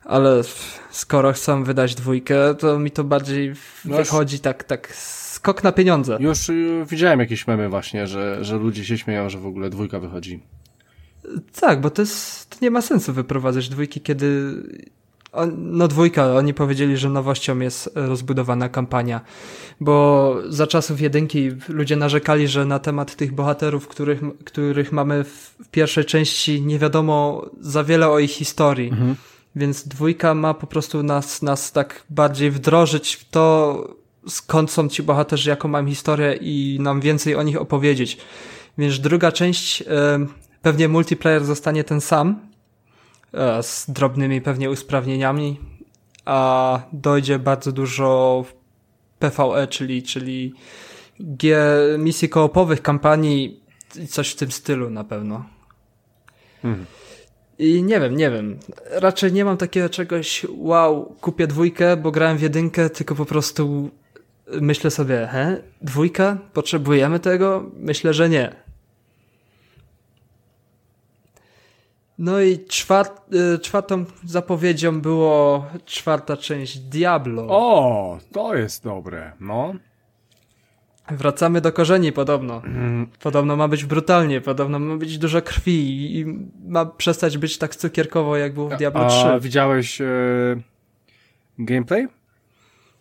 [0.04, 0.42] ale
[0.90, 3.52] skoro chcą wydać dwójkę, to mi to bardziej
[3.84, 6.16] no wychodzi tak, tak skok na pieniądze.
[6.20, 10.00] Już y, widziałem jakieś memy właśnie, że, że ludzie się śmieją, że w ogóle dwójka
[10.00, 10.42] wychodzi.
[11.60, 14.54] Tak, bo to, jest, to nie ma sensu wyprowadzać dwójki, kiedy
[15.56, 19.20] no dwójka, oni powiedzieli, że nowością jest rozbudowana kampania,
[19.80, 25.54] bo za czasów jedynki ludzie narzekali, że na temat tych bohaterów, których, których mamy w
[25.70, 28.88] pierwszej części nie wiadomo za wiele o ich historii.
[28.88, 29.16] Mhm.
[29.56, 33.96] Więc dwójka ma po prostu nas, nas tak bardziej wdrożyć w to,
[34.28, 38.18] skąd są ci bohaterzy, jaką mam historię i nam więcej o nich opowiedzieć.
[38.78, 39.84] Więc druga część,
[40.62, 42.40] pewnie multiplayer zostanie ten sam,
[43.62, 45.60] z drobnymi pewnie usprawnieniami,
[46.24, 48.44] a dojdzie bardzo dużo
[49.18, 50.54] PvE, czyli, czyli
[51.20, 51.56] G
[51.98, 53.60] misji koopowych, kampanii
[53.96, 55.44] i coś w tym stylu na pewno.
[56.62, 56.86] Hmm.
[57.58, 58.58] I nie wiem, nie wiem.
[58.90, 63.90] Raczej nie mam takiego czegoś, wow, kupię dwójkę, bo grałem w jedynkę, tylko po prostu
[64.60, 66.38] myślę sobie, he, dwójka?
[66.52, 67.70] Potrzebujemy tego?
[67.76, 68.65] Myślę, że nie.
[72.18, 77.46] No i czwart, y, czwartą zapowiedzią było czwarta część Diablo.
[77.48, 79.74] O, to jest dobre, no.
[81.10, 82.62] Wracamy do korzeni podobno.
[82.64, 83.06] Mm.
[83.22, 86.26] Podobno ma być brutalnie, podobno ma być dużo krwi i
[86.68, 89.16] ma przestać być tak cukierkowo, jak było w Diablo 3.
[89.26, 90.06] A widziałeś e,
[91.58, 92.08] gameplay?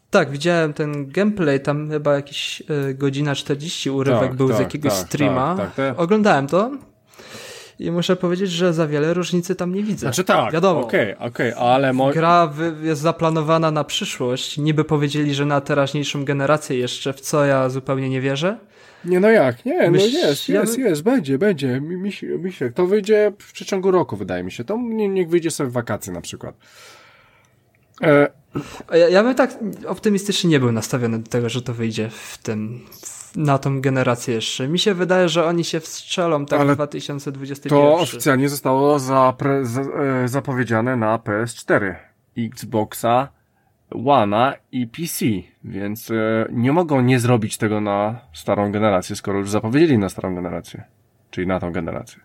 [0.10, 4.60] Tak, widziałem ten gameplay, tam chyba jakieś e, godzina 40 urywek tak, był tak, z
[4.60, 5.56] jakiegoś tak, streama.
[5.58, 6.72] Tak, tak, Oglądałem to
[7.80, 10.00] i muszę powiedzieć, że za wiele różnicy tam nie widzę.
[10.00, 10.82] Znaczy tak, wiadomo.
[10.82, 11.94] Okej, okay, okej, okay, ale...
[11.94, 12.12] Mo...
[12.12, 12.54] Gra
[12.84, 14.58] jest zaplanowana na przyszłość.
[14.58, 18.58] Niby powiedzieli, że na teraźniejszą generację jeszcze, w co ja zupełnie nie wierzę.
[19.06, 19.66] Nie, no jak?
[19.66, 21.82] Nie, no jest, jest, jest, będzie, będzie.
[21.82, 24.64] Mi, mi, się, to wyjdzie w przeciągu roku, wydaje mi się.
[24.64, 26.56] To nie, niech wyjdzie sobie w wakacje na przykład.
[28.02, 28.28] E...
[28.92, 29.58] Ja, ja bym tak
[29.88, 32.86] optymistycznie nie był nastawiony do tego, że to wyjdzie w tym,
[33.36, 34.68] na tą generację jeszcze.
[34.68, 37.80] Mi się wydaje, że oni się wstrzelą tak Ale w 2021.
[37.80, 41.96] To oficjalnie zostało zapre, za, e, zapowiedziane na PS4,
[42.38, 43.28] Xboxa,
[43.92, 45.26] One'a i PC,
[45.64, 50.36] więc e, nie mogą nie zrobić tego na starą generację, skoro już zapowiedzieli na starą
[50.36, 50.84] generację,
[51.32, 52.20] czyli na tą generację.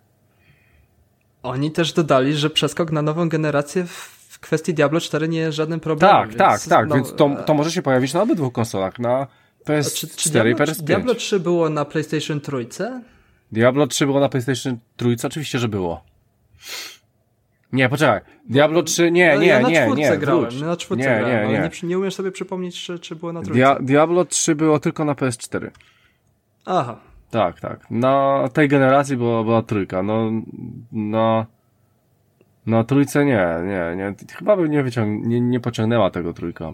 [1.42, 5.80] Oni też dodali, że przeskok na nową generację w kwestii Diablo 4 nie jest żadnym
[5.80, 6.28] problemem.
[6.28, 9.26] Tak, tak, tak, no, więc to, to może się pojawić na obydwu konsolach, na
[9.66, 10.82] PS4 czy, czy Diablo, i PS5.
[10.82, 13.02] Diablo 3 było na PlayStation 3?
[13.52, 15.26] Diablo 3 było na PlayStation 3?
[15.26, 16.04] Oczywiście, że było.
[17.72, 18.20] Nie, poczekaj.
[18.48, 20.18] Diablo 3, nie, nie, ja na nie, nie.
[20.18, 20.60] grałem, wróć.
[20.60, 21.70] na czwórce nie, grałem, nie, nie.
[21.82, 23.54] nie, nie umiesz sobie przypomnieć, czy, czy było na trójce.
[23.54, 25.70] Dia Diablo 3 było tylko na PS4.
[26.66, 27.00] Aha.
[27.30, 27.90] Tak, tak.
[27.90, 30.02] Na tej generacji była, była trójka.
[30.02, 30.30] No,
[30.92, 31.46] na,
[32.66, 34.14] na trójce nie, nie, nie.
[34.32, 36.72] Chyba by nie, wyciąg nie, nie pociągnęła tego trójka.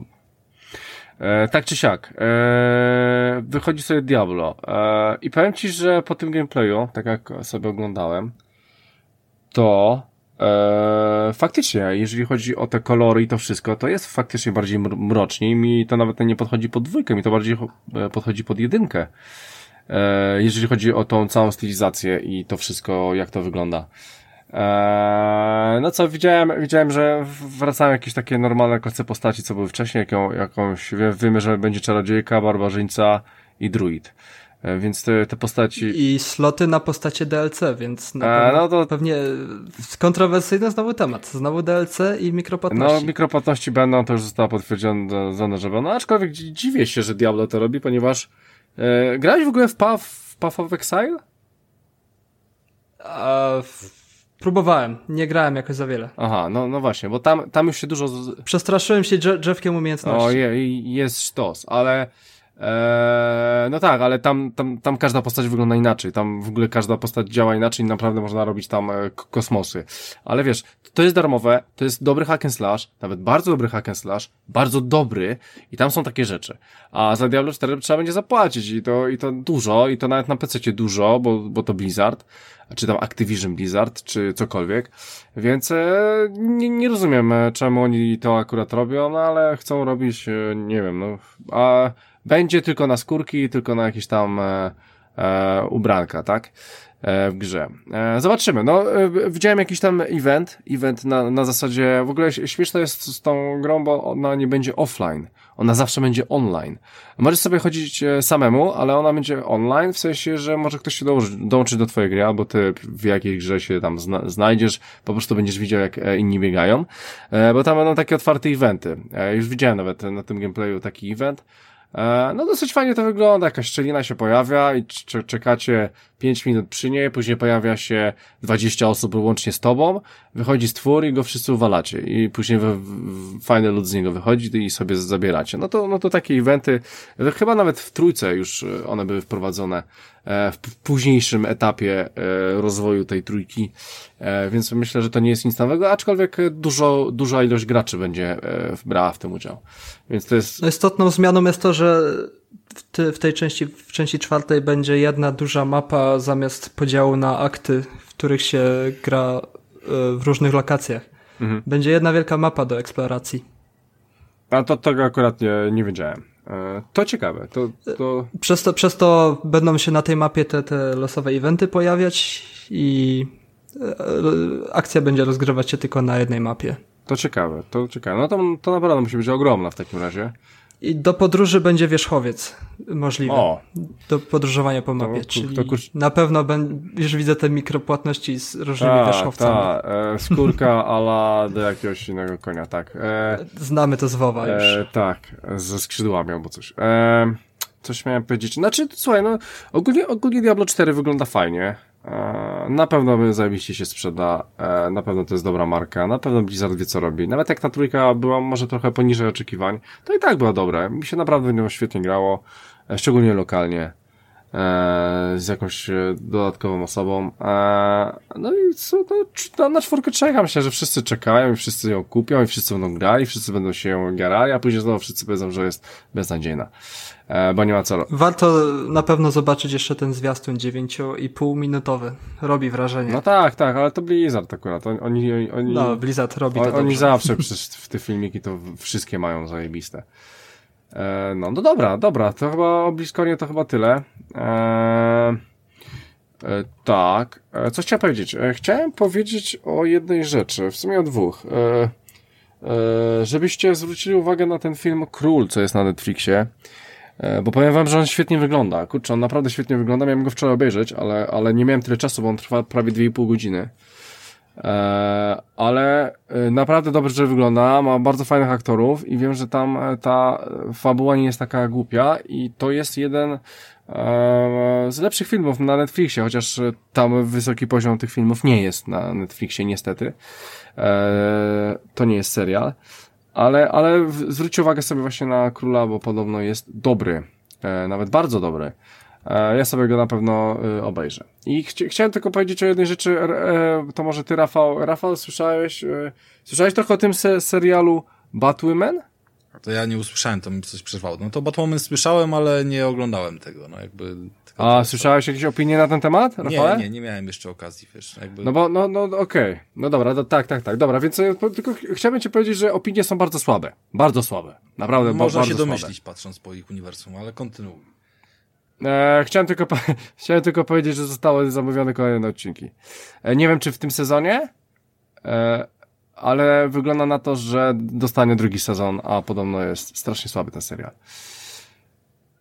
[1.20, 4.56] E, tak czy siak, e, wychodzi sobie Diablo.
[4.66, 8.32] E, I powiem Ci, że po tym gameplayu, tak jak sobie oglądałem,
[9.52, 10.02] to
[10.40, 15.50] e, faktycznie, jeżeli chodzi o te kolory i to wszystko, to jest faktycznie bardziej mrocznie
[15.50, 17.56] i mi to nawet nie podchodzi pod dwójkę, mi to bardziej
[17.94, 19.06] e, podchodzi pod jedynkę.
[19.90, 23.86] E, jeżeli chodzi o tą całą stylizację i to wszystko, jak to wygląda.
[24.52, 27.24] Eee, no co, widziałem, widziałem, że
[27.58, 32.40] wracają jakieś takie normalne klasy postaci, co były wcześniej, jaką, jakąś, wiemy, że będzie czarodziejka,
[32.40, 33.20] barbarzyńca
[33.60, 34.14] i druid.
[34.64, 36.12] Eee, więc te, te postaci...
[36.12, 38.86] I sloty na postacie DLC, więc eee, no to...
[38.86, 39.16] pewnie
[39.98, 41.26] kontrowersyjny znowu temat.
[41.26, 43.00] Znowu DLC i mikropłatności.
[43.00, 45.90] No, mikropłatności będą, to już zostało potwierdzone, że będą.
[45.90, 48.28] Aczkolwiek dziwię się, że Diablo to robi, ponieważ
[48.78, 51.16] e, grałeś w ogóle w Path, w Path of Exile?
[52.98, 53.95] A, w
[54.38, 56.08] Próbowałem, nie grałem jakoś za wiele.
[56.16, 58.06] Aha, no, no właśnie, bo tam, tam już się dużo...
[58.44, 60.26] Przestraszyłem się drzewkiem umiejętności.
[60.26, 62.06] O, je, jest sztos, ale...
[62.60, 66.12] Eee, no tak, ale tam, tam, tam każda postać wygląda inaczej.
[66.12, 68.94] Tam w ogóle każda postać działa inaczej i naprawdę można robić tam e,
[69.30, 69.84] kosmosy.
[70.24, 70.64] Ale wiesz,
[70.94, 74.30] to jest darmowe, to jest dobry hack and slash, nawet bardzo dobry hack and slash,
[74.48, 75.36] bardzo dobry
[75.72, 76.58] i tam są takie rzeczy.
[76.92, 80.28] A za Diablo 4 trzeba będzie zapłacić i to, i to dużo, i to nawet
[80.28, 82.24] na PC dużo, bo, bo to Blizzard
[82.74, 84.90] czy tam Activision Blizzard, czy cokolwiek.
[85.36, 85.94] Więc e,
[86.38, 90.82] nie, nie rozumiem, e, czemu oni to akurat robią, no ale chcą robić, e, nie
[90.82, 91.18] wiem, no,
[91.52, 91.90] a
[92.26, 94.70] będzie tylko na skórki, tylko na jakieś tam e,
[95.16, 96.50] e, ubranka, tak?
[97.02, 97.68] E, w grze.
[97.92, 98.64] E, zobaczymy.
[98.64, 103.22] No, e, widziałem jakiś tam event, event na, na zasadzie, w ogóle śmieszne jest z
[103.22, 105.26] tą grą, bo ona nie będzie offline.
[105.56, 106.78] Ona zawsze będzie online.
[107.18, 111.30] Możesz sobie chodzić samemu, ale ona będzie online, w sensie, że może ktoś się dołączy,
[111.38, 115.34] dołączy do twojej gry, albo ty w jakiej grze się tam zna, znajdziesz, po prostu
[115.34, 116.84] będziesz widział, jak inni biegają,
[117.52, 118.96] bo tam będą takie otwarte eventy.
[119.34, 121.44] Już widziałem nawet na tym gameplayu taki event,
[122.34, 124.86] no dosyć fajnie to wygląda, jakaś szczelina się pojawia i
[125.26, 128.12] czekacie 5 minut przy niej, później pojawia się
[128.42, 130.00] 20 osób łącznie z tobą,
[130.34, 132.60] wychodzi stwór i go wszyscy uwalacie i później
[133.42, 135.58] fajny lud z niego wychodzi i sobie zabieracie.
[135.58, 136.80] No to, no to takie eventy,
[137.34, 139.82] chyba nawet w trójce już e, one były wprowadzone
[140.24, 142.08] e, w późniejszym etapie
[142.60, 143.72] rozwoju tej trójki,
[144.50, 148.36] więc myślę, że to nie jest nic nowego, aczkolwiek dużo, duża ilość graczy będzie
[148.86, 149.56] brała w tym udział.
[150.10, 150.62] Więc to jest...
[150.62, 152.02] No istotną zmianą jest to, że
[153.12, 158.08] w, tej części, w części czwartej będzie jedna duża mapa zamiast podziału na akty, w
[158.08, 158.62] których się
[159.02, 161.02] gra e, w różnych lokacjach.
[161.40, 161.62] Mhm.
[161.66, 163.44] Będzie jedna wielka mapa do eksploracji.
[164.50, 166.22] A to tego akurat nie, nie wiedziałem.
[166.46, 167.48] E, to ciekawe.
[167.50, 168.26] To, to...
[168.40, 173.26] Przez, to, przez to będą się na tej mapie te, te losowe eventy pojawiać i
[173.80, 176.76] e, akcja będzie rozgrywać się tylko na jednej mapie.
[177.06, 178.20] To ciekawe, to ciekawe.
[178.20, 180.32] No to, to naprawdę musi być ogromna w takim razie.
[180.80, 182.56] I do podróży będzie wierzchowiec
[182.88, 183.32] możliwy.
[183.32, 183.60] O.
[184.08, 185.20] Do podróżowania po mapie.
[185.20, 189.56] To, czyli to, to, na pewno ben, już widzę te mikropłatności z różnymi ta, wierzchowcami.
[189.56, 189.82] Ta,
[190.14, 192.96] e, skórka ala do jakiegoś innego konia, tak.
[192.96, 194.62] E, Znamy to z WoWa już.
[194.62, 195.18] E, tak,
[195.56, 196.74] ze skrzydłami albo coś.
[196.78, 197.34] E,
[197.82, 198.54] coś miałem powiedzieć.
[198.54, 199.38] Znaczy, słuchaj, no
[199.72, 201.76] ogólnie, ogólnie Diablo 4 wygląda fajnie.
[202.06, 206.42] E, na pewno zajebiście się sprzeda, e, na pewno to jest dobra marka, na pewno
[206.42, 207.28] Blizzard wie co robi.
[207.28, 210.88] Nawet jak ta trójka była może trochę poniżej oczekiwań, to i tak była dobra.
[210.88, 212.42] Mi się naprawdę nią świetnie grało,
[212.90, 213.92] e, szczególnie lokalnie,
[215.36, 217.30] z jakąś dodatkową osobą.
[218.36, 219.04] No i co,
[219.58, 222.94] no, na czwórkę czekam, myślę, że wszyscy czekają i wszyscy ją kupią i wszyscy będą
[222.94, 226.68] grali, wszyscy będą się ją garali, a później znowu wszyscy powiedzą, że jest beznadziejna.
[227.28, 228.06] E, bo nie ma co.
[228.10, 232.12] Warto na pewno zobaczyć jeszcze ten zwiastun 9,5 minutowy.
[232.42, 233.12] Robi wrażenie.
[233.12, 234.86] No tak, tak, ale to Blizzard akurat.
[234.86, 239.18] Oni, oni, oni no, Blizzard robi to Oni zawsze przecież w te filmiki to wszystkie
[239.18, 240.02] mają zajebiste.
[240.96, 244.02] E, no, no dobra, dobra, to chyba o Bliskonie to chyba tyle.
[244.34, 244.40] E,
[246.44, 248.36] e, tak, e, co chciałem powiedzieć?
[248.52, 251.42] Chciałem powiedzieć o jednej rzeczy, w sumie o dwóch.
[253.22, 256.46] Żebyście zwrócili uwagę na ten film Król, co jest na Netflixie.
[257.42, 258.86] Bo powiem wam, że on świetnie wygląda.
[258.86, 260.06] Kurczę, on naprawdę świetnie wygląda.
[260.06, 263.28] Miałem go wczoraj obejrzeć, ale, ale nie miałem tyle czasu, bo on trwa prawie 2,5
[263.28, 263.68] godziny.
[264.56, 269.96] E, ale e, naprawdę dobrze wygląda, ma bardzo fajnych aktorów i wiem, że tam e,
[269.96, 273.38] ta fabuła nie jest taka głupia i to jest jeden
[274.88, 276.60] z lepszych filmów na Netflixie, chociaż
[276.92, 280.12] tam wysoki poziom tych filmów nie jest na Netflixie niestety.
[281.94, 282.72] To nie jest serial.
[283.34, 287.22] Ale, ale zwróćcie uwagę sobie właśnie na Króla, bo podobno jest dobry.
[287.88, 288.72] Nawet bardzo dobry.
[289.26, 291.24] E, ja sobie go na pewno e, obejrzę.
[291.46, 295.84] I chci chciałem tylko powiedzieć o jednej rzeczy, e, to może ty Rafał, Rafał słyszałeś,
[295.84, 296.12] e,
[296.44, 298.04] słyszałeś trochę o tym se serialu
[298.34, 299.00] Batwoman?
[299.62, 301.16] To ja nie usłyszałem, to mi coś przerwało.
[301.20, 304.16] No to Batwoman słyszałem, ale nie oglądałem tego, no jakby...
[304.58, 306.76] A, słyszałeś jakieś opinie na ten temat, Rafale?
[306.76, 308.44] Nie, nie, nie miałem jeszcze okazji, wiesz, jakby...
[308.44, 309.52] No bo, no, no, okej.
[309.52, 309.60] Okay.
[309.76, 311.20] No dobra, no, tak, tak, tak, dobra, więc
[311.54, 313.72] tylko chciałbym ci powiedzieć, że opinie są bardzo słabe.
[313.94, 314.54] Bardzo słabe.
[314.78, 316.14] Naprawdę, Można bardzo się domyślić, słabe.
[316.14, 317.95] patrząc po ich uniwersum, ale kontynuuj.
[318.84, 319.66] E, chciałem, tylko
[320.16, 322.70] chciałem tylko powiedzieć, że zostały zamówione kolejne odcinki.
[323.22, 324.48] E, nie wiem, czy w tym sezonie,
[325.24, 325.66] e,
[326.16, 330.90] ale wygląda na to, że dostanie drugi sezon, a podobno jest strasznie słaby ten serial.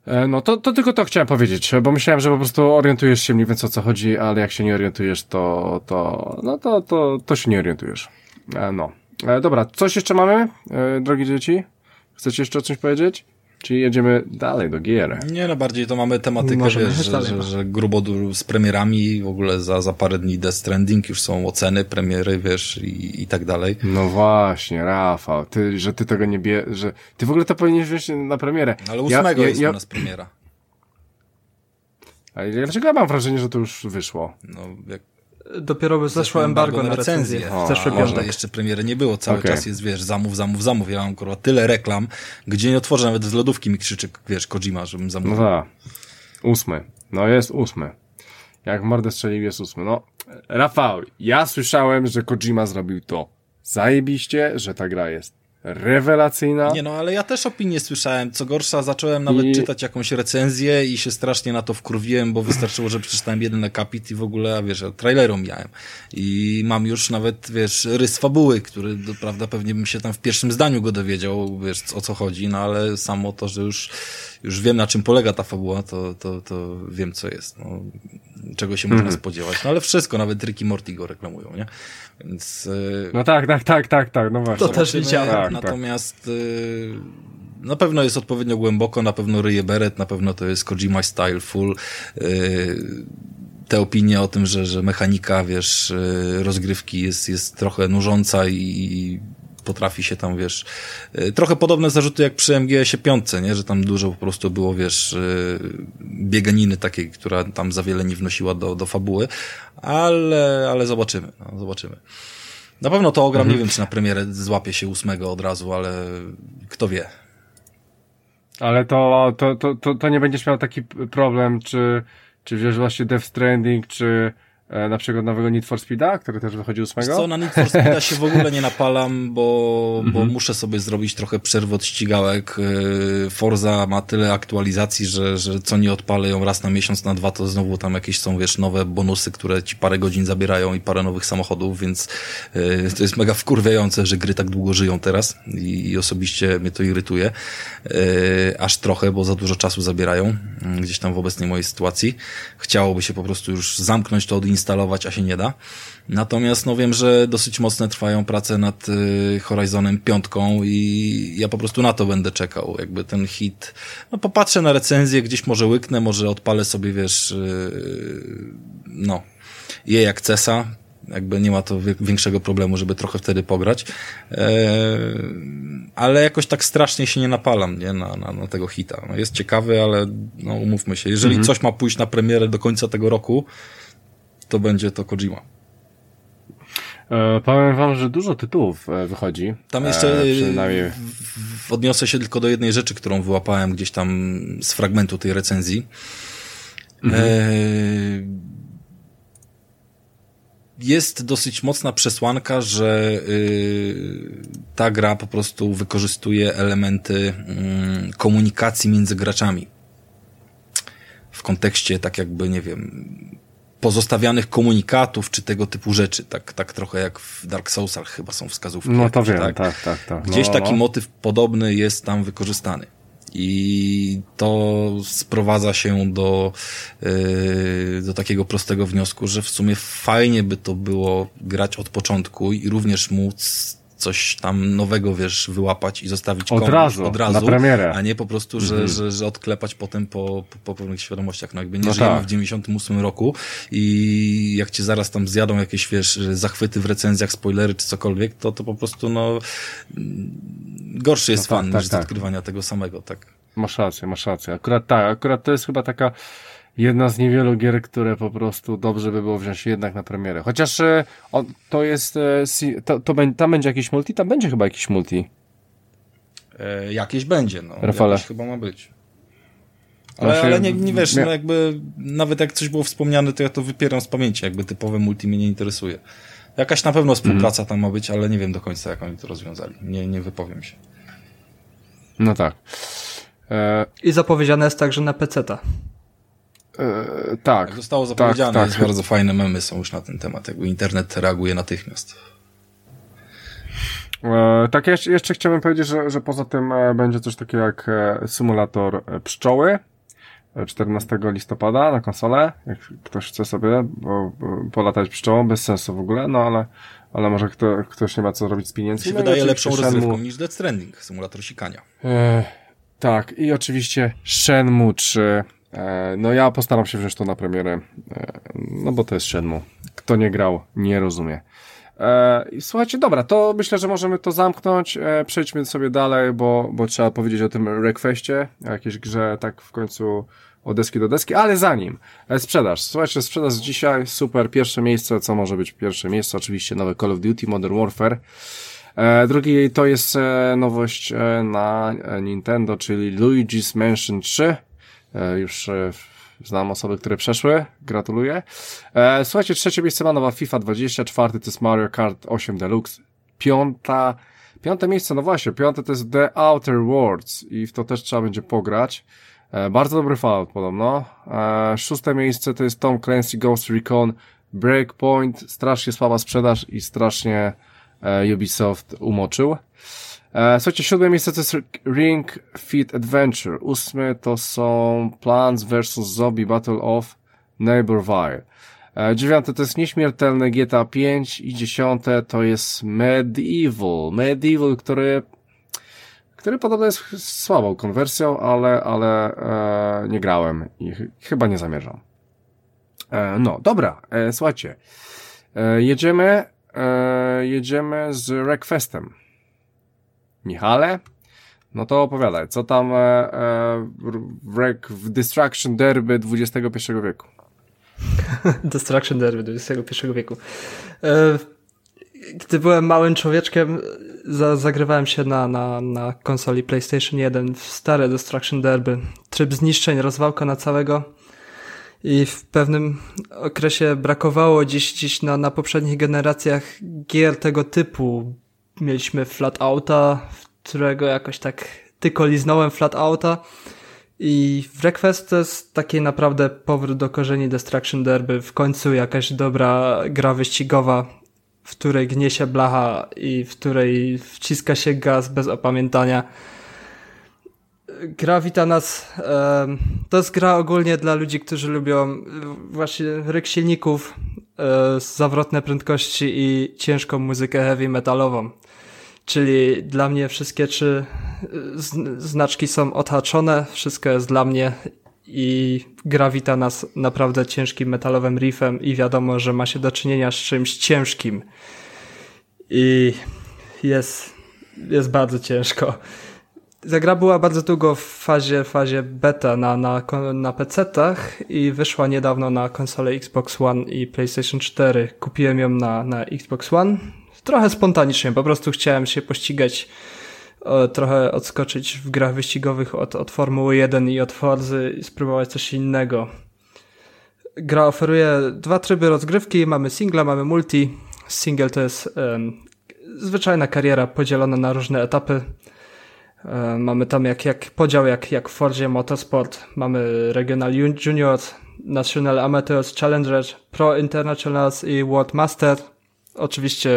[0.05, 3.33] E, no to, to tylko to chciałem powiedzieć, bo myślałem, że po prostu orientujesz się
[3.33, 7.17] mniej więcej o co chodzi, ale jak się nie orientujesz, to, to, no to, to,
[7.25, 8.09] to się nie orientujesz.
[8.55, 8.91] E, no.
[9.27, 10.47] E, dobra, coś jeszcze mamy,
[11.01, 11.63] drogie dzieci?
[12.13, 13.25] Chcecie jeszcze o czymś powiedzieć?
[13.57, 15.19] Czyli jedziemy dalej do gier.
[15.31, 18.01] Nie, no bardziej to mamy tematykę, Możemy wiesz, że, że, że grubo
[18.33, 22.77] z premierami, w ogóle za, za parę dni Death Stranding już są oceny, premiery, wiesz,
[22.77, 23.75] i, i tak dalej.
[23.83, 27.87] No właśnie, Rafał, ty, że ty tego nie bie, że ty w ogóle to powinieneś
[27.87, 28.75] wziąć na premierę.
[28.89, 30.29] Ale ósmego ja, jest ja, u nas premiera.
[32.35, 34.37] A dlaczego ja mam wrażenie, że to już wyszło?
[34.43, 35.01] No, jak
[35.61, 37.65] Dopiero by zeszło embargo, embargo na recenzję, recenzję.
[37.65, 38.27] w zeszły piątek.
[38.27, 39.51] jeszcze premiery nie było, cały okay.
[39.51, 40.89] czas jest, wiesz, zamów, zamów, zamów.
[40.89, 42.07] Ja mam kurwa tyle reklam,
[42.47, 45.35] gdzie nie otworzę nawet z lodówki mi krzyczy, wiesz, Kojima, żebym zamówił.
[45.35, 45.65] No tak.
[46.43, 46.83] Ósmy.
[47.11, 47.91] No jest ósmy.
[48.65, 49.83] Jak mordę strzelił jest ósmy.
[49.83, 50.01] No,
[50.49, 53.29] Rafał, ja słyszałem, że Kojima zrobił to
[53.63, 56.71] zajebiście, że ta gra jest rewelacyjna.
[56.71, 58.31] Nie no, ale ja też opinię słyszałem.
[58.31, 59.51] Co gorsza, zacząłem nawet I...
[59.55, 64.11] czytać jakąś recenzję i się strasznie na to wkurwiłem, bo wystarczyło, że przeczytałem jeden akapit
[64.11, 65.67] i w ogóle, a wiesz, traileru miałem.
[66.13, 70.51] I mam już nawet, wiesz, rys fabuły, który, prawda, pewnie bym się tam w pierwszym
[70.51, 73.89] zdaniu go dowiedział, wiesz, o co chodzi, no ale samo to, że już,
[74.43, 77.59] już wiem, na czym polega ta fabuła, to, to, to wiem, co jest.
[77.59, 77.65] No,
[78.55, 79.13] czego się można mm.
[79.13, 79.63] spodziewać.
[79.63, 81.65] No ale wszystko, nawet Ricky Morty go reklamują, nie?
[82.25, 82.65] Więc...
[82.65, 84.67] Yy, no tak, tak, tak, tak, tak, no właśnie.
[84.67, 85.29] To też widziałem.
[85.29, 86.99] Tak, Natomiast yy,
[87.61, 91.39] na pewno jest odpowiednio głęboko, na pewno ryje beret, na pewno to jest Kojima Style
[91.39, 91.75] Full.
[92.21, 92.25] Yy,
[93.67, 99.19] te opinie o tym, że, że mechanika, wiesz, y, rozgrywki jest, jest trochę nużąca i
[99.65, 100.65] potrafi się tam, wiesz,
[101.19, 103.55] y, trochę podobne zarzuty jak przy MGS-ie 5, nie?
[103.55, 105.59] że tam dużo po prostu było, wiesz, y,
[106.01, 109.27] bieganiny takiej, która tam za wiele nie wnosiła do, do fabuły,
[109.81, 111.95] ale, ale zobaczymy, no, zobaczymy.
[112.81, 113.55] Na pewno to ogram, mhm.
[113.55, 116.05] nie wiem, czy na premierę złapie się ósmego od razu, ale
[116.69, 117.05] kto wie.
[118.59, 122.03] Ale to, to, to, to, to nie będziesz miał taki problem, czy,
[122.43, 124.33] czy wiesz właśnie Death Stranding, czy
[124.69, 127.03] na przykład nowego Need for Speeda, który też wychodzi 8.
[127.03, 130.29] Co, na Need for Speeda się w ogóle nie napalam, bo, bo Mhm.
[130.29, 132.55] muszę sobie zrobić trochę przerwy od ścigałek.
[133.23, 137.15] Yy, Forza ma tyle aktualizacji, że, że co nie odpalę ją raz na miesiąc, na
[137.15, 140.79] dwa, to znowu tam jakieś są, wiesz, nowe bonusy, które ci parę godzin zabierają i
[140.79, 142.07] parę nowych samochodów, więc
[142.55, 146.71] yy, to jest mega wkurwiające, że gry tak długo żyją teraz i, i osobiście mnie
[146.71, 147.31] to irytuje.
[148.59, 152.15] Aż trochę, bo za dużo czasu zabierają yy, gdzieś tam w obecnej mojej sytuacji.
[152.57, 155.53] Chciałoby się po prostu już zamknąć to, odinstalować, a się nie da.
[156.09, 161.57] Natomiast no wiem, że dosyć mocne trwają prace nad y, Horizonem piątką i ja po
[161.57, 162.75] prostu na to będę czekał.
[162.79, 163.73] Jakby ten hit,
[164.11, 168.53] no popatrzę na recenzję, gdzieś może łyknę, może odpalę sobie, wiesz, y,
[168.87, 169.21] no,
[169.85, 170.65] jej akcesa,
[171.07, 173.85] jakby nie ma to większego problemu, żeby trochę wtedy pograć.
[174.31, 174.57] E,
[175.95, 179.05] ale jakoś tak strasznie się nie napalam, nie, na, na, na tego hita.
[179.09, 180.05] No jest ciekawy, ale
[180.37, 183.45] no umówmy się, jeżeli coś ma pójść na premierę do końca tego roku,
[184.49, 185.41] to będzie to Kojima.
[187.11, 189.53] E, powiem wam, że dużo tytułów e, wychodzi.
[189.71, 190.91] Tam jeszcze E, przynajmniej.
[191.69, 195.87] odniosę się tylko do jednej rzeczy, którą wyłapałem gdzieś tam z fragmentu tej recenzji.
[197.13, 197.49] E,
[200.79, 204.41] jest dosyć mocna przesłanka, że y,
[204.75, 209.67] ta gra po prostu wykorzystuje elementy mm, komunikacji między graczami.
[211.31, 213.05] W kontekście tak jakby, nie wiem,
[213.81, 216.23] pozostawianych komunikatów, czy tego typu rzeczy.
[216.23, 218.89] Tak, tak trochę jak w Dark Soulsach chyba są wskazówki.
[218.89, 220.23] No to jakieś, wiem, tak, tak, tak.
[220.23, 220.77] Gdzieś no, taki no.
[220.77, 222.87] motyw podobny jest tam wykorzystany.
[223.33, 226.53] I to sprowadza się do,
[227.01, 232.53] yy, do takiego prostego wniosku, że w sumie fajnie by to było grać od początku
[232.53, 237.33] i również móc coś tam nowego, wiesz, wyłapać i zostawić Od komuś razu, od razu,
[237.33, 237.93] na premierę.
[237.95, 241.53] a nie po prostu, że, że, że odklepać potem po, po, po pewnych świadomościach.
[241.53, 242.23] No jakby nie No żyjemy tak.
[242.23, 243.35] w 98 roku
[243.71, 248.51] i jak cię zaraz tam zjadą jakieś, wiesz, zachwyty w recenzjach, spoilery czy cokolwiek, to
[248.51, 249.39] to po prostu, no,
[250.95, 252.01] gorszy jest No tak, fan tak, niż tak.
[252.01, 253.25] odkrywania tego samego, tak.
[253.55, 254.53] Masz rację, masz rację.
[254.53, 256.11] Akurat tak, akurat to jest chyba taka
[256.77, 260.41] jedna z niewielu gier, które po prostu dobrze by było wziąć jednak na premierę.
[260.41, 262.43] Chociaż e, o, to jest, e,
[262.85, 264.13] to, to tam będzie jakiś multi?
[264.13, 265.29] Tam będzie chyba jakiś multi.
[266.59, 267.75] E, jakieś będzie, no.
[267.81, 268.11] Rafale.
[268.11, 268.95] Jakieś chyba ma być.
[270.17, 273.61] Ale, ale nie, nie wiesz, no jakby nawet jak coś było wspomniane, to ja to
[273.61, 275.99] wypieram z pamięci, jakby typowe multi mnie nie interesuje.
[276.57, 277.67] Jakaś na pewno współpraca Mhm.
[277.67, 279.75] tam ma być, ale nie wiem do końca, jak oni to rozwiązali.
[279.81, 280.75] Nie, nie wypowiem się.
[282.19, 282.55] No tak.
[283.51, 285.59] E, I zapowiedziane jest także na PC-ta.
[286.79, 287.67] E, tak.
[287.67, 288.67] Jak zostało zapowiedziane, tak.
[288.67, 292.15] jest bardzo fajne memy są już na ten temat, jakby internet reaguje natychmiast.
[294.23, 297.89] E, tak, jeszcze, jeszcze chciałbym powiedzieć, że, że poza tym e, będzie coś takiego jak
[298.27, 299.79] symulator pszczoły.
[300.55, 305.95] e, 14 listopada na konsolę, jak ktoś chce sobie bo, bo, polatać pszczołą, bez sensu
[305.95, 306.65] w ogóle, no ale,
[307.13, 310.17] ale może kto, ktoś nie ma co robić z się No wydaje lepszą Shenmue- rozrywką
[310.17, 311.81] niż Death Stranding, symulator sikania.
[312.03, 312.43] E,
[312.99, 315.43] tak, i oczywiście Shenmue 3.
[315.75, 317.79] E, no ja postaram się wziąć to na premierę,
[318.11, 318.39] e,
[318.71, 319.61] no bo to jest Shenmue.
[319.95, 321.41] Kto nie grał, nie rozumie.
[321.99, 324.97] E, słuchajcie, dobra, to myślę, że możemy to zamknąć.
[325.25, 329.71] Przejdźmy sobie dalej, bo, bo trzeba powiedzieć o tym Wreckfestie, o jakiejś grze tak w
[329.71, 330.25] końcu
[330.63, 331.97] od deski do deski, ale zanim
[332.37, 332.81] sprzedaż.
[332.81, 336.37] Słuchajcie, sprzedaż dzisiaj, super, pierwsze miejsce, co może być pierwsze miejsce?
[336.37, 338.19] Oczywiście nowe Call of Duty Modern Warfare.
[339.27, 340.17] Drugi to jest
[340.57, 344.55] nowość na Nintendo, czyli Luigi's Mansion 3.
[345.15, 345.91] E, już e,
[346.45, 347.65] znam osoby, które przeszły.
[347.81, 348.43] Gratuluję.
[348.93, 353.01] E, słuchajcie, trzecie miejsce ma nowa FIFA 20, czwarty to jest Mario Kart 8 Deluxe,
[353.37, 354.15] piąta,
[354.61, 358.21] piąte miejsce, no właśnie, piąte to jest The Outer Worlds i w to też trzeba
[358.21, 359.05] będzie pograć.
[359.71, 361.05] Bardzo dobry Fallout podobno.
[361.77, 364.13] Szóste miejsce to jest Tom Clancy Ghost Recon
[364.53, 367.53] Breakpoint, strasznie słaba sprzedaż i strasznie
[368.33, 369.57] Ubisoft umoczył.
[370.35, 373.57] E, słuchajcie, siódme miejsce to jest Ring Fit Adventure.
[373.61, 375.93] Ósme to są Plants vs.
[375.93, 377.15] Zombie Battle of
[377.59, 378.41] Neighborville.
[378.97, 384.11] E, dziewiąte to jest Nieśmiertelne GTA 5 i dziesiąte to jest Medieval.
[384.11, 385.23] Medieval, który
[386.35, 387.03] który podobno jest
[387.43, 391.99] słabą konwersją, ale, ale e, nie grałem i ch chyba nie zamierzam.
[393.11, 394.75] E, no, dobra, e, słuchajcie.
[395.55, 396.43] E, jedziemy,
[396.73, 399.24] e, jedziemy z Wreckfestem.
[400.45, 400.99] Michale,
[401.73, 403.89] no to opowiadaj, co tam e, e,
[404.43, 407.27] Wreck w Destruction Derby XXI wieku?
[408.63, 410.37] Destruction Derby XXI wieku.
[411.03, 411.39] E,
[412.33, 413.81] Gdy byłem małym człowieczkiem,
[414.25, 418.97] za, zagrywałem się na, na, na konsoli PlayStation 1 w stare Destruction Derby.
[419.29, 421.03] Tryb zniszczeń, rozwałka na całego.
[422.03, 422.99] i w pewnym
[423.29, 426.63] okresie brakowało dziś, dziś na, na poprzednich generacjach
[427.07, 428.35] gier tego typu.
[428.81, 430.29] Mieliśmy Flatouta,
[430.63, 431.67] którego jakoś tak
[431.99, 433.37] tylko liznąłem Flatouta
[434.19, 438.41] i w Request to jest taki naprawdę powrót do korzeni Destruction Derby.
[438.41, 441.05] W końcu jakaś dobra gra wyścigowa,
[441.63, 446.23] w której gnie się blacha i w której wciska się gaz bez opamiętania
[448.03, 449.13] gra wita nas.
[450.09, 452.23] to jest gra ogólnie dla ludzi, którzy lubią
[452.71, 454.13] właśnie ryk silników,
[454.59, 458.49] e, zawrotne prędkości i ciężką muzykę heavy metalową.
[459.25, 461.05] Czyli dla mnie wszystkie trzy
[461.43, 461.47] e,
[462.17, 464.71] znaczki są odhaczone, wszystko jest dla mnie
[465.27, 470.31] i gra wita nas naprawdę ciężkim metalowym riffem i wiadomo, że ma się do czynienia
[470.31, 471.43] z czymś ciężkim.
[472.69, 473.13] I
[473.83, 474.33] jest,
[474.89, 475.97] jest bardzo ciężko.
[476.91, 480.01] Ta gra była bardzo długo w fazie, fazie beta na, na,
[480.33, 485.07] na PC-tach i wyszła niedawno na konsole Xbox One i PlayStation 4.
[485.19, 486.97] Kupiłem ją na, na Xbox One.
[487.45, 489.87] Trochę spontanicznie, po prostu chciałem się pościgać,
[490.93, 495.73] trochę odskoczyć w grach wyścigowych od, od Formuły 1 i od Forzy i spróbować coś
[495.73, 496.27] innego.
[497.57, 500.97] Gra oferuje dwa tryby rozgrywki, mamy singla, mamy multi.
[501.27, 502.63] Single to jest um,
[503.17, 505.41] zwyczajna kariera podzielona na różne etapy
[506.45, 509.65] E, mamy tam jak, jak podział jak, jak w Fordzie Motorsport.
[509.75, 510.73] Mamy Regional
[511.05, 515.77] Juniors, National Amateurs Challengers, Pro Internationals i World Master.
[516.35, 516.89] Oczywiście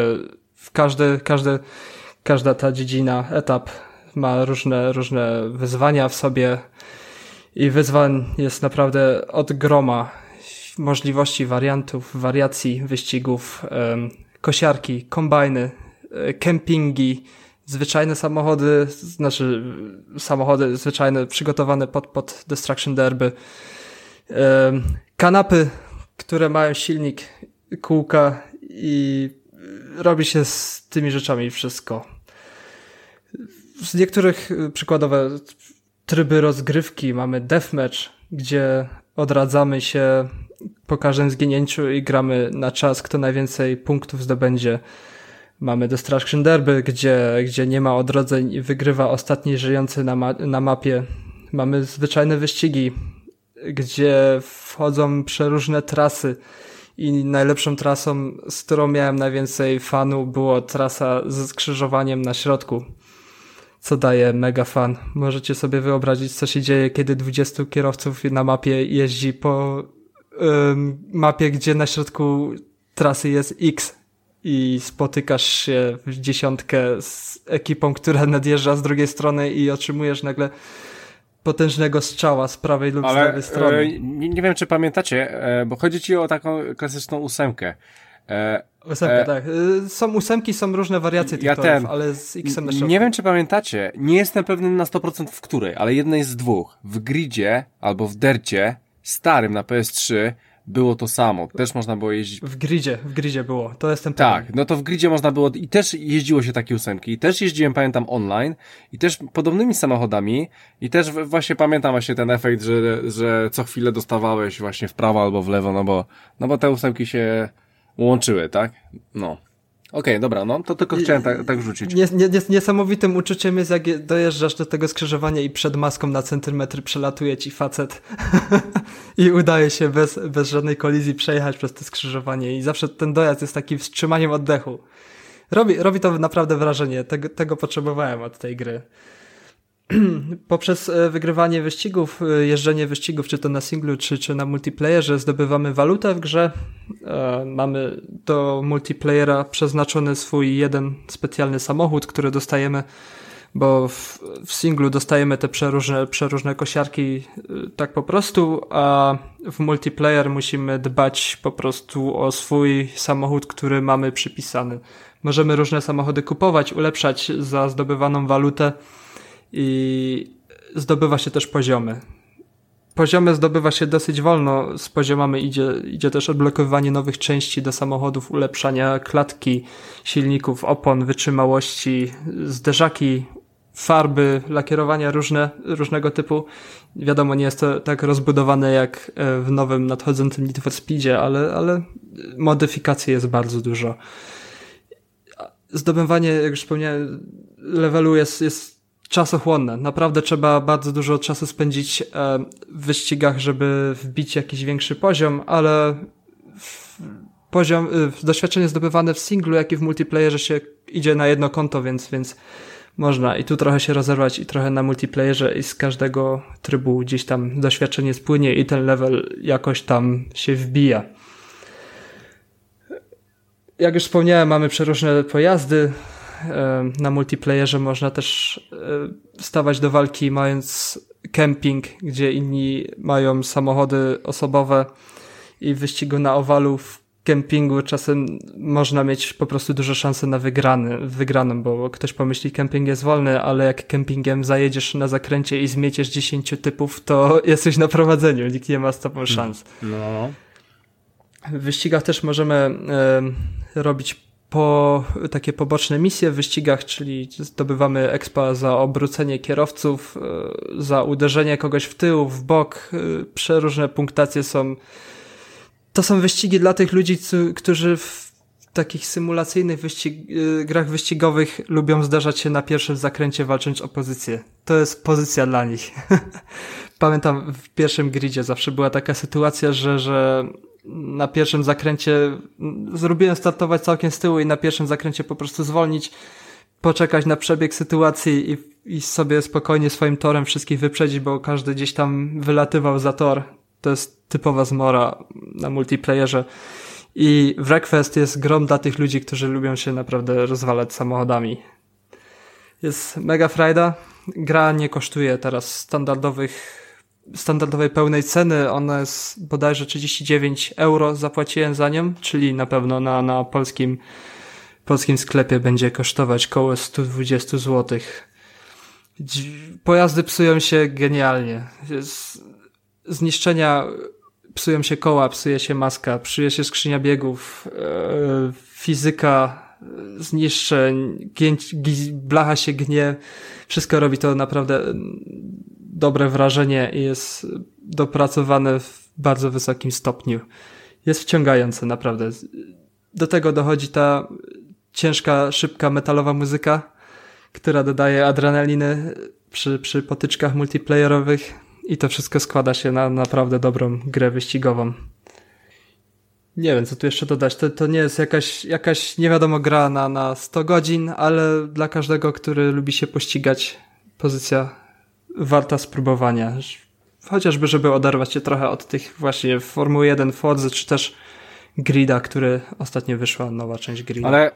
[0.54, 1.58] w każdy, każdy,
[2.22, 3.70] każda ta dziedzina, etap
[4.14, 6.58] ma różne, różne wyzwania w sobie
[7.54, 10.10] i wyzwań jest naprawdę od groma
[10.78, 13.66] możliwości wariantów, wariacji wyścigów,
[14.40, 15.70] kosiarki, kombajny,
[16.10, 17.24] e, kempingi,
[17.66, 19.64] zwyczajne samochody, znaczy
[20.18, 23.32] samochody zwyczajne przygotowane pod, pod Destruction Derby,
[25.16, 25.70] kanapy,
[26.16, 27.22] które mają silnik,
[27.80, 28.42] kółka
[28.80, 29.30] i
[29.96, 32.06] robi się z tymi rzeczami wszystko.
[33.82, 35.30] Z niektórych y, przykładowe
[36.06, 37.98] tryby rozgrywki mamy deathmatch,
[38.32, 40.28] gdzie odradzamy się
[40.86, 44.78] po każdym zginięciu i gramy na czas, kto najwięcej punktów zdobędzie.
[45.60, 50.60] Mamy Destruction Derby, gdzie, gdzie nie ma odrodzeń i wygrywa ostatni żyjący na, ma na
[50.60, 51.02] mapie.
[51.52, 52.92] Mamy zwyczajne wyścigi,
[53.66, 56.36] gdzie wchodzą przeróżne trasy
[56.98, 62.84] i najlepszą trasą, z którą miałem najwięcej fanu, było trasa ze skrzyżowaniem na środku,
[63.80, 64.96] co daje mega fan.
[65.14, 69.82] Możecie sobie wyobrazić, co się dzieje, kiedy 20 kierowców na mapie jeździ po
[71.12, 72.52] mapie, gdzie na środku
[72.94, 73.94] trasy jest X
[74.44, 80.50] i spotykasz się w dziesiątkę z ekipą, która nadjeżdża z drugiej strony i otrzymujesz nagle
[81.42, 83.76] potężnego strzała z prawej lub Ale, z lewej strony.
[83.76, 87.74] E, nie, nie, wiem, czy pamiętacie, e, bo chodzi ci o taką klasyczną ósemkę.
[88.28, 89.44] E, Ósemka, e, tak.
[89.84, 93.00] E, są ósemki, są różne wariacje tych ja torów, ten, ale z X-em na Nie
[93.00, 96.78] wiem, czy pamiętacie, nie jestem pewny na 100% w której, ale jednej z dwóch.
[96.84, 100.32] W gridzie albo w dercie starym na PS3
[100.68, 101.46] było to samo.
[101.56, 102.40] Też można było jeździć.
[102.40, 103.74] W gridzie, w gridzie było.
[103.78, 104.56] To jestem Tak, pewien.
[104.56, 107.12] no to w gridzie można było i też jeździło się takie ósemki.
[107.12, 108.54] I też jeździłem, pamiętam, online
[108.92, 110.48] i też podobnymi samochodami
[110.80, 115.22] i też właśnie pamiętam właśnie ten efekt, że, że co chwilę dostawałeś właśnie w prawo
[115.22, 116.04] albo w lewo, no bo,
[116.40, 117.48] no bo te ósemki się
[117.98, 118.72] łączyły, tak?
[119.14, 119.36] No.
[119.92, 121.94] Okej, okay, dobra, no to tylko chciałem tak, tak rzucić.
[121.94, 126.82] Nies, nies, niesamowitym uczuciem jest, jak dojeżdżasz do tego skrzyżowania i przed maską na centymetry
[126.82, 128.02] przelatuje ci facet
[129.18, 133.40] i udaje się bez, bez żadnej kolizji przejechać przez to skrzyżowanie i zawsze ten dojazd
[133.40, 134.78] jest taki wstrzymaniem oddechu.
[135.50, 138.82] Robi, robi to naprawdę wrażenie, tego, tego potrzebowałem od tej gry.
[140.48, 145.18] poprzez e, wygrywanie wyścigów, e, jeżdżenie wyścigów, czy to na singlu, czy, czy na multiplayerze,
[145.18, 146.50] zdobywamy walutę w grze.
[147.04, 152.82] E, mamy do multiplayera przeznaczony swój jeden specjalny samochód, który dostajemy,
[153.54, 157.22] bo w, w singlu dostajemy te przeróżne, przeróżne kosiarki
[157.76, 159.16] tak po prostu, a
[159.52, 164.80] w multiplayer musimy dbać po prostu o swój samochód, który mamy przypisany.
[165.22, 168.72] Możemy różne samochody kupować, ulepszać za zdobywaną walutę
[169.52, 170.30] i
[170.74, 172.00] zdobywa się też poziomy.
[172.94, 178.30] Poziomy zdobywa się dosyć wolno, z poziomami idzie, idzie też odblokowywanie nowych części do samochodów,
[178.30, 179.64] ulepszania klatki,
[180.04, 182.12] silników, opon, wytrzymałości,
[182.44, 183.24] zderzaki,
[183.74, 186.44] farby, lakierowania różne, różnego typu.
[186.96, 191.52] Wiadomo, nie jest to tak rozbudowane jak e, w nowym nadchodzącym Need for Speedzie, ale,
[191.54, 191.82] ale
[192.38, 193.94] modyfikacji jest bardzo dużo.
[195.70, 197.26] Zdobywanie, jak już wspomniałem,
[197.58, 198.77] levelu jest, jest
[199.08, 199.76] czasochłonne.
[199.76, 202.02] Naprawdę trzeba bardzo dużo czasu spędzić
[202.68, 205.94] w wyścigach, żeby wbić jakiś większy poziom, ale
[207.50, 207.88] poziom,
[208.22, 212.36] doświadczenie zdobywane w singlu, jak i w multiplayerze się idzie na jedno konto, więc, więc
[212.96, 217.24] można i tu trochę się rozerwać i trochę na multiplayerze i z każdego trybu gdzieś
[217.24, 221.04] tam doświadczenie spłynie i ten level jakoś tam się wbija.
[223.78, 225.92] Jak już wspomniałem, mamy przeróżne pojazdy.
[227.00, 228.60] Na multiplayerze można też
[229.40, 230.98] stawać do walki mając
[231.32, 234.86] camping, gdzie inni mają samochody osobowe
[235.60, 240.38] i w wyścigu na owalu w kempingu czasem można mieć po prostu duże szanse na
[240.38, 245.66] wygrany, wygraną, bo ktoś pomyśli, kemping jest wolny, ale jak kempingiem zajedziesz na zakręcie i
[245.66, 249.64] zmieciesz 10 typów, to jesteś na prowadzeniu, nikt nie ma z tobą szans.
[249.82, 250.30] No.
[251.52, 252.54] W wyścigach też możemy
[253.74, 260.82] e, robić po takie poboczne misje w wyścigach, czyli zdobywamy expa za obrócenie kierowców, e,
[260.82, 262.90] za uderzenie kogoś w tył, w bok.
[262.92, 264.76] E, przeróżne punktacje są
[265.92, 267.18] to są wyścigi dla tych ludzi,
[267.54, 268.32] którzy w
[268.72, 274.44] takich symulacyjnych wyścig, y, grach wyścigowych lubią zdarzać się na pierwszym zakręcie walcząc o pozycję.
[274.64, 275.90] To jest pozycja dla nich.
[276.98, 280.44] Pamiętam w pierwszym gridzie zawsze była taka sytuacja, że, że
[280.84, 282.38] na pierwszym zakręcie
[282.94, 286.10] zrobiłem startować całkiem z tyłu i na pierwszym zakręcie po prostu zwolnić,
[286.80, 288.56] poczekać na przebieg sytuacji i,
[288.96, 293.42] i sobie spokojnie swoim torem wszystkich wyprzedzić, bo każdy gdzieś tam wylatywał za tor.
[293.80, 295.24] To jest typowa zmora
[295.54, 296.44] na multiplayerze.
[297.14, 301.62] I Wreckfest jest grom dla tych ludzi, którzy lubią się naprawdę rozwalać samochodami.
[302.82, 303.94] Jest mega frajda.
[304.36, 306.82] Gra nie kosztuje teraz standardowych,
[307.34, 308.70] standardowej pełnej ceny.
[308.70, 313.98] Ona jest bodajże 39 euro zapłaciłem za nią, czyli na pewno na, na polskim,
[314.84, 317.98] polskim sklepie będzie kosztować koło 120 zł.
[319.84, 321.64] Pojazdy psują się genialnie.
[323.04, 323.84] Zniszczenia
[324.54, 329.68] psują się koła, psuje się maska, psuje się skrzynia biegów, e, fizyka
[330.18, 331.30] zniszczeń,
[332.12, 333.16] blacha się gnie.
[333.68, 334.94] Wszystko robi to naprawdę
[335.98, 337.46] dobre wrażenie i jest
[337.82, 340.40] dopracowane w bardzo wysokim stopniu.
[341.06, 342.30] Jest wciągające, naprawdę.
[343.14, 344.28] Do tego dochodzi ta
[344.92, 346.92] ciężka, szybka, metalowa muzyka,
[347.52, 349.14] która dodaje adrenaliny
[349.50, 351.54] przy, przy potyczkach multiplayerowych
[351.84, 354.92] i to wszystko składa się na naprawdę dobrą grę wyścigową.
[356.56, 357.56] Nie wiem, co tu jeszcze dodać.
[357.56, 361.88] To, to nie jest jakaś, jakaś nie wiadomo gra na, na 100 godzin, ale dla
[361.88, 363.78] każdego, który lubi się pościgać,
[364.18, 364.87] pozycja
[365.38, 366.52] warta spróbowania.
[367.30, 371.14] Chociażby, żeby oderwać się trochę od tych właśnie Formuły 1, Forza, czy też
[371.78, 374.28] Grida, który ostatnio wyszła, nowa część Grida.
[374.28, 374.50] Ale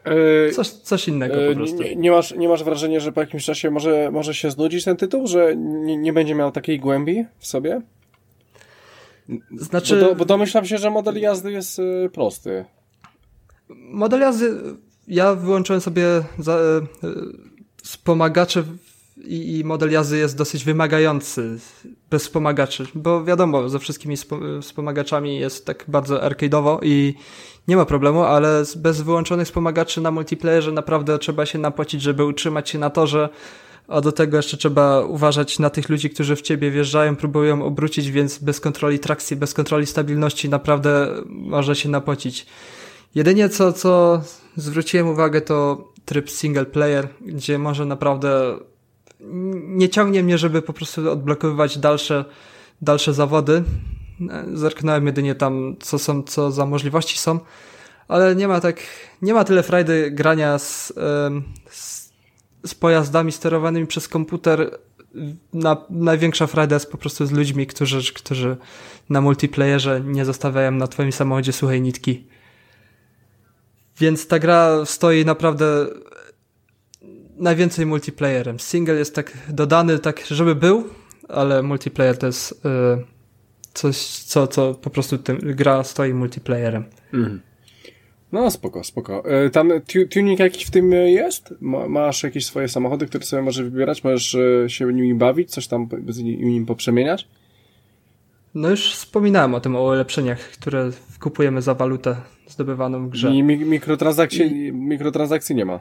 [0.47, 1.83] yy, coś, coś innego yy, po prostu.
[1.83, 4.97] Nie, nie, masz, nie masz wrażenia, że po jakimś czasie może, może się znudzić ten
[4.97, 7.81] tytuł, że nie, nie będzie miał takiej głębi w sobie?
[9.57, 10.01] Znaczy...
[10.01, 12.65] Bo, do, bo domyślam się, że model jazdy jest yy, prosty.
[13.69, 14.51] Model jazdy...
[15.09, 16.05] Ja wyłączyłem sobie
[16.39, 16.59] za,
[17.83, 18.65] wspomagacze
[19.25, 21.59] i, i model jazdy jest dosyć wymagający
[22.11, 24.17] bez wspomagaczy, bo wiadomo, ze wszystkimi
[24.63, 27.15] wspomagaczami jest tak bardzo arcade'owo i
[27.69, 32.71] nie ma problemu, ale bez wyłączonych wspomagaczy na multiplayerze naprawdę trzeba się napłacić, żeby utrzymać
[32.71, 33.29] się na torze,
[33.89, 38.11] a do tego jeszcze trzeba uważać na tych ludzi, którzy w ciebie wjeżdżają, próbują obrócić,
[38.11, 42.47] więc bez kontroli trakcji, bez kontroli stabilności naprawdę może się napłacić.
[43.15, 44.23] Jedynie co, co
[44.57, 48.59] zwróciłem uwagę to tryb single player, gdzie może naprawdę
[49.53, 52.25] nie ciągnie mnie, żeby po prostu odblokowywać dalsze,
[52.83, 53.63] dalsze zawody.
[54.55, 57.41] Zerknąłem jedynie tam, co są, co za możliwości są,
[58.09, 58.77] ale nie ma tak,
[59.23, 60.93] nie ma tyle frajdy grania z,
[61.71, 62.13] z,
[62.67, 64.79] z pojazdami sterowanymi przez komputer.
[65.53, 68.57] Na, największa frajda jest po prostu z ludźmi, którzy, którzy
[69.11, 72.27] na multiplayerze nie zostawiają na twoim samochodzie suchej nitki.
[73.99, 75.87] Więc ta gra stoi naprawdę
[77.37, 78.61] najwięcej multiplayerem.
[78.61, 80.85] Single jest tak dodany, tak żeby był,
[81.29, 82.59] ale multiplayer to jest y,
[83.75, 86.85] coś, co, co po prostu tym, gra stoi multiplayerem.
[87.15, 87.41] Mm.
[88.33, 89.25] No spoko, spoko.
[89.25, 91.55] E, tam tu tuning jakiś w tym jest?
[91.89, 94.05] masz jakieś swoje samochody, które sobie możesz wybierać?
[94.05, 95.51] Możesz e, się nimi bawić?
[95.51, 97.29] Coś tam z nim poprzemieniać?
[98.55, 100.91] No już wspominałem o tym, o ulepszeniach, które
[101.21, 102.17] kupujemy za walutę
[102.49, 103.31] zdobywaną w grze.
[103.31, 104.73] I mi mikrotransakcji, I...
[104.73, 105.81] mikrotransakcji nie ma.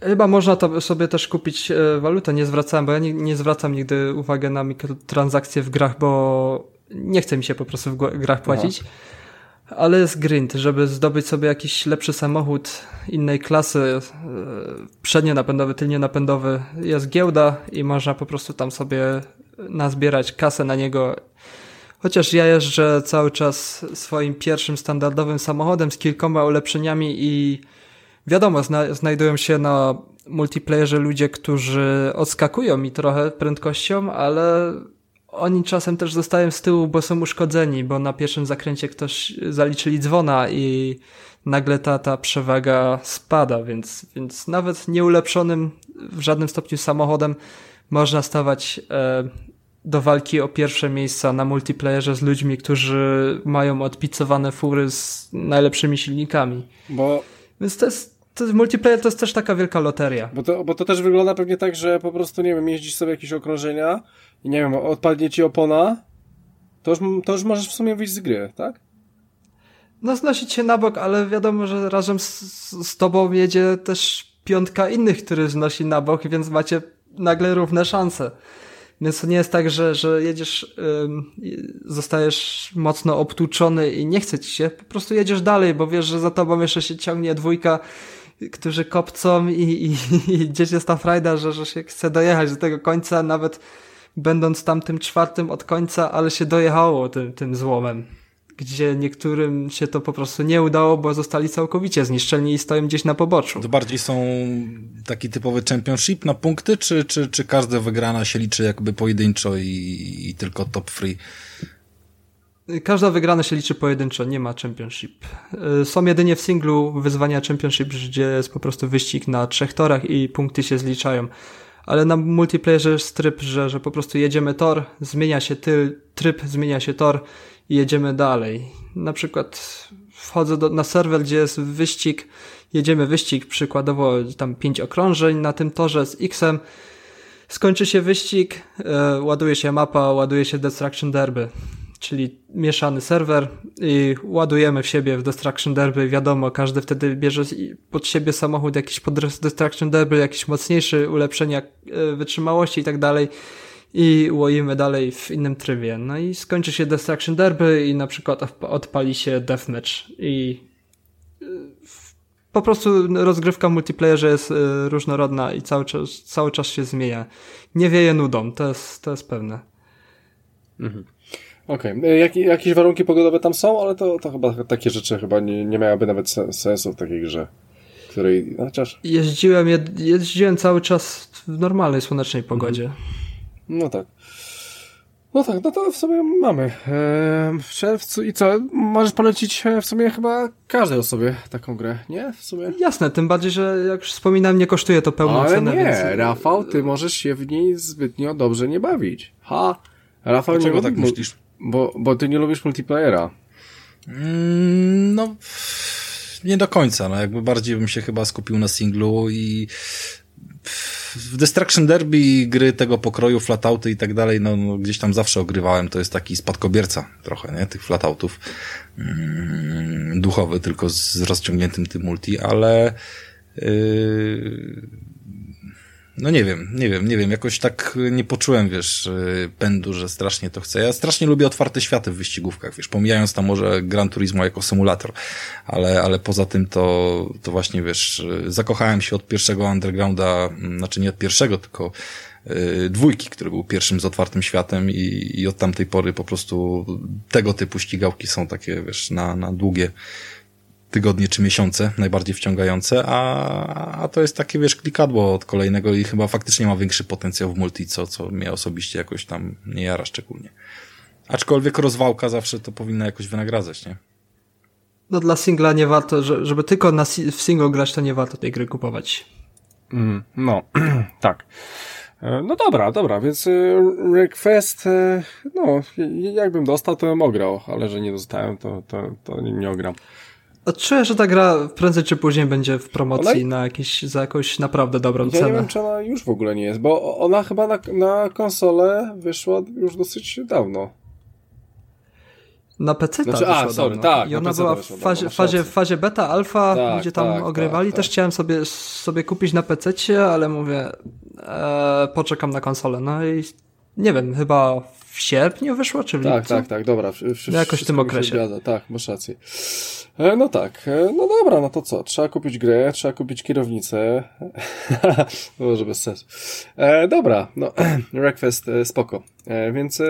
[0.00, 3.74] Chyba można to sobie też kupić e, walutę, nie zwracałem, bo ja nie, nie zwracam
[3.74, 8.42] nigdy uwagi na mikrotransakcje w grach, bo nie chce mi się po prostu w grach
[8.42, 8.84] płacić.
[9.76, 12.70] ale jest grind, żeby zdobyć sobie jakiś lepszy samochód
[13.08, 14.00] innej klasy, e,
[15.02, 19.02] przednio napędowy, tylnie napędowy, jest giełda i można po prostu tam sobie
[19.58, 21.16] nazbierać kasę na niego.
[21.98, 27.60] Chociaż ja jeżdżę cały czas swoim pierwszym standardowym samochodem z kilkoma ulepszeniami i
[28.28, 29.94] wiadomo, zna znajdują się na
[30.26, 34.74] multiplayerze ludzie, którzy odskakują mi trochę prędkością, ale
[35.28, 39.98] oni czasem też zostają z tyłu, bo są uszkodzeni, bo na pierwszym zakręcie ktoś zaliczyli
[39.98, 40.98] dzwona i
[41.46, 45.70] nagle ta, ta przewaga spada, więc, więc nawet nieulepszonym
[46.12, 47.34] w żadnym stopniu samochodem
[47.90, 49.28] można stawać e,
[49.84, 55.98] do walki o pierwsze miejsca na multiplayerze z ludźmi, którzy mają odpicowane fury z najlepszymi
[55.98, 56.66] silnikami.
[56.88, 57.24] Bo...
[57.60, 60.30] Więc to jest to multiplayer to jest też taka wielka loteria.
[60.34, 63.10] Bo to, bo to też wygląda pewnie tak, że po prostu, nie wiem, jeździsz sobie
[63.10, 64.02] jakieś okrążenia
[64.44, 65.96] i nie wiem, odpadnie ci opona,
[66.82, 68.80] to już, to już możesz w sumie wyjść z gry, tak?
[70.02, 72.40] No znosić się na bok, ale wiadomo, że razem z,
[72.86, 76.82] z tobą jedzie też piątka innych, który znosi na bok, więc macie
[77.18, 78.30] nagle równe szanse.
[79.00, 80.74] Więc to nie jest tak, że, że jedziesz,
[81.04, 81.32] ym,
[81.84, 86.20] zostajesz mocno obtłuczony i nie chce ci się, po prostu jedziesz dalej, bo wiesz, że
[86.20, 87.78] za tobą jeszcze się ciągnie dwójka
[88.52, 89.96] którzy kopcą i, i,
[90.32, 93.60] i gdzieś jest ta frajda, że, że się chce dojechać do tego końca, nawet
[94.16, 98.04] będąc tam tym czwartym od końca, ale się dojechało tym, tym złomem.
[98.56, 103.04] Gdzie niektórym się to po prostu nie udało, bo zostali całkowicie zniszczeni i stoją gdzieś
[103.04, 103.60] na poboczu.
[103.60, 104.26] To bardziej są
[105.06, 110.24] taki typowy championship na punkty, czy, czy, czy każda wygrana się liczy jakby pojedynczo i,
[110.28, 111.16] i tylko top free?
[112.84, 115.24] Każda wygrana się liczy pojedynczo, nie ma championship.
[115.80, 120.10] Y, są jedynie w singlu wyzwania championship, gdzie jest po prostu wyścig na trzech torach
[120.10, 121.28] i punkty się zliczają.
[121.86, 126.42] Ale na multiplayerze jest tryb, że, że po prostu jedziemy tor, zmienia się tyl, tryb,
[126.44, 127.22] zmienia się tor
[127.68, 128.68] i jedziemy dalej.
[128.96, 132.28] Na przykład wchodzę do, na serwer, gdzie jest wyścig,
[132.72, 136.58] jedziemy wyścig, przykładowo tam pięć okrążeń na tym torze z X-em,
[137.48, 141.48] skończy się wyścig, yy, ładuje się mapa, ładuje się Destruction Derby
[141.98, 143.48] czyli mieszany serwer
[143.80, 146.08] i ładujemy w siebie w Destruction Derby.
[146.08, 147.42] Wiadomo, każdy wtedy bierze
[147.90, 153.28] pod siebie samochód jakiś pod Destruction Derby, jakiś mocniejszy, ulepszenia e, wytrzymałości i tak dalej
[153.94, 155.98] i łoimy dalej w innym trybie.
[155.98, 160.60] No i skończy się Destruction Derby i na przykład odpali się Deathmatch i
[161.42, 161.46] e,
[162.52, 164.54] po prostu rozgrywka w multiplayerze jest e,
[164.88, 167.26] różnorodna i cały czas, cały czas się zmienia.
[167.74, 169.58] Nie wieje nudą, to jest, to jest pewne.
[170.80, 171.04] Mhm.
[171.68, 172.16] Okej, okay.
[172.16, 175.78] Jak, jakieś warunki pogodowe tam są, ale to, to chyba takie rzeczy chyba nie, nie
[175.78, 177.46] miałyby nawet sensu w takiej grze,
[178.10, 179.00] której, chociaż...
[179.04, 182.84] Jeździłem, jeździłem cały czas w normalnej, słonecznej pogodzie.
[182.84, 183.02] Mhm.
[183.68, 184.06] No tak.
[185.34, 186.62] No tak, no to w sumie mamy.
[186.62, 188.58] Eee, w czerwcu i co?
[188.72, 192.32] Możesz polecić e, w sumie chyba każdej osobie taką grę, nie?
[192.32, 192.72] W sumie.
[192.78, 195.76] Jasne, tym bardziej, że jak już wspominałem, nie kosztuje to pełną Ale cenę.
[195.76, 195.98] nie, więc...
[196.16, 199.32] Rafał, ty możesz się w niej zbytnio dobrze nie bawić.
[199.40, 199.78] Ha!
[200.24, 201.36] Rafał, Dlaczego nie tak myślisz?
[201.60, 203.30] Bo, bo ty nie lubisz multiplayera.
[204.08, 205.36] Mm, no,
[206.44, 207.08] nie do końca.
[207.08, 209.68] No, jakby bardziej bym się chyba skupił na singlu i
[211.14, 215.40] w Destruction Derby gry tego pokroju, flatouty i tak dalej, no, no, gdzieś tam zawsze
[215.40, 215.88] ogrywałem.
[215.88, 217.66] To jest taki spadkobierca trochę, nie?
[217.66, 218.40] Tych flatoutów.
[218.98, 222.94] Mm, duchowy, tylko z rozciągniętym tym multi, ale
[223.56, 224.88] yy,
[226.18, 230.08] no nie wiem, nie wiem, nie wiem, jakoś tak nie poczułem, wiesz, y, pędu, że
[230.08, 230.80] strasznie to chcę.
[230.80, 235.12] Ja strasznie lubię otwarte światy w wyścigówkach, wiesz, pomijając tam może Gran Turismo jako symulator,
[235.66, 240.78] ale, ale poza tym to, to właśnie, wiesz, y, zakochałem się od pierwszego Undergrounda, mm,
[240.78, 241.92] znaczy nie od pierwszego, tylko
[242.90, 246.86] dwójki, który był pierwszym z otwartym światem i, i od tamtej pory po prostu
[247.30, 249.90] tego typu ścigałki są takie, wiesz, na, na długie,
[250.90, 256.04] tygodnie czy miesiące najbardziej wciągające, a, a to jest takie, wiesz, klikadło od kolejnego i
[256.04, 260.04] chyba faktycznie ma większy potencjał w multi, co, co mnie osobiście jakoś tam nie jara
[260.04, 260.48] szczególnie.
[261.28, 263.96] Aczkolwiek rozwałka zawsze to powinna jakoś wynagradzać, nie?
[265.10, 268.52] No dla singla nie warto, żeby tylko na, w single grać, to nie warto tej
[268.52, 269.26] gry kupować.
[269.92, 270.62] Mm, no,
[271.20, 271.44] tak.
[272.22, 273.50] E, no dobra, dobra, więc e,
[274.12, 275.22] request, e,
[275.54, 275.80] no,
[276.32, 279.70] jakbym dostał, to bym ograł, ale że nie dostałem, to, to, to nie, nie
[280.68, 280.80] ogram.
[280.80, 283.56] Czuję, że ta gra prędzej czy później będzie w promocji ona...
[283.56, 285.46] na jakieś, za jakąś naprawdę dobrą ja cenę.
[285.46, 288.28] Ja nie wiem, czy ona już w ogóle nie jest, bo ona chyba na, na
[288.30, 290.90] konsolę wyszła już dosyć dawno.
[292.78, 294.02] Na PC znaczy, a, sorry, dawno.
[294.02, 297.90] tak, I ona była w fazie, fazie, fazie beta, alfa, tak, gdzie tam tak, ogrywali.
[297.90, 298.12] Tak, Też tak.
[298.12, 299.92] chciałem sobie, sobie kupić na PC,
[300.24, 300.90] ale mówię,
[301.38, 303.00] e, poczekam na konsolę.
[303.00, 303.44] No i
[303.96, 304.82] nie wiem, chyba
[305.18, 306.54] w sierpniu wyszło, czy w Tak, lipcu?
[306.54, 307.12] tak, tak, dobra.
[307.12, 307.22] W,
[307.52, 308.30] No jakoś w tym okresie.
[308.30, 308.60] Zgadza.
[308.60, 309.34] Tak, masz rację.
[310.18, 312.02] E, no tak, e, no dobra, no to co?
[312.04, 314.24] Trzeba kupić grę, trzeba kupić kierownicę.
[315.58, 316.26] Może bez sensu.
[316.76, 317.72] E, dobra, no,
[318.12, 319.22] Request e, spoko.
[319.46, 320.04] E, więc e,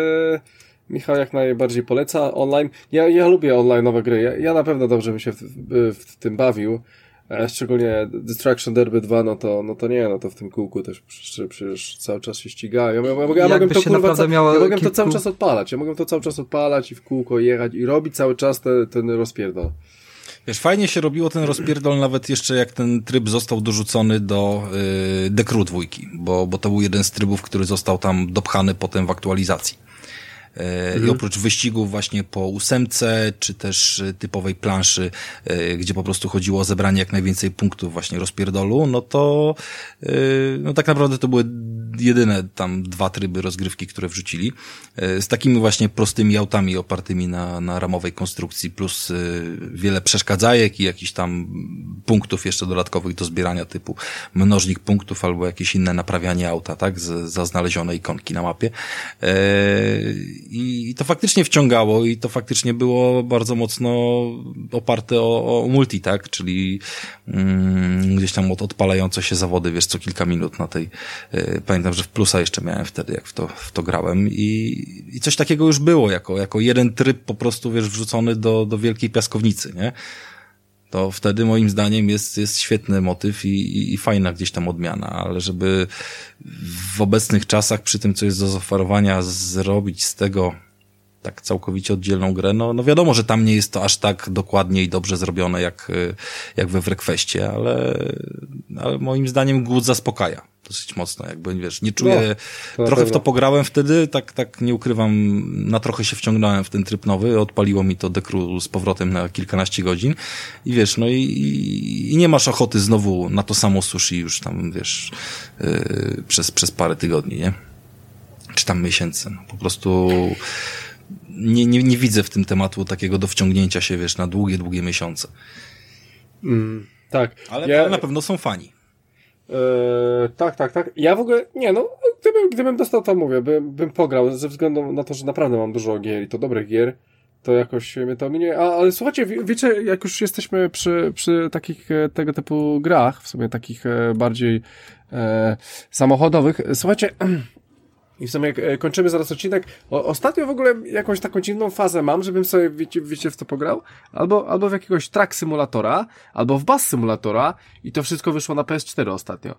[0.90, 2.68] Michał jak najbardziej poleca online.
[2.92, 4.22] Ja, ja lubię online'owe gry.
[4.22, 6.80] Ja, ja na pewno dobrze bym się w, w, w tym bawił.
[7.48, 11.00] Szczególnie Destruction Derby 2, no to, no to nie, no to w tym kółku też
[11.00, 13.02] przecież, przecież cały czas się ścigają.
[13.04, 15.72] Ja, ja, ja, mogłem to, kurwa, ca- ja mogłem to kilku- cały czas odpalać.
[15.72, 18.86] Ja mogłem to cały czas odpalać i w kółko jechać i robić cały czas te,
[18.86, 19.70] ten rozpierdol.
[20.46, 24.62] Wiesz, fajnie się robiło ten rozpierdol nawet jeszcze jak ten tryb został dorzucony do
[25.24, 28.74] yy, The Crew dwójki, bo, bo to był jeden z trybów, który został tam dopchany
[28.74, 29.87] potem w aktualizacji.
[30.56, 35.10] E, I oprócz wyścigów właśnie po ósemce, czy też e, typowej planszy,
[35.44, 39.54] e, gdzie po prostu chodziło o zebranie jak najwięcej punktów właśnie rozpierdolu, no to
[40.02, 40.12] e,
[40.58, 41.44] no tak naprawdę to były
[41.98, 44.52] jedyne tam dwa tryby rozgrywki, które wrzucili.
[45.20, 49.12] Z takimi właśnie prostymi autami opartymi na, na ramowej konstrukcji, plus
[49.72, 51.48] wiele przeszkadzajek i jakichś tam
[52.06, 53.96] punktów jeszcze dodatkowych do zbierania typu
[54.34, 58.70] mnożnik punktów albo jakieś inne naprawianie auta, tak, z, za znalezione ikonki na mapie.
[60.50, 64.20] I, I to faktycznie wciągało i to faktycznie było bardzo mocno
[64.72, 66.80] oparte o, o multi, tak, czyli
[67.28, 70.90] mm, gdzieś tam od, odpalające się zawody, wiesz, co kilka minut na tej,
[71.32, 74.84] e, pamiętam, że w plusa jeszcze miałem wtedy, jak w to, w to grałem i,
[75.12, 78.78] i coś takiego już było, jako, jako jeden tryb po prostu, wiesz, wrzucony do, do
[78.78, 79.92] wielkiej piaskownicy, nie?
[80.90, 85.10] To wtedy moim zdaniem jest, jest świetny motyw i, i, i fajna gdzieś tam odmiana,
[85.10, 85.86] ale żeby
[86.96, 90.54] w obecnych czasach przy tym, co jest do zaoferowania, zrobić z tego
[91.22, 94.82] tak całkowicie oddzielną grę, no, no wiadomo, że tam nie jest to aż tak dokładnie
[94.82, 95.92] i dobrze zrobione jak,
[96.56, 98.04] jak we Wreckfestie, ale,
[98.76, 102.36] ale moim zdaniem głód zaspokaja dosyć mocno, jakby, wiesz, nie czuję,
[102.78, 106.70] No, trochę w to pograłem wtedy, tak, tak nie ukrywam, na trochę się wciągnąłem w
[106.70, 110.14] ten tryb nowy, odpaliło mi to dekru z powrotem na kilkanaście godzin
[110.64, 111.22] i wiesz, no i,
[112.10, 115.10] i, nie masz ochoty znowu na to samo sushi już tam, wiesz,
[115.60, 117.52] yy, przez, przez parę tygodni, nie?
[118.54, 120.10] Czy tam miesięcy, no, po prostu
[121.28, 124.82] nie, nie, nie widzę w tym tematu takiego do wciągnięcia się, wiesz, na długie, długie
[124.82, 125.28] miesiące.
[126.44, 127.36] Mm, tak.
[127.50, 128.77] Ale, ja, ale na pewno są fani.
[129.48, 130.90] Eee, tak, tak, tak.
[130.96, 131.88] Ja w ogóle, nie no,
[132.20, 135.72] gdybym, gdybym dostał to, mówię, bym, bym pograł, ze względu na to, że naprawdę mam
[135.72, 136.96] dużo gier i to dobrych gier,
[137.42, 138.58] to jakoś mnie to minie.
[138.58, 143.22] A, ale słuchajcie, wie, wiecie, jak już jesteśmy przy, przy takich e, tego typu grach,
[143.22, 144.60] w sumie takich e, bardziej
[145.12, 145.56] e,
[145.90, 147.10] samochodowych, słuchajcie,
[148.20, 149.64] i w sumie jak e, kończymy zaraz odcinek.
[149.90, 153.44] O, ostatnio w ogóle jakąś taką dziwną fazę mam, żebym sobie, wiecie, wiecie w to
[153.44, 153.82] pograł?
[154.12, 157.54] Albo, albo w jakiegoś track symulatora, albo w bass symulatora
[157.84, 159.54] i to wszystko wyszło na PS4 ostatnio.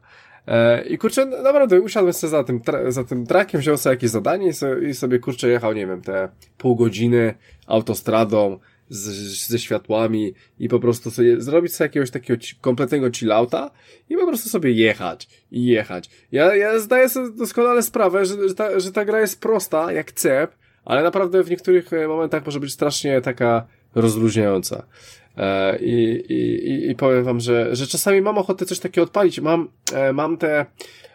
[0.48, 3.94] E, I kurczę, no, naprawdę usiadłem sobie za tym, tra- za tym trackiem, wziął sobie
[3.94, 7.34] jakieś zadanie i sobie, i sobie kurczę jechał, nie wiem, te pół godziny
[7.68, 8.60] autostradą
[8.90, 9.02] z,
[9.48, 13.72] ze światłami i po prostu sobie zrobić sobie jakiegoś takiego kompletnego chillouta
[14.10, 16.10] i po prostu sobie jechać i jechać.
[16.32, 20.11] Ja, ja zdaję sobie doskonale sprawę, że, że, ta, że ta gra jest prosta jak
[20.11, 20.56] cep,
[20.86, 24.86] ale naprawdę w niektórych e, momentach może być strasznie taka rozluźniająca.
[25.38, 29.40] E, i, i, i, powiem wam, że, że czasami mam ochotę coś takiego odpalić.
[29.40, 30.66] Mam, e, mam te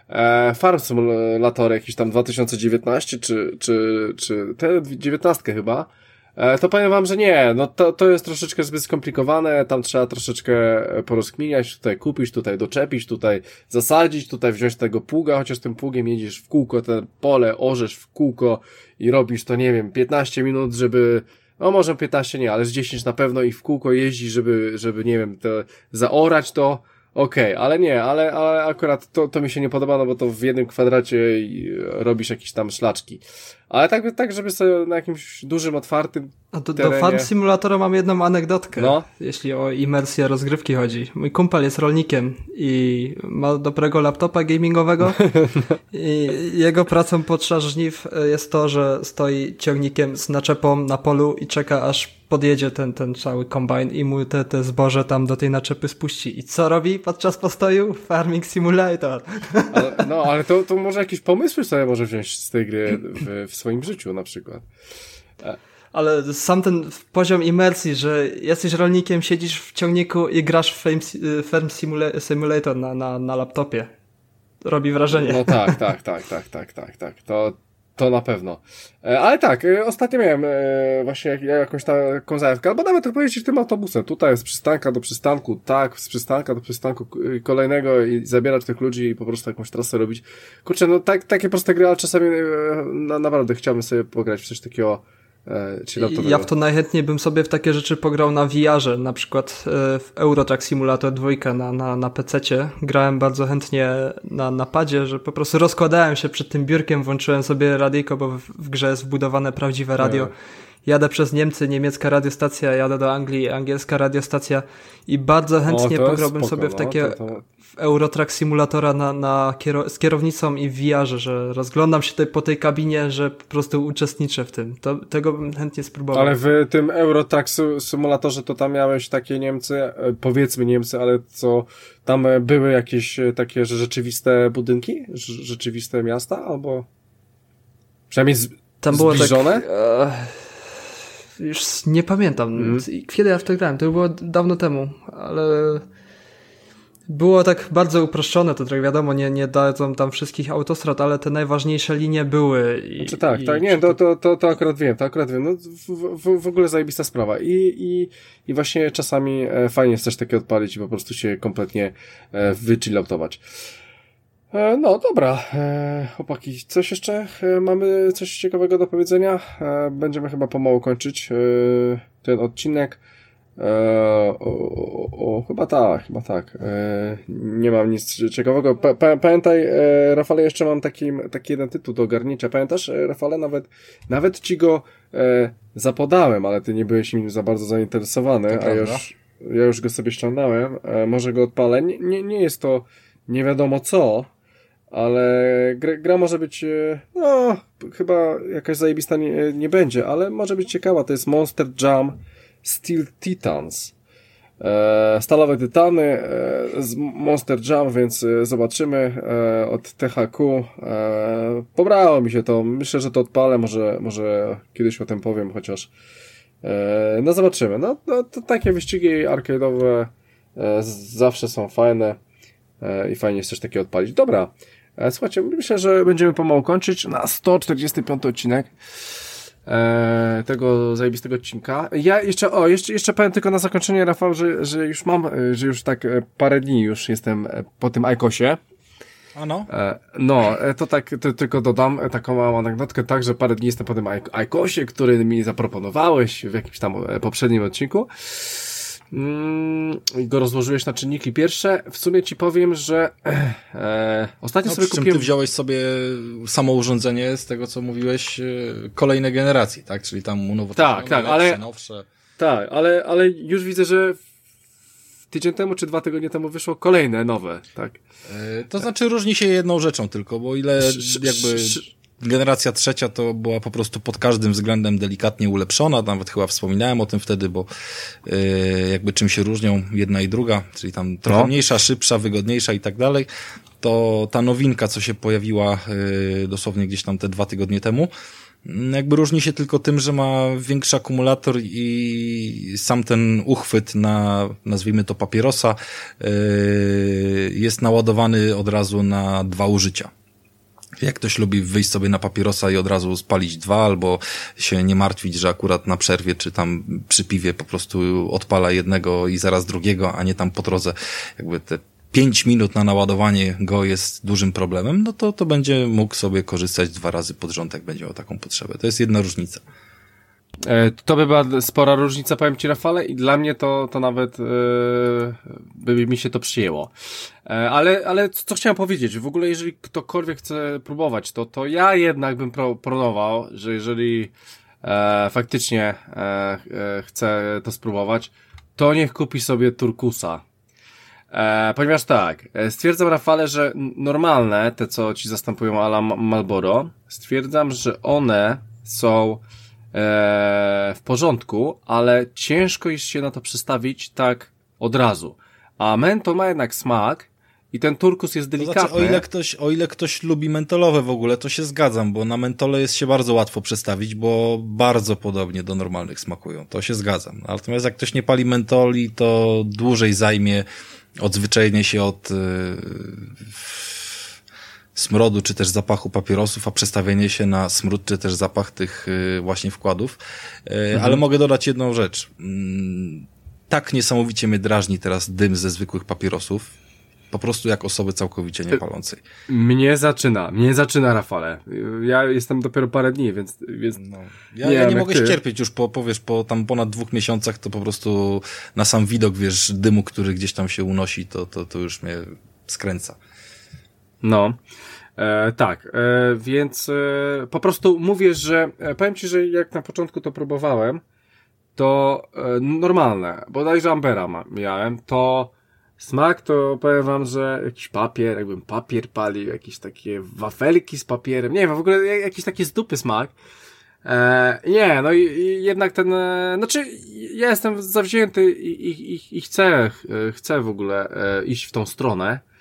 [0.08, 5.86] e, Farm Simulatory jakiś tam 2019 czy, czy, czy te 19 chyba.
[6.36, 10.06] E, to powiem wam, że nie, no to, to jest troszeczkę zbyt skomplikowane, tam trzeba
[10.06, 10.54] troszeczkę
[10.96, 16.08] e, porozkminiać, tutaj kupić, tutaj doczepić, tutaj zasadzić, tutaj wziąć tego pługa, chociaż tym pługiem
[16.08, 18.60] jedziesz w kółko, te pole orzesz w kółko
[18.98, 21.22] i robisz to, nie wiem, 15 minut, żeby,
[21.60, 25.04] no może 15 nie, ale z 10 na pewno i w kółko jeździć, żeby, żeby
[25.04, 25.48] nie wiem, to,
[25.92, 26.82] zaorać to,
[27.14, 30.26] Okej, ale nie, ale, ale akurat to, to mi się nie podoba, no bo to
[30.26, 33.20] w jednym kwadracie i robisz jakieś tam szlaczki.
[33.68, 37.78] Ale tak, tak, żeby sobie na jakimś dużym, otwartym A do, do terenie- Farm Simulatora
[37.78, 39.02] mam jedną anegdotkę, No.
[39.20, 41.10] jeśli o imersję rozgrywki chodzi.
[41.14, 45.12] Mój kumpel jest rolnikiem i ma dobrego laptopa gamingowego
[45.92, 51.46] i jego pracą podczas żniw jest to, że stoi ciągnikiem z naczepą na polu i
[51.46, 55.50] czeka aż podjedzie ten, ten cały kombajn i mu te, te zboże tam do tej
[55.50, 56.38] naczepy spuści.
[56.38, 57.94] I co robi podczas postoju?
[57.94, 59.22] Farming Simulator.
[59.72, 63.50] Ale, no, ale to, to może jakieś pomysły sobie może wziąć z tej gry w,
[63.50, 64.62] w swoim życiu na przykład.
[65.92, 71.00] Ale sam ten poziom imersji, że jesteś rolnikiem, siedzisz w ciągniku i grasz w Farm,
[71.44, 73.86] Farm Simula- Simulator na, na, na laptopie.
[74.64, 75.32] Robi wrażenie.
[75.32, 77.22] No tak, tak, tak, tak, tak, tak, tak.
[77.22, 77.52] To,
[77.96, 78.60] To na pewno.
[79.04, 80.48] E, ale tak, e, ostatnio miałem e,
[81.04, 84.04] właśnie jakąś taką zajawkę, albo nawet powiedzieć tym autobusem.
[84.04, 87.06] Tutaj jest przystanka do przystanku, tak, z przystanka do przystanku
[87.42, 90.22] kolejnego i zabierać tych ludzi i po prostu jakąś trasę robić.
[90.64, 92.30] Kurczę, no tak, takie proste gry, ale czasami
[92.92, 95.02] na, naprawdę chciałbym sobie pograć w coś takiego
[95.48, 95.80] E,
[96.28, 99.70] ja w to najchętniej bym sobie w takie rzeczy pograł na VR-ze, na przykład e,
[99.98, 102.68] w Eurotrack Simulator 2 na, na, na PC-cie.
[102.82, 103.90] Grałem bardzo chętnie
[104.30, 108.40] na napadzie, że po prostu rozkładałem się przed tym biurkiem, włączyłem sobie radyjko, bo w,
[108.40, 110.28] w grze jest wbudowane prawdziwe radio.
[110.86, 114.62] Jadę przez Niemcy, niemiecka radiostacja, jadę do Anglii, angielska radiostacja
[115.06, 117.42] i bardzo chętnie o, pograłbym sobie w no, takie to, to...
[117.76, 122.42] Eurotrack Simulatora na, na kiero z kierownicą i w VR, że rozglądam się tutaj po
[122.42, 124.76] tej kabinie, że po prostu uczestniczę w tym.
[124.80, 126.22] To, tego bym chętnie spróbował.
[126.22, 127.48] Ale w tym Eurotrack
[127.78, 131.64] Simulatorze to tam miałeś takie Niemcy, e, powiedzmy Niemcy, ale co
[132.04, 135.04] tam były jakieś e, takie rzeczywiste budynki?
[135.42, 136.44] Rzeczywiste miasta?
[136.44, 136.84] Albo
[138.08, 138.48] przynajmniej z,
[138.80, 139.52] tam było zbliżone?
[139.52, 140.43] Tak, e,
[141.40, 142.48] już nie pamiętam.
[142.48, 142.78] Mm.
[143.06, 143.78] Kiedy ja w to grałem?
[143.78, 145.80] To było dawno temu, ale
[147.08, 151.30] było tak bardzo uproszczone, to tak wiadomo, nie, nie dadzą tam wszystkich autostrad, ale te
[151.30, 152.82] najważniejsze linie były.
[152.88, 155.44] I, znaczy tak, i, tak, nie, to, to, to, to akurat wiem, to akurat wiem.
[155.44, 157.38] No, w, w, w ogóle zajebista sprawa.
[157.38, 158.08] I, i,
[158.48, 161.92] i właśnie czasami e, fajnie jest też takie odpalić i po prostu się kompletnie
[162.32, 163.40] e, wychilloutować.
[164.54, 167.26] E, no dobra, e, chłopaki, coś jeszcze?
[167.42, 169.40] E, mamy coś ciekawego do powiedzenia?
[169.90, 171.28] Będziemy chyba pomału kończyć
[172.22, 172.98] ten odcinek.
[173.58, 176.58] O, o, o, chyba tak, chyba tak.
[177.28, 178.74] Nie mam nic ciekawego.
[178.74, 179.66] Pa, pamiętaj,
[180.14, 182.48] Rafale, jeszcze mam taki, taki jeden tytuł do garnicza.
[182.48, 183.68] Pamiętasz, Rafale, nawet,
[184.10, 184.82] nawet ci go
[185.74, 190.12] zapodałem, ale ty nie byłeś nim za bardzo zainteresowany, a już, ja już go sobie
[190.12, 190.78] ściągnąłem.
[191.06, 191.82] Może go odpalę.
[191.82, 192.84] Nie, nie, nie jest to
[193.28, 194.24] nie wiadomo co,
[194.94, 197.56] ale gra, gra może być, e, no,
[197.92, 201.04] chyba jakaś zajebista nie, nie będzie, ale może być ciekawa.
[201.04, 202.12] To jest Monster Jam
[202.62, 203.94] Steel Titans.
[204.60, 206.28] E, stalowe Tytany e,
[206.78, 210.64] z Monster Jam, więc e, zobaczymy e, od THQ.
[210.82, 212.62] E, pobrało mi się to.
[212.62, 213.58] Myślę, że to odpalę.
[213.58, 215.90] Może, może kiedyś o tym powiem, chociaż
[216.64, 217.78] e, no zobaczymy.
[217.78, 220.06] No, no to takie wyścigi arcade'owe
[221.16, 222.14] zawsze są fajne
[223.12, 224.12] i fajnie jest coś takiego odpalić.
[224.12, 224.50] Dobra.
[225.10, 228.66] Słuchajcie, myślę, że będziemy pomału kończyć na 145 odcinek
[229.66, 231.88] e, tego zajebistego odcinka.
[231.92, 235.54] Ja jeszcze, o, jeszcze, jeszcze powiem tylko na zakończenie, Rafał, że, że już mam, e,
[235.54, 238.56] że już tak e, parę dni już jestem e, po tym Ajkosie.
[239.36, 239.66] Ano?
[240.18, 243.94] No, to tak to, tylko dodam taką małą anegdotkę, tak, że parę dni jestem po
[243.94, 248.08] tym Ajkosie, który mi zaproponowałeś w jakimś tam poprzednim odcinku.
[249.14, 251.82] Mm, go rozłożyłeś na czynniki pierwsze.
[251.90, 253.10] W sumie ci powiem, że
[253.74, 255.12] e, ostatnio no, sobie kupiłem...
[255.12, 255.78] ty wziąłeś sobie
[256.46, 258.44] samo urządzenie z tego, co mówiłeś, e,
[258.94, 260.02] kolejne generacji, tak?
[260.02, 262.04] Czyli tam unowocześnione, tak, tak, ale, nowsze.
[262.38, 264.14] Tak, ale, ale już widzę, że
[265.30, 267.92] tydzień temu czy dwa tygodnie temu wyszło kolejne nowe, tak?
[268.30, 270.82] E, to znaczy różni się jedną rzeczą tylko, bo ile
[271.22, 271.56] jakby
[272.28, 277.06] generacja trzecia to była po prostu pod każdym względem delikatnie ulepszona, nawet chyba wspominałem o
[277.06, 277.66] tym wtedy, bo
[278.26, 281.46] yy, jakby czym się różnią jedna i druga, czyli tam trochę no.
[281.46, 283.26] mniejsza, szybsza, wygodniejsza i tak dalej,
[283.80, 285.78] to ta nowinka, co się pojawiła
[286.40, 288.08] yy, dosłownie gdzieś tam te dwa tygodnie temu,
[288.92, 295.04] jakby różni się tylko tym, że ma większy akumulator i sam ten uchwyt na, nazwijmy
[295.04, 295.74] to papierosa,
[296.20, 296.28] yy,
[297.54, 300.10] jest naładowany od razu na dwa użycia.
[301.02, 304.18] Jak ktoś lubi wyjść sobie na papierosa i od razu spalić dwa, albo
[304.56, 309.28] się nie martwić, że akurat na przerwie czy tam przy piwie po prostu odpala jednego
[309.28, 310.94] i zaraz drugiego, a nie tam po drodze
[311.38, 311.78] jakby te
[312.12, 316.90] pięć minut na naładowanie go jest dużym problemem, no to, to będzie mógł sobie korzystać
[316.90, 318.74] dwa razy pod rząd, jak będzie miał taką potrzebę.
[318.78, 319.60] To jest jedna różnica.
[320.66, 324.38] E, to by była spora różnica, powiem Ci Rafale, i dla mnie to, to nawet
[324.38, 325.34] yy,
[325.74, 326.90] by mi się to przyjęło.
[327.46, 331.94] E, ale, ale co chciałem powiedzieć, w ogóle jeżeli ktokolwiek chce próbować, to, to ja
[331.94, 334.30] jednak bym pro, proponował, że jeżeli
[334.84, 336.58] e, faktycznie e, e,
[337.02, 338.30] chce to spróbować,
[338.76, 340.40] to niech kupi sobie Turkusa.
[341.30, 348.02] E, ponieważ tak, stwierdzam Rafale, że normalne, te co ci zastępują ala Malboro, stwierdzam, że
[348.02, 349.38] one są
[350.94, 354.50] w porządku, ale ciężko jest się na to przestawić tak
[354.80, 355.36] od razu.
[355.78, 357.28] A mentol ma jednak smak
[357.72, 358.82] i ten turkus jest delikatny.
[358.82, 362.12] To znaczy, o ile, ktoś, o ile ktoś lubi mentolowe w ogóle, to się zgadzam,
[362.12, 366.66] bo na mentole jest się bardzo łatwo przestawić, bo bardzo podobnie do normalnych smakują.
[366.66, 367.42] To się zgadzam.
[367.48, 370.64] Natomiast jak ktoś nie pali mentoli, to dłużej zajmie
[371.20, 372.36] odzwyczajenie się od yy,
[374.94, 379.40] smrodu, czy też zapachu papierosów, a przestawienie się na smród, czy też zapach tych y,
[379.40, 380.18] właśnie wkładów.
[380.66, 381.04] Y, mhm.
[381.04, 382.30] Ale mogę dodać jedną rzecz.
[382.40, 383.26] Mm,
[383.68, 386.70] tak niesamowicie mnie drażni teraz dym ze zwykłych papierosów.
[387.30, 389.18] Po prostu jak osoby całkowicie niepalącej.
[389.48, 391.58] Mnie zaczyna, mnie zaczyna Rafale.
[392.02, 393.56] Ja jestem dopiero parę dni, więc...
[393.68, 394.18] więc no.
[394.56, 395.28] Ja nie, ja nie mogę ty.
[395.28, 398.40] cierpieć już po, powiesz, po tam ponad dwóch miesiącach to po prostu
[398.76, 402.16] na sam widok, wiesz, dymu, który gdzieś tam się unosi, to, to, to już mnie
[402.66, 403.16] skręca.
[404.24, 404.52] No.
[405.16, 405.90] E, tak, e,
[406.36, 411.00] więc e, po prostu mówię, że e, powiem ci, że jak na początku to próbowałem,
[411.76, 415.50] to e, normalne, bodajże Ambera ma, miałem, to
[415.96, 421.52] smak to powiem wam, że jakiś papier, jakbym papier palił, jakieś takie wafelki z papierem,
[421.52, 423.30] nie wiem, w ogóle jakiś taki zdupy smak.
[424.04, 426.84] E, nie, no i, i jednak ten, e, znaczy
[427.34, 429.90] ja jestem zawzięty i, i, i, i chcę,
[430.28, 432.53] e, chcę w ogóle e, iść w tą stronę.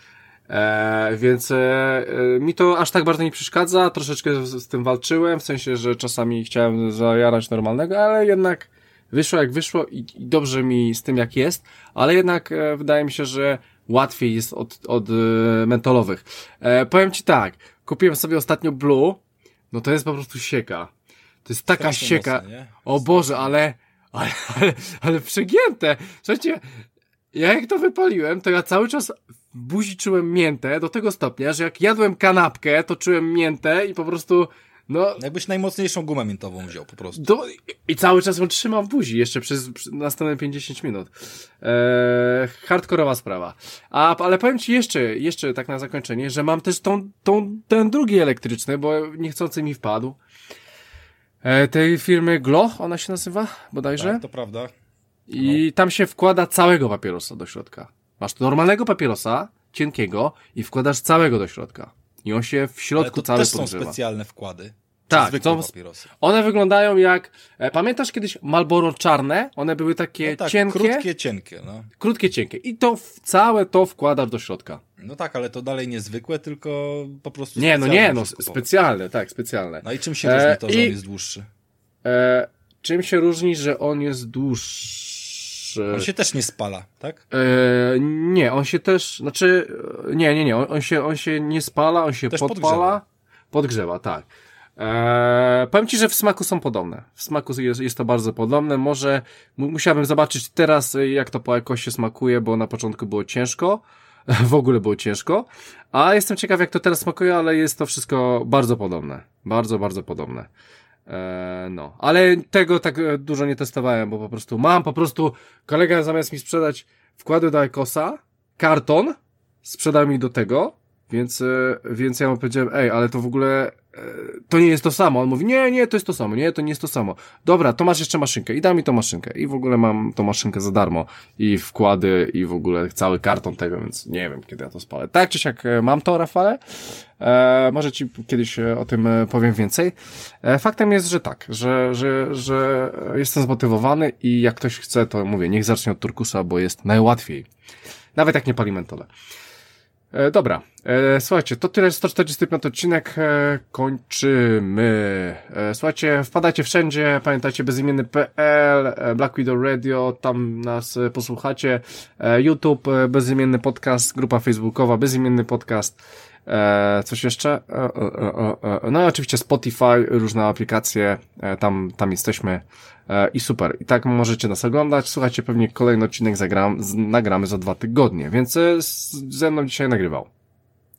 [0.53, 4.83] E, więc e, e, mi to aż tak bardzo nie przeszkadza, troszeczkę z, z, tym
[4.83, 8.69] walczyłem, w sensie, że czasami chciałem zajarać normalnego, ale jednak
[9.11, 11.63] wyszło jak wyszło i, i dobrze mi z tym jak jest,
[11.93, 13.57] ale jednak e, wydaje mi się, że
[13.89, 15.13] łatwiej jest od, od e,
[15.65, 16.25] mentolowych.
[16.59, 17.53] E, powiem Ci tak,
[17.85, 19.15] kupiłem sobie ostatnio Blue,
[19.71, 20.87] no to jest po prostu sieka.
[21.43, 22.41] To jest taka Strasznie sieka.
[22.43, 23.73] Mocno, o Boże, ale,
[24.11, 25.97] ale, ale, ale przegięte.
[26.23, 26.59] Słuchajcie,
[27.33, 29.11] ja jak to wypaliłem, to ja cały czas
[29.53, 34.05] buzi czułem miętę do tego stopnia, że jak jadłem kanapkę, to czułem miętę i po
[34.05, 34.47] prostu
[34.89, 37.21] no, Jakbyś najmocniejszą gumę miętową wziął po prostu.
[37.21, 37.45] Do,
[37.87, 41.07] I cały czas ją trzymam w buzi, jeszcze przez, przez następne 50 minut.
[41.61, 43.53] Eee, hardkorowa sprawa.
[43.89, 47.89] A, ale powiem Ci jeszcze, jeszcze tak na zakończenie, że mam też tą, tą, ten
[47.89, 50.15] drugi elektryczny, bo niechcący mi wpadł.
[51.41, 54.13] E, tej firmy Glo, ona się nazywa, bodajże?
[54.13, 54.67] Tak, to prawda.
[55.27, 55.75] I no.
[55.75, 57.91] tam się wkłada całego papierosa do środka.
[58.23, 61.93] Masz normalnego papierosa, cienkiego i wkładasz całego do środka.
[62.25, 63.83] I on się w środku cały też podgrzewa.
[63.83, 64.73] są specjalne wkłady.
[65.07, 65.61] Tak, to,
[66.21, 69.49] one wyglądają jak, e, pamiętasz kiedyś Malboro czarne?
[69.55, 70.79] One były takie no tak, cienkie.
[70.79, 71.83] krótkie, cienkie, no.
[71.99, 72.57] Krótkie, cienkie.
[72.57, 74.79] I to w, całe to wkładasz do środka.
[74.97, 79.31] No tak, ale to dalej niezwykłe, tylko po prostu Nie, no nie, no specjalne, tak,
[79.31, 79.81] specjalne.
[79.83, 81.43] No i czym się różni to, że on jest dłuższy?
[82.05, 82.47] E,
[82.81, 85.12] czym się różni, że on jest dłuższy?
[85.93, 87.27] On się też nie spala, tak?
[87.33, 89.67] E, nie, on się też, znaczy,
[90.15, 92.61] nie, nie, nie, on, on, się, on się nie spala, on się też podpala.
[92.61, 93.01] Podgrzewa,
[93.51, 94.25] podgrzewa tak.
[94.77, 97.03] Eee, powiem Ci, że w smaku są podobne.
[97.13, 98.77] W smaku jest, jest to bardzo podobne.
[98.77, 99.21] Może
[99.57, 103.81] musiałbym zobaczyć teraz, jak to po jakości smakuje, bo na początku było ciężko.
[104.51, 105.45] w ogóle było ciężko.
[105.91, 109.23] A jestem ciekaw, jak to teraz smakuje, ale jest to wszystko bardzo podobne.
[109.45, 110.45] Bardzo, bardzo podobne.
[111.07, 115.31] Eee, no, ale tego tak e, dużo nie testowałem, bo po prostu mam po prostu
[115.65, 116.85] kolega zamiast mi sprzedać
[117.17, 118.17] wkłady do Ecosa,
[118.57, 119.13] karton,
[119.61, 120.75] sprzedał mi do tego,
[121.11, 123.71] więc, e, więc ja mu powiedziałem, ej, ale to w ogóle e,
[124.49, 125.21] to nie jest to samo.
[125.21, 127.15] On mówi, nie, nie, to jest to samo, nie, to nie jest to samo.
[127.45, 129.31] Dobra, to masz jeszcze maszynkę i da mi tą maszynkę.
[129.35, 131.05] I w ogóle mam tą maszynkę za darmo.
[131.39, 135.07] I wkłady, i w ogóle cały karton tego, więc nie wiem, kiedy ja to spalę.
[135.07, 136.59] Tak czy siak e, mam to, Rafale.
[137.21, 139.91] E, może ci kiedyś o tym powiem więcej.
[140.41, 145.25] E, faktem jest, że tak, że, że, że jestem zmotywowany i jak ktoś chce, to
[145.25, 147.45] mówię, niech zacznie od turkusa, bo jest najłatwiej.
[148.15, 149.05] Nawet jak nie pali mentole.
[150.13, 155.35] E, dobra, e, słuchajcie, to tyle 145 odcinek, e, kończymy.
[155.73, 161.79] Słuchajcie, wpadajcie wszędzie, pamiętajcie bezimienny.pl, Black Widow Radio, tam nas posłuchacie,
[162.37, 166.03] YouTube, bezimienny podcast, grupa facebookowa, bezimienny podcast,
[166.47, 167.61] e, coś jeszcze?
[167.69, 172.61] E, e, e, no i oczywiście Spotify, różne aplikacje, e, tam, tam jesteśmy.
[173.09, 173.77] E, I super.
[173.79, 175.09] I tak możecie nas oglądać.
[175.09, 179.65] Słuchajcie, pewnie kolejny odcinek zagram, z, nagramy za dwa tygodnie, więc e, z, ze mną
[179.65, 180.27] dzisiaj nagrywał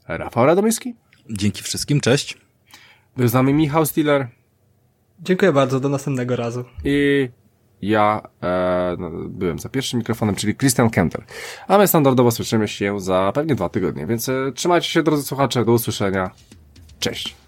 [0.09, 0.95] Rafał Radomyski.
[1.31, 2.39] Dzięki wszystkim, cześć.
[3.16, 4.29] Był z nami Michał Stiller.
[5.21, 6.65] Dziękuję bardzo, do następnego razu.
[6.85, 7.29] I
[7.83, 11.25] ja e, no, byłem za pierwszym mikrofonem, czyli Christian Kenter.
[11.69, 15.65] A my standardowo słyszymy się za pewnie dwa tygodnie, więc e, trzymajcie się drodzy słuchacze,
[15.65, 16.31] do usłyszenia.
[16.99, 17.44] Cześć.